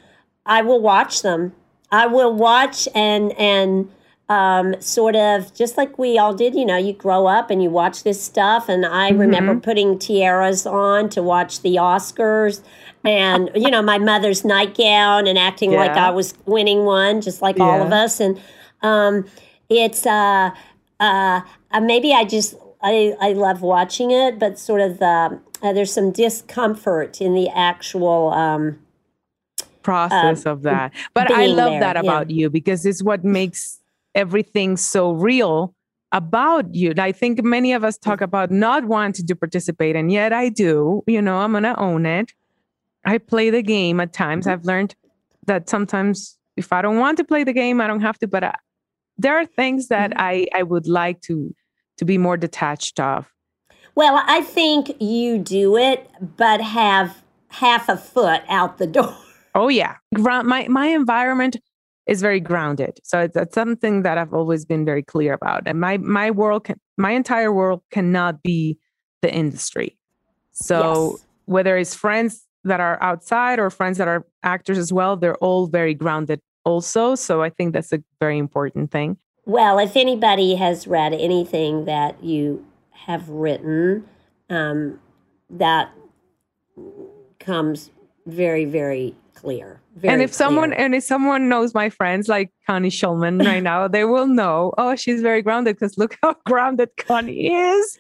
I 0.48 0.64
will 0.64 0.82
watch 0.82 1.22
them. 1.22 1.54
I 1.92 2.08
will 2.08 2.34
watch 2.34 2.88
and 2.96 3.34
and 3.34 3.92
um, 4.30 4.82
sort 4.82 5.16
of 5.16 5.54
just 5.54 5.78
like 5.78 6.00
we 6.00 6.18
all 6.18 6.34
did. 6.34 6.56
You 6.56 6.66
know, 6.66 6.78
you 6.78 6.94
grow 6.94 7.28
up 7.28 7.52
and 7.52 7.62
you 7.62 7.70
watch 7.70 8.02
this 8.02 8.20
stuff. 8.20 8.68
And 8.68 8.84
I 8.84 9.10
remember 9.10 9.56
putting 9.60 10.00
tiaras 10.00 10.66
on 10.66 11.10
to 11.10 11.22
watch 11.22 11.62
the 11.62 11.76
Oscars. 11.76 12.64
And 13.08 13.50
you 13.56 13.72
know 13.72 13.82
my 13.82 13.98
mother's 13.98 14.44
nightgown 14.44 15.28
and 15.28 15.38
acting 15.38 15.72
like 15.72 15.92
I 15.92 16.12
was 16.12 16.34
winning 16.46 16.84
one, 16.84 17.22
just 17.22 17.42
like 17.42 17.58
all 17.60 17.82
of 17.82 17.94
us. 17.94 18.20
And 18.20 18.40
um, 18.82 19.26
it's 19.70 20.06
uh, 20.06 20.52
uh, 21.00 21.42
uh, 21.72 21.80
maybe 21.80 22.12
I 22.14 22.26
just 22.26 22.56
I, 22.82 23.16
I 23.22 23.32
love 23.32 23.62
watching 23.62 24.12
it, 24.12 24.38
but 24.38 24.60
sort 24.60 24.82
of 24.82 25.00
the 25.00 25.40
uh, 25.64 25.74
there's 25.74 25.94
some 25.94 26.12
discomfort 26.12 27.22
in 27.22 27.34
the 27.34 27.50
actual. 27.50 28.30
Um, 28.34 28.80
process 29.84 30.46
of 30.46 30.64
that. 30.64 30.92
But 31.14 31.32
I 31.32 31.46
love 31.46 31.72
there, 31.72 31.80
that 31.80 31.96
yeah. 31.96 32.02
about 32.02 32.30
you 32.30 32.50
because 32.50 32.86
it's 32.86 33.02
what 33.02 33.24
makes 33.24 33.80
everything 34.16 34.76
so 34.76 35.14
real 35.14 35.74
about 36.12 36.76
you. 36.76 36.94
I 36.98 37.14
think 37.14 37.42
many 37.42 37.72
of 37.72 37.86
us 37.86 37.98
talk 37.98 38.20
about 38.20 38.52
not 38.52 38.84
wanting 38.84 39.26
to 39.26 39.36
participate, 39.36 39.96
and 39.96 40.12
yet 40.12 40.34
I 40.34 40.50
do. 40.50 41.04
You 41.08 41.22
know, 41.22 41.38
I'm 41.38 41.54
gonna 41.54 41.74
own 41.78 42.06
it. 42.06 42.34
I 43.08 43.18
play 43.20 43.50
the 43.50 43.64
game 43.64 44.00
at 44.02 44.12
times. 44.14 44.46
Mm-hmm. 44.46 44.54
I've 44.54 44.66
learned 44.66 44.96
that 45.46 45.70
sometimes 45.70 46.38
if 46.58 46.74
I 46.74 46.82
don't 46.82 46.98
want 46.98 47.18
to 47.18 47.24
play 47.24 47.44
the 47.46 47.54
game, 47.54 47.80
I 47.80 47.88
don't 47.88 48.02
have 48.02 48.20
to. 48.20 48.28
But 48.28 48.44
I, 48.44 48.56
there 49.18 49.38
are 49.38 49.46
things 49.46 49.88
that 49.88 50.12
mm-hmm. 50.12 50.22
I 50.22 50.48
I 50.54 50.64
would 50.64 50.88
like 50.88 51.22
to 51.22 51.56
to 51.98 52.06
be 52.06 52.18
more 52.18 52.38
detached 52.38 53.00
of. 53.00 53.32
well, 53.96 54.22
I 54.28 54.42
think 54.42 55.02
you 55.02 55.40
do 55.40 55.78
it, 55.78 56.08
but 56.38 56.62
have 56.62 57.24
half 57.48 57.90
a 57.90 57.98
foot 57.98 58.42
out 58.50 58.78
the 58.78 58.88
door. 58.98 59.16
Oh 59.56 59.70
yeah, 59.70 59.96
my 60.12 60.68
my 60.68 60.88
environment 60.88 61.58
is 62.06 62.22
very 62.22 62.40
grounded, 62.40 63.00
so 63.04 63.22
it's, 63.22 63.36
it's 63.36 63.56
something 63.56 64.04
that 64.04 64.18
I've 64.18 64.34
always 64.34 64.66
been 64.66 64.86
very 64.86 65.04
clear 65.04 65.34
about. 65.34 65.64
And 65.66 65.80
my 65.80 65.98
my 65.98 66.30
world, 66.32 66.66
can, 66.66 66.80
my 66.98 67.12
entire 67.12 67.52
world 67.52 67.82
cannot 67.90 68.44
be 68.44 68.78
the 69.22 69.34
industry. 69.34 69.98
So 70.52 71.12
Yes. 71.12 71.26
whether 71.46 71.78
it's 71.78 71.96
friends 71.96 72.47
that 72.64 72.80
are 72.80 73.02
outside 73.02 73.60
or 73.60 73.70
friends 73.70 73.98
that 73.98 74.08
are 74.08 74.26
actors 74.44 74.78
as 74.78 74.92
well, 74.92 75.16
they're 75.16 75.38
all 75.38 75.68
very 75.68 75.94
grounded 75.94 76.42
also. 76.66 77.16
So 77.16 77.42
I 77.42 77.50
think 77.50 77.74
that's 77.74 77.94
a 77.94 78.04
very 78.20 78.38
important 78.38 78.92
thing. 78.92 79.18
Well, 79.46 79.80
if 79.80 79.96
anybody 79.96 80.56
has 80.56 80.88
read 80.88 81.14
anything 81.14 81.86
that 81.86 82.22
you 82.22 82.66
have 82.92 83.30
written, 83.30 84.06
um, 84.50 85.00
that 85.50 85.92
comes 87.40 87.92
very, 88.26 88.66
very 88.66 89.16
clear. 89.34 89.80
Very 89.96 90.14
and 90.14 90.22
if 90.22 90.34
someone 90.34 90.74
and 90.74 90.94
if 90.94 91.04
someone 91.04 91.48
knows 91.48 91.74
my 91.74 91.90
friends 91.90 92.28
like 92.28 92.52
Connie 92.66 92.90
Shulman 92.90 93.46
right 93.46 93.64
now, 93.64 93.88
they 93.88 94.04
will 94.04 94.28
know. 94.28 94.74
Oh, 94.78 94.96
she's 94.96 95.22
very 95.22 95.42
grounded 95.42 95.78
because 95.78 95.98
look 95.98 96.18
how 96.22 96.36
grounded 96.46 96.90
Connie 96.98 97.54
is. 97.54 98.00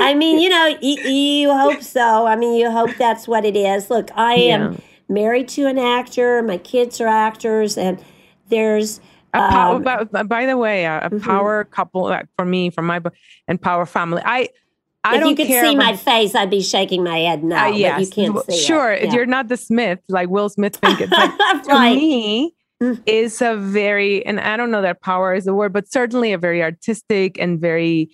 I 0.00 0.14
mean, 0.14 0.38
you 0.38 0.48
know, 0.48 0.76
y- 0.82 1.08
you 1.10 1.52
hope 1.56 1.82
so. 1.82 2.26
I 2.26 2.36
mean, 2.36 2.54
you 2.56 2.70
hope 2.70 2.90
that's 2.96 3.26
what 3.28 3.44
it 3.44 3.56
is. 3.56 3.90
Look, 3.90 4.10
I 4.14 4.34
am 4.34 4.80
married 5.08 5.48
to 5.50 5.66
an 5.66 5.78
actor. 5.78 6.42
My 6.42 6.58
kids 6.58 7.00
are 7.00 7.06
actors, 7.08 7.78
and 7.78 8.02
there's 8.48 9.00
A 9.34 9.38
power, 9.38 9.76
um, 9.76 9.82
by, 9.82 10.22
by 10.24 10.46
the 10.46 10.56
way, 10.56 10.84
a, 10.84 11.06
a 11.06 11.10
mhm. 11.10 11.22
power 11.22 11.64
couple 11.64 12.06
uh, 12.06 12.22
for 12.36 12.44
me, 12.44 12.70
from 12.70 12.86
my 12.86 12.98
book, 12.98 13.14
and 13.46 13.60
power 13.60 13.86
family. 13.86 14.22
I, 14.24 14.48
I 15.04 15.14
if 15.16 15.20
don't 15.20 15.30
you 15.30 15.36
could 15.36 15.46
see 15.46 15.76
my 15.76 15.96
face, 15.96 16.34
I'd 16.34 16.50
be 16.50 16.60
shaking 16.60 17.04
my 17.04 17.18
head 17.18 17.44
no, 17.44 17.56
Uh, 17.56 17.70
but 17.70 17.78
yes, 17.78 18.00
you 18.00 18.06
can't 18.10 18.44
see 18.46 18.52
it. 18.54 18.58
sure. 18.58 18.94
Yeah. 18.96 19.12
You're 19.12 19.26
not 19.26 19.48
the 19.48 19.56
Smith 19.56 20.00
like 20.08 20.28
Will 20.28 20.48
Smith 20.48 20.76
think 20.76 21.00
it. 21.00 21.08
But 21.10 21.62
to 21.64 21.80
me, 21.94 22.54
Mm. 22.80 23.02
is 23.06 23.42
a 23.42 23.56
very, 23.56 24.24
and 24.24 24.38
I 24.38 24.56
don't 24.56 24.70
know 24.70 24.82
that 24.82 25.02
power 25.02 25.34
is 25.34 25.46
the 25.46 25.52
word, 25.52 25.72
but 25.72 25.90
certainly 25.90 26.32
a 26.32 26.38
very 26.38 26.62
artistic 26.62 27.36
and 27.36 27.58
very 27.60 28.08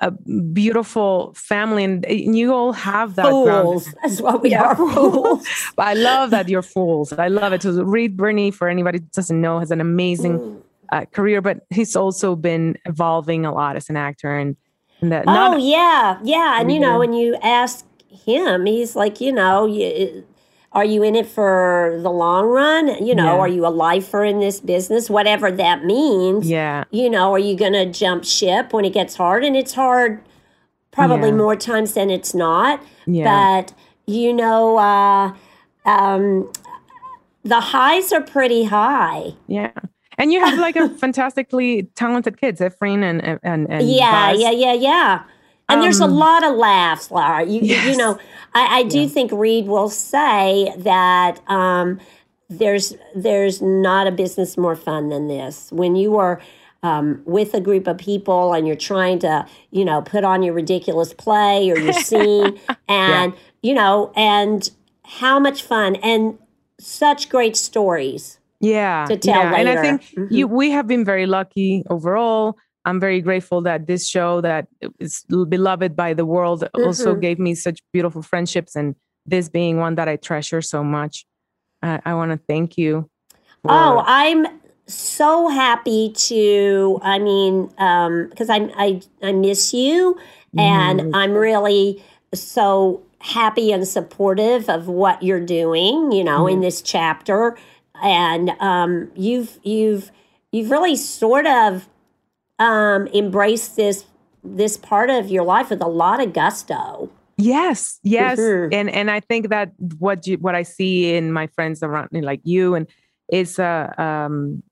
uh, 0.00 0.10
beautiful 0.52 1.32
family, 1.34 1.82
and, 1.84 2.04
and 2.06 2.36
you 2.38 2.52
all 2.54 2.72
have 2.72 3.16
that. 3.16 3.24
ground- 3.24 3.64
fools. 3.66 3.94
That's 4.02 4.20
what 4.20 4.42
we 4.42 4.50
Yeah, 4.50 4.64
are, 4.64 4.76
fools. 4.76 5.46
But 5.76 5.86
I 5.88 5.94
love 5.94 6.30
that 6.30 6.48
you're 6.48 6.62
fools. 6.62 7.12
I 7.12 7.28
love 7.28 7.52
it. 7.52 7.62
So 7.62 7.82
Reed 7.82 8.16
Birney, 8.16 8.50
for 8.50 8.68
anybody 8.68 8.98
who 8.98 9.04
doesn't 9.12 9.40
know, 9.40 9.58
has 9.58 9.70
an 9.70 9.80
amazing 9.80 10.38
Mm. 10.38 10.62
uh, 10.92 11.04
career, 11.06 11.40
but 11.42 11.60
he's 11.70 11.96
also 11.96 12.36
been 12.36 12.76
evolving 12.86 13.44
a 13.44 13.52
lot 13.52 13.76
as 13.76 13.90
an 13.90 13.96
actor 13.96 14.34
and, 14.36 14.56
and 15.00 15.10
that 15.12 15.24
Oh 15.26 15.56
yeah, 15.56 16.18
yeah. 16.22 16.60
And 16.60 16.70
you 16.72 16.78
know, 16.80 16.98
when 16.98 17.12
you 17.12 17.36
ask 17.42 17.84
him, 18.08 18.66
he's 18.66 18.96
like, 18.96 19.20
you 19.20 19.32
know, 19.32 19.66
you, 19.66 20.24
are 20.72 20.84
you 20.84 21.02
in 21.02 21.14
it 21.16 21.26
for 21.26 21.98
the 22.02 22.10
long 22.10 22.46
run? 22.46 22.88
You 23.04 23.14
know, 23.14 23.34
Yeah. 23.34 23.38
are 23.38 23.48
you 23.48 23.66
a 23.66 23.68
lifer 23.70 24.22
in 24.24 24.38
this 24.40 24.60
business? 24.60 25.08
Whatever 25.08 25.50
that 25.50 25.84
means. 25.84 26.48
yeah, 26.48 26.84
You 26.90 27.08
know, 27.10 27.32
are 27.32 27.38
you 27.38 27.56
going 27.56 27.72
to 27.72 27.86
jump 27.86 28.24
ship 28.24 28.72
when 28.72 28.84
it 28.84 28.92
gets 28.92 29.16
hard? 29.16 29.44
And 29.44 29.56
it's 29.56 29.72
hard, 29.74 30.20
probably 30.90 31.30
Yeah. 31.30 31.36
more 31.36 31.56
times 31.56 31.94
than 31.94 32.10
it's 32.10 32.34
not. 32.34 32.80
yeah, 33.06 33.62
But 33.62 33.72
you 34.06 34.32
know, 34.32 34.78
uh, 34.78 35.32
um, 35.86 36.50
the 37.44 37.60
highs 37.60 38.12
are 38.12 38.20
pretty 38.22 38.64
high. 38.64 39.32
yeah. 39.46 39.70
And 40.20 40.32
you 40.32 40.44
have 40.44 40.58
like 40.58 40.74
a 40.76 40.88
fantastically 41.02 41.84
talented 41.94 42.40
kids, 42.40 42.60
Efrain 42.60 43.02
and 43.04 43.22
and, 43.42 43.70
and 43.70 43.88
yeah, 43.88 44.32
Buzz. 44.32 44.40
yeah, 44.42 44.50
yeah, 44.50 44.72
yeah. 44.72 45.22
And 45.68 45.82
there's 45.82 46.00
a 46.00 46.04
Um, 46.04 46.14
lot 46.14 46.44
of 46.44 46.56
laughs, 46.56 47.10
Laura. 47.10 47.44
You, 47.44 47.60
you- 47.60 47.76
you 47.90 47.96
know, 47.96 48.18
I, 48.54 48.78
I 48.78 48.82
do 48.84 49.00
Yeah. 49.00 49.08
think 49.08 49.32
Reed 49.32 49.66
will 49.66 49.90
say 49.90 50.72
that 50.78 51.40
um, 51.48 52.00
there's 52.48 52.96
there's 53.14 53.60
not 53.60 54.06
a 54.06 54.10
business 54.10 54.56
more 54.56 54.74
fun 54.76 55.10
than 55.10 55.28
this. 55.28 55.68
When 55.70 55.94
you 55.96 56.16
are 56.16 56.40
um, 56.82 57.20
with 57.26 57.52
a 57.54 57.60
group 57.60 57.86
of 57.86 57.98
people 57.98 58.54
and 58.54 58.66
you're 58.66 58.76
trying 58.76 59.18
to, 59.18 59.44
you 59.70 59.84
know, 59.84 60.00
put 60.00 60.24
on 60.24 60.42
your 60.42 60.54
ridiculous 60.54 61.12
play 61.12 61.70
or 61.70 61.76
your 61.78 61.92
scene, 62.08 62.58
and 62.88 63.34
you 63.62 63.74
know, 63.74 64.12
and 64.16 64.70
how 65.04 65.38
much 65.38 65.62
fun 65.62 65.96
and 65.96 66.38
such 66.80 67.28
great 67.28 67.56
stories. 67.56 68.38
Yeah. 68.60 69.04
To 69.08 69.16
tell 69.16 69.34
yeah. 69.42 69.54
And 69.54 69.68
I 69.68 69.74
later. 69.74 69.82
think 69.82 70.02
Mhm. 70.16 70.28
you 70.30 70.48
we 70.48 70.70
have 70.70 70.86
been 70.86 71.04
very 71.04 71.26
lucky 71.26 71.84
overall. 71.90 72.56
I'm 72.88 72.98
very 72.98 73.20
grateful 73.20 73.60
that 73.62 73.86
this 73.86 74.08
show 74.08 74.40
that 74.40 74.66
is 74.98 75.24
beloved 75.48 75.94
by 75.94 76.14
the 76.14 76.24
world 76.24 76.66
also 76.74 77.14
Mhm. 77.14 77.20
gave 77.20 77.38
me 77.38 77.54
such 77.54 77.80
beautiful 77.92 78.22
friendships 78.22 78.74
and 78.74 78.94
this 79.26 79.48
being 79.50 79.76
one 79.78 79.94
that 79.96 80.08
I 80.08 80.16
treasure 80.16 80.62
so 80.62 80.82
much. 80.82 81.26
I, 81.82 82.00
I 82.06 82.14
want 82.14 82.32
to 82.32 82.38
thank 82.48 82.78
you. 82.78 83.08
for- 83.62 83.72
Oh, 83.72 84.02
I'm 84.06 84.46
so 84.86 85.48
happy 85.48 86.12
to. 86.30 86.98
I 87.02 87.18
mean, 87.18 87.66
because 88.30 88.48
I 88.48 88.70
I 88.76 89.00
I 89.22 89.32
miss 89.32 89.74
you, 89.74 90.16
and 90.56 91.00
Mhm. 91.00 91.10
I'm 91.12 91.32
really 91.34 92.02
so 92.32 93.02
happy 93.18 93.70
and 93.72 93.86
supportive 93.86 94.70
of 94.70 94.88
what 94.88 95.22
you're 95.22 95.44
doing. 95.44 96.10
You 96.12 96.24
know, 96.24 96.46
in 96.46 96.60
this 96.60 96.80
chapter, 96.80 97.56
and 98.02 98.50
um, 98.60 99.10
you've 99.14 99.58
you've 99.62 100.10
you've 100.52 100.70
really 100.70 100.96
sort 100.96 101.46
of 101.46 101.86
um, 102.58 103.06
embraced 103.08 103.76
this 103.76 104.04
this 104.44 104.76
part 104.76 105.10
of 105.10 105.28
your 105.28 105.42
life 105.44 105.70
with 105.70 105.82
a 105.82 105.88
lot 105.88 106.22
of 106.22 106.32
gusto. 106.32 107.10
Yes, 107.36 107.98
yes, 108.02 108.38
Mhm. 108.38 108.72
and 108.72 108.90
and 108.90 109.10
I 109.10 109.20
think 109.20 109.48
that 109.48 109.72
what 109.98 110.26
you 110.26 110.38
what 110.38 110.54
I 110.54 110.62
see 110.62 111.14
in 111.14 111.32
my 111.32 111.46
friends 111.48 111.82
around 111.82 112.10
me, 112.12 112.20
like 112.20 112.40
you, 112.44 112.74
and 112.74 112.86
is 113.30 113.58
a 113.58 113.94
um, 113.98 114.62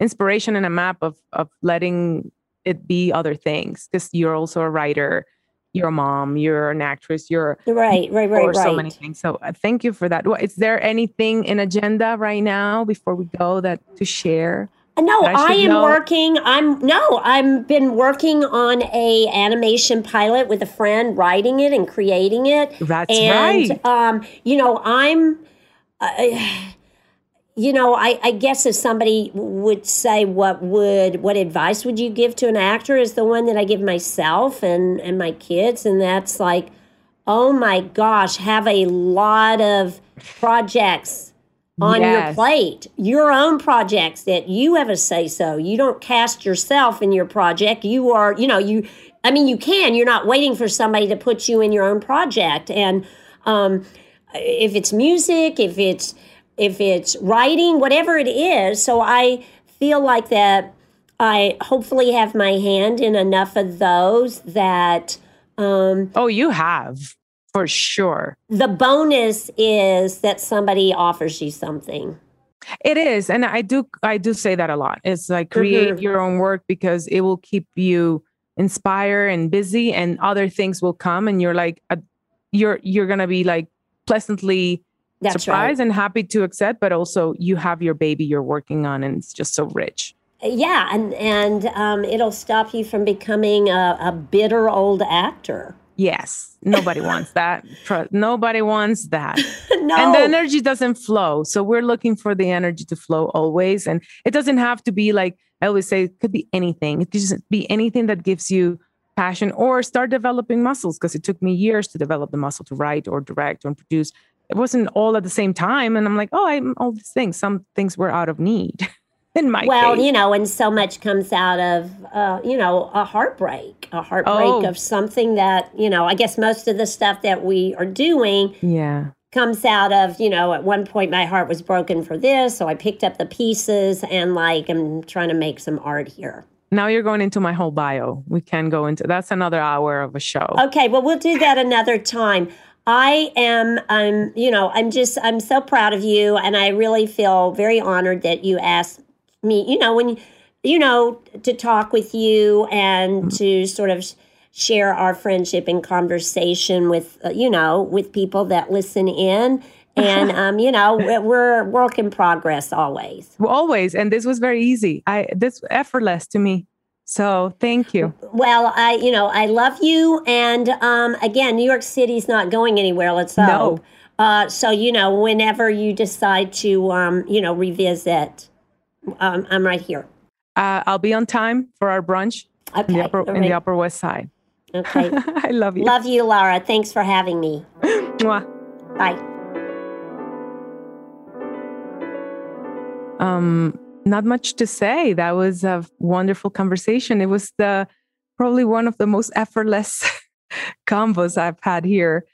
inspiration 0.00 0.54
and 0.56 0.66
a 0.66 0.70
map 0.70 0.98
of 1.02 1.16
of 1.32 1.48
letting 1.62 2.30
it 2.64 2.86
be 2.86 3.12
other 3.12 3.34
things. 3.34 3.88
Because 3.90 4.08
you're 4.12 4.34
also 4.36 4.60
a 4.60 4.70
writer, 4.70 5.24
you're 5.72 5.88
a 5.88 5.92
mom, 5.92 6.36
you're 6.36 6.70
an 6.70 6.80
actress, 6.82 7.28
you're 7.28 7.58
Right, 7.66 8.08
right, 8.12 8.30
right, 8.30 8.46
right. 8.46 8.54
so 8.54 8.72
many 8.74 8.90
things. 8.90 9.18
So 9.18 9.36
uh, 9.42 9.52
thank 9.52 9.82
you 9.82 9.92
for 9.92 10.08
that. 10.08 10.24
Well, 10.26 10.38
is 10.40 10.54
there 10.56 10.80
anything 10.82 11.44
in 11.44 11.58
agenda 11.58 12.16
right 12.18 12.42
now 12.42 12.84
before 12.84 13.16
we 13.16 13.24
go 13.36 13.60
that 13.60 13.80
to 13.96 14.04
share? 14.04 14.68
No, 15.00 15.22
I 15.22 15.32
I 15.32 15.52
am 15.54 15.70
know? 15.70 15.82
working. 15.82 16.36
I'm 16.44 16.78
no, 16.80 17.18
I've 17.24 17.66
been 17.66 17.94
working 17.94 18.44
on 18.44 18.82
a 18.82 19.26
animation 19.32 20.02
pilot 20.02 20.48
with 20.48 20.62
a 20.62 20.66
friend, 20.66 21.16
writing 21.16 21.60
it 21.60 21.72
and 21.72 21.88
creating 21.88 22.46
it. 22.46 22.76
That's 22.78 23.16
and 23.18 23.70
right. 23.70 23.86
um, 23.86 24.26
you 24.44 24.56
know, 24.56 24.82
I'm, 24.84 25.38
I 26.00 26.74
you 27.56 27.72
know, 27.72 27.94
I, 27.94 28.18
I 28.22 28.32
guess 28.32 28.66
if 28.66 28.74
somebody 28.74 29.30
would 29.34 29.86
say, 29.86 30.26
what 30.26 30.62
would 30.62 31.22
what 31.22 31.38
advice 31.38 31.86
would 31.86 31.98
you 31.98 32.10
give 32.10 32.36
to 32.36 32.48
an 32.48 32.56
actor? 32.56 32.96
Is 32.96 33.14
the 33.14 33.24
one 33.24 33.46
that 33.46 33.56
I 33.56 33.64
give 33.64 33.80
myself 33.80 34.62
and 34.62 35.00
and 35.00 35.16
my 35.16 35.32
kids, 35.32 35.86
and 35.86 36.02
that's 36.02 36.38
like, 36.38 36.68
oh 37.26 37.50
my 37.50 37.80
gosh, 37.80 38.36
have 38.36 38.66
a 38.66 38.84
lot 38.84 39.62
of 39.62 40.02
projects 40.38 41.31
on 41.82 42.02
your 42.02 42.34
plate, 42.34 42.86
your 42.96 43.32
own 43.32 43.58
projects 43.58 44.22
that 44.24 44.48
you 44.48 44.74
have 44.76 44.88
a 44.88 44.96
say 44.96 45.28
so. 45.28 45.56
You 45.56 45.76
don't 45.76 46.00
cast 46.00 46.44
yourself 46.44 47.02
in 47.02 47.12
your 47.12 47.24
project. 47.24 47.84
You 47.84 48.12
are, 48.12 48.32
you 48.38 48.46
know, 48.46 48.58
you. 48.58 48.86
I 49.24 49.30
mean, 49.30 49.46
you 49.46 49.56
can. 49.56 49.94
You're 49.94 50.06
not 50.06 50.26
waiting 50.26 50.56
for 50.56 50.68
somebody 50.68 51.06
to 51.08 51.16
put 51.16 51.48
you 51.48 51.60
in 51.60 51.72
your 51.72 51.84
own 51.84 52.00
project. 52.00 52.70
And 52.70 53.06
um, 53.46 53.84
if 54.34 54.74
it's 54.74 54.92
music, 54.92 55.60
if 55.60 55.78
it's 55.78 56.14
if 56.56 56.80
it's 56.80 57.16
writing, 57.20 57.80
whatever 57.80 58.16
it 58.16 58.28
is. 58.28 58.82
So 58.82 59.00
I 59.00 59.44
feel 59.78 60.00
like 60.02 60.28
that. 60.30 60.74
I 61.20 61.56
hopefully 61.60 62.10
have 62.12 62.34
my 62.34 62.52
hand 62.52 63.00
in 63.00 63.14
enough 63.14 63.54
of 63.54 63.78
those 63.78 64.40
that 64.40 65.18
um, 65.56 66.10
Oh, 66.16 66.26
you 66.26 66.50
have 66.50 67.14
for 67.52 67.66
sure. 67.66 68.36
the 68.48 68.68
bonus 68.68 69.50
is 69.58 70.18
that 70.20 70.40
somebody 70.40 70.92
offers 70.94 71.40
you 71.42 71.50
something. 71.50 72.18
It 72.84 72.96
is, 72.96 73.28
and 73.28 73.44
I 73.44 73.60
do 73.62 73.86
I 74.02 74.18
do 74.18 74.32
say 74.34 74.54
that 74.54 74.70
a 74.70 74.76
lot. 74.76 75.00
It's 75.04 75.28
like 75.28 75.50
create 75.50 75.96
Mhm. 75.96 76.00
your 76.02 76.20
own 76.20 76.38
work 76.38 76.62
because 76.68 77.06
it 77.08 77.20
will 77.22 77.38
keep 77.38 77.66
you 77.74 78.22
inspired 78.56 79.28
and 79.28 79.50
busy, 79.50 79.92
and 79.92 80.18
other 80.20 80.48
things 80.48 80.80
will 80.80 80.92
come, 80.92 81.26
and 81.28 81.42
you're 81.42 81.54
like 81.54 81.82
uh, 81.90 81.96
you're 82.52 82.78
you're 82.82 83.06
gonna 83.06 83.26
be 83.26 83.42
like 83.44 83.66
pleasantly 84.06 84.82
That's 85.20 85.44
surprised 85.44 85.78
right. 85.80 85.86
and 85.86 85.92
happy 85.92 86.22
to 86.24 86.44
accept, 86.44 86.78
but 86.80 86.92
also 86.92 87.34
you 87.38 87.56
have 87.56 87.82
your 87.82 87.94
baby 87.94 88.24
you're 88.24 88.42
working 88.42 88.86
on, 88.86 89.02
and 89.02 89.16
it's 89.18 89.32
just 89.32 89.54
so 89.54 89.64
rich. 89.64 90.14
Yeah, 90.42 90.88
and 90.92 91.14
and 91.14 91.66
um, 91.74 92.04
it'll 92.04 92.32
stop 92.32 92.72
you 92.74 92.84
from 92.84 93.04
becoming 93.04 93.68
a, 93.70 93.96
a 94.00 94.12
bitter 94.12 94.68
old 94.70 95.02
actor. 95.02 95.74
Yes, 95.96 96.56
nobody 96.62 97.00
wants 97.00 97.32
that. 97.32 97.64
Nobody 98.10 98.62
wants 98.62 99.08
that. 99.08 99.38
no, 99.70 99.96
and 99.96 100.14
the 100.14 100.18
energy 100.18 100.60
doesn't 100.60 100.94
flow. 100.94 101.44
So 101.44 101.62
we're 101.62 101.82
looking 101.82 102.16
for 102.16 102.34
the 102.34 102.50
energy 102.50 102.84
to 102.86 102.96
flow 102.96 103.26
always. 103.34 103.86
And 103.86 104.02
it 104.24 104.30
doesn't 104.30 104.58
have 104.58 104.82
to 104.84 104.92
be 104.92 105.12
like 105.12 105.36
i 105.60 105.66
always 105.66 105.86
say 105.86 106.04
it 106.04 106.18
could 106.20 106.32
be 106.32 106.48
anything. 106.52 107.02
It 107.02 107.10
could 107.10 107.20
just 107.20 107.48
be 107.48 107.70
anything 107.70 108.06
that 108.06 108.22
gives 108.22 108.50
you 108.50 108.78
passion 109.16 109.52
or 109.52 109.82
start 109.82 110.10
developing 110.10 110.62
muscles 110.62 110.98
because 110.98 111.14
it 111.14 111.22
took 111.22 111.40
me 111.42 111.52
years 111.52 111.86
to 111.88 111.98
develop 111.98 112.30
the 112.30 112.38
muscle 112.38 112.64
to 112.64 112.74
write 112.74 113.06
or 113.06 113.20
direct 113.20 113.64
or 113.64 113.74
produce. 113.74 114.10
It 114.48 114.56
wasn't 114.56 114.88
all 114.94 115.16
at 115.16 115.22
the 115.22 115.30
same 115.30 115.54
time. 115.54 115.96
And 115.96 116.06
i'm 116.06 116.16
like 116.16 116.30
oh 116.32 116.48
i'm 116.48 116.74
all 116.78 116.92
these 116.92 117.10
things. 117.10 117.36
Some 117.36 117.64
things 117.76 117.96
were 117.98 118.10
out 118.10 118.28
of 118.28 118.40
need 118.40 118.88
in 119.34 119.50
my 119.50 119.64
well, 119.66 119.94
case 119.96 120.04
you 120.04 120.12
know, 120.12 120.32
and 120.32 120.48
so 120.48 120.70
much 120.70 121.00
comes 121.00 121.32
out 121.32 121.58
of 121.58 121.90
uh, 122.12 122.40
you 122.44 122.56
know 122.56 122.90
a 122.94 123.04
heartbreak, 123.04 123.88
a 123.92 124.02
heartbreak 124.02 124.36
Oh. 124.36 124.66
of 124.66 124.76
something 124.78 125.34
that 125.36 125.70
you 125.76 125.88
know. 125.88 126.06
I 126.06 126.14
guess 126.14 126.36
most 126.36 126.68
of 126.68 126.76
the 126.76 126.86
stuff 126.86 127.22
that 127.22 127.42
we 127.44 127.74
are 127.78 127.86
doing 127.86 128.54
yeah 128.60 129.06
comes 129.32 129.64
out 129.64 129.92
of 129.92 130.20
you 130.20 130.28
know. 130.28 130.52
At 130.52 130.64
one 130.64 130.84
point, 130.86 131.10
my 131.10 131.24
heart 131.24 131.48
was 131.48 131.62
broken 131.62 132.02
for 132.04 132.18
this, 132.18 132.56
so 132.56 132.68
I 132.68 132.74
picked 132.74 133.02
up 133.02 133.16
the 133.18 133.24
pieces 133.26 134.04
and 134.04 134.34
like 134.34 134.68
I'm 134.68 135.02
trying 135.04 135.28
to 135.28 135.34
make 135.34 135.60
some 135.60 135.78
art 135.82 136.08
here. 136.08 136.44
now 136.70 136.86
you're 136.86 137.02
going 137.02 137.20
into 137.22 137.40
my 137.40 137.52
whole 137.54 137.70
bio 137.70 138.22
we 138.28 138.40
can 138.40 138.68
go 138.70 138.86
into 138.86 139.04
that's 139.06 139.30
another 139.30 139.60
hour 139.60 140.00
of 140.02 140.14
a 140.14 140.20
show 140.20 140.46
Okay, 140.66 140.88
well, 140.88 141.02
we'll 141.02 141.18
do 141.18 141.38
that 141.38 141.56
another 141.58 141.96
time. 141.98 142.48
I 142.86 143.30
am, 143.36 143.78
um, 143.88 144.32
you 144.34 144.50
know, 144.50 144.70
I'm 144.74 144.90
just, 144.90 145.16
I'm 145.22 145.38
so 145.38 145.60
proud 145.60 145.92
of 145.92 146.02
you, 146.02 146.36
and 146.36 146.56
I 146.56 146.68
really 146.68 147.06
feel 147.06 147.52
very 147.52 147.80
honored 147.80 148.22
that 148.22 148.44
you 148.44 148.58
asked 148.58 149.00
me, 149.42 149.64
you 149.68 149.78
know, 149.78 149.94
when, 149.94 150.18
you 150.62 150.78
know, 150.78 151.20
to 151.42 151.52
talk 151.52 151.92
with 151.92 152.14
you 152.14 152.66
and 152.66 153.30
to 153.32 153.66
sort 153.66 153.90
of 153.90 154.04
share 154.52 154.94
our 154.94 155.14
friendship 155.14 155.66
and 155.66 155.82
conversation 155.82 156.88
with, 156.88 157.18
uh, 157.24 157.30
you 157.30 157.50
know, 157.50 157.82
with 157.82 158.12
people 158.12 158.44
that 158.46 158.70
listen 158.70 159.08
in, 159.08 159.62
and 159.96 160.30
um, 160.42 160.58
you 160.58 160.70
know, 160.70 160.96
we're, 160.96 161.20
we're 161.20 161.64
work 161.64 161.98
in 161.98 162.10
progress 162.10 162.72
always. 162.72 163.34
always 163.44 163.94
and 163.94 164.12
this 164.12 164.24
was 164.24 164.38
very 164.38 164.62
easy 164.62 165.02
i 165.06 165.26
this 165.34 165.62
effortless 165.70 166.26
to 166.26 166.38
me 166.38 166.66
so 167.04 167.54
thank 167.60 167.92
you 167.92 168.14
Well, 168.32 168.72
I, 168.74 168.94
you 168.94 169.10
know, 169.10 169.26
I 169.26 169.46
love 169.46 169.78
you, 169.82 170.22
and 170.26 170.68
um, 170.80 171.14
again, 171.16 171.56
New 171.56 171.64
York 171.64 171.82
City's 171.82 172.28
not 172.28 172.50
going 172.50 172.78
anywhere. 172.78 173.12
Let's 173.12 173.36
hope. 173.36 173.80
No. 174.18 174.24
Uh, 174.24 174.48
so 174.48 174.70
you 174.70 174.92
know, 174.92 175.12
whenever 175.20 175.68
you 175.68 175.92
decide 175.92 176.52
to, 176.54 176.90
um, 176.92 177.24
you 177.28 177.40
know, 177.40 177.52
revisit, 177.52 178.48
um, 179.18 179.46
I'm 179.50 179.64
right 179.64 179.80
here. 179.80 180.06
Uh, 180.56 180.82
I'll 180.86 180.98
be 180.98 181.14
on 181.14 181.26
time 181.26 181.68
for 181.78 181.90
our 181.90 182.02
brunch 182.02 182.46
in 182.76 182.94
the 182.94 183.02
upper 183.02 183.20
all 183.20 183.34
in 183.34 183.42
the. 183.42 183.52
Upper 183.52 183.74
West 183.74 183.98
Side. 183.98 184.30
Okay. 184.74 185.10
I 185.36 185.50
love 185.50 185.76
you. 185.76 185.84
love 185.84 186.06
you, 186.06 186.24
Laura. 186.24 186.60
Thanks 186.60 186.92
for 186.92 187.02
having 187.02 187.40
me. 187.40 187.64
Mwah. 187.82 188.46
Bye. 188.96 189.18
Um, 193.18 193.78
not 194.04 194.24
much 194.24 194.54
to 194.54 194.66
say. 194.66 195.12
That 195.12 195.32
was 195.32 195.64
a 195.64 195.84
wonderful 195.98 196.50
conversation. 196.50 197.20
It 197.20 197.26
was 197.26 197.52
the 197.58 197.86
probably 198.36 198.64
one 198.64 198.88
of 198.88 198.96
the 198.98 199.06
most 199.06 199.30
effortless 199.36 200.04
combos 200.86 201.38
I've 201.38 201.60
had 201.60 201.84
here 201.84 202.24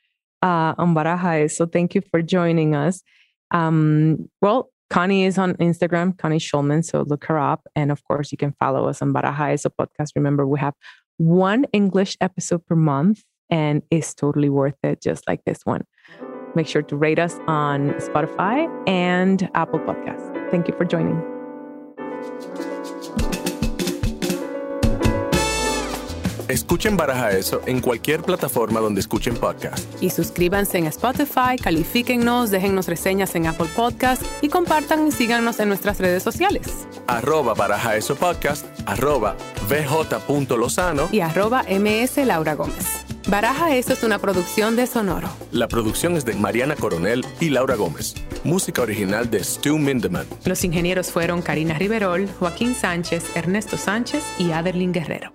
uh, 0.42 0.74
on 0.78 0.94
Baraja 0.94 1.44
Eso. 1.44 1.64
So 1.64 1.66
thank 1.66 1.94
you 1.94 2.00
for 2.00 2.22
joining 2.22 2.74
us. 2.74 3.02
Um, 3.50 4.30
well, 4.40 4.70
Connie 4.90 5.24
is 5.24 5.38
on 5.38 5.54
Instagram, 5.54 6.16
Connie 6.16 6.38
Shulman. 6.38 6.84
So 6.84 7.02
look 7.02 7.24
her 7.26 7.38
up. 7.38 7.66
And 7.76 7.92
of 7.92 8.02
course, 8.04 8.32
you 8.32 8.38
can 8.38 8.54
follow 8.58 8.88
us 8.88 9.02
on 9.02 9.12
Baraja 9.12 9.52
Eso, 9.52 9.70
a 9.76 9.86
podcast. 9.86 10.12
Remember, 10.16 10.46
we 10.46 10.58
have 10.58 10.74
one 11.18 11.64
English 11.72 12.16
episode 12.20 12.64
per 12.66 12.76
month 12.76 13.22
and 13.50 13.82
it's 13.90 14.14
totally 14.14 14.48
worth 14.48 14.76
it, 14.82 15.02
just 15.02 15.26
like 15.26 15.44
this 15.44 15.60
one. 15.64 15.84
Make 16.54 16.66
sure 16.66 16.82
to 16.82 16.96
rate 16.96 17.18
us 17.18 17.38
on 17.46 17.90
Spotify 17.94 18.68
and 18.88 19.48
Apple 19.54 19.80
Podcasts. 19.80 20.50
Thank 20.50 20.68
you 20.68 20.74
for 20.76 20.84
joining. 20.84 21.22
Escuchen 26.48 26.96
Baraja 26.96 27.32
Eso 27.32 27.60
en 27.66 27.80
cualquier 27.80 28.22
plataforma 28.22 28.80
donde 28.80 29.00
escuchen 29.00 29.34
podcast. 29.34 29.84
Y 30.02 30.08
suscríbanse 30.10 30.78
en 30.78 30.86
Spotify, 30.86 31.56
califíquennos, 31.62 32.50
déjennos 32.50 32.86
reseñas 32.88 33.34
en 33.34 33.46
Apple 33.46 33.68
Podcast 33.76 34.22
y 34.40 34.48
compartan 34.48 35.06
y 35.06 35.12
síganos 35.12 35.60
en 35.60 35.68
nuestras 35.68 35.98
redes 35.98 36.22
sociales. 36.22 36.86
Arroba 37.06 37.52
Baraja 37.52 37.96
Eso 37.96 38.16
Podcast, 38.16 38.64
arroba 38.86 39.36
vj.lozano 39.68 41.08
Y 41.12 41.20
arroba 41.20 41.64
MS 41.68 42.16
Laura 42.24 42.54
Gómez. 42.54 43.04
Baraja 43.28 43.76
Eso 43.76 43.92
es 43.92 44.02
una 44.02 44.18
producción 44.18 44.74
de 44.74 44.86
Sonoro. 44.86 45.28
La 45.52 45.68
producción 45.68 46.16
es 46.16 46.24
de 46.24 46.32
Mariana 46.32 46.76
Coronel 46.76 47.26
y 47.40 47.50
Laura 47.50 47.74
Gómez. 47.74 48.14
Música 48.42 48.80
original 48.80 49.30
de 49.30 49.44
Stu 49.44 49.76
Mindeman. 49.76 50.26
Los 50.46 50.64
ingenieros 50.64 51.12
fueron 51.12 51.42
Karina 51.42 51.74
Riverol, 51.74 52.26
Joaquín 52.38 52.74
Sánchez, 52.74 53.36
Ernesto 53.36 53.76
Sánchez 53.76 54.24
y 54.38 54.52
Adelín 54.52 54.92
Guerrero. 54.92 55.32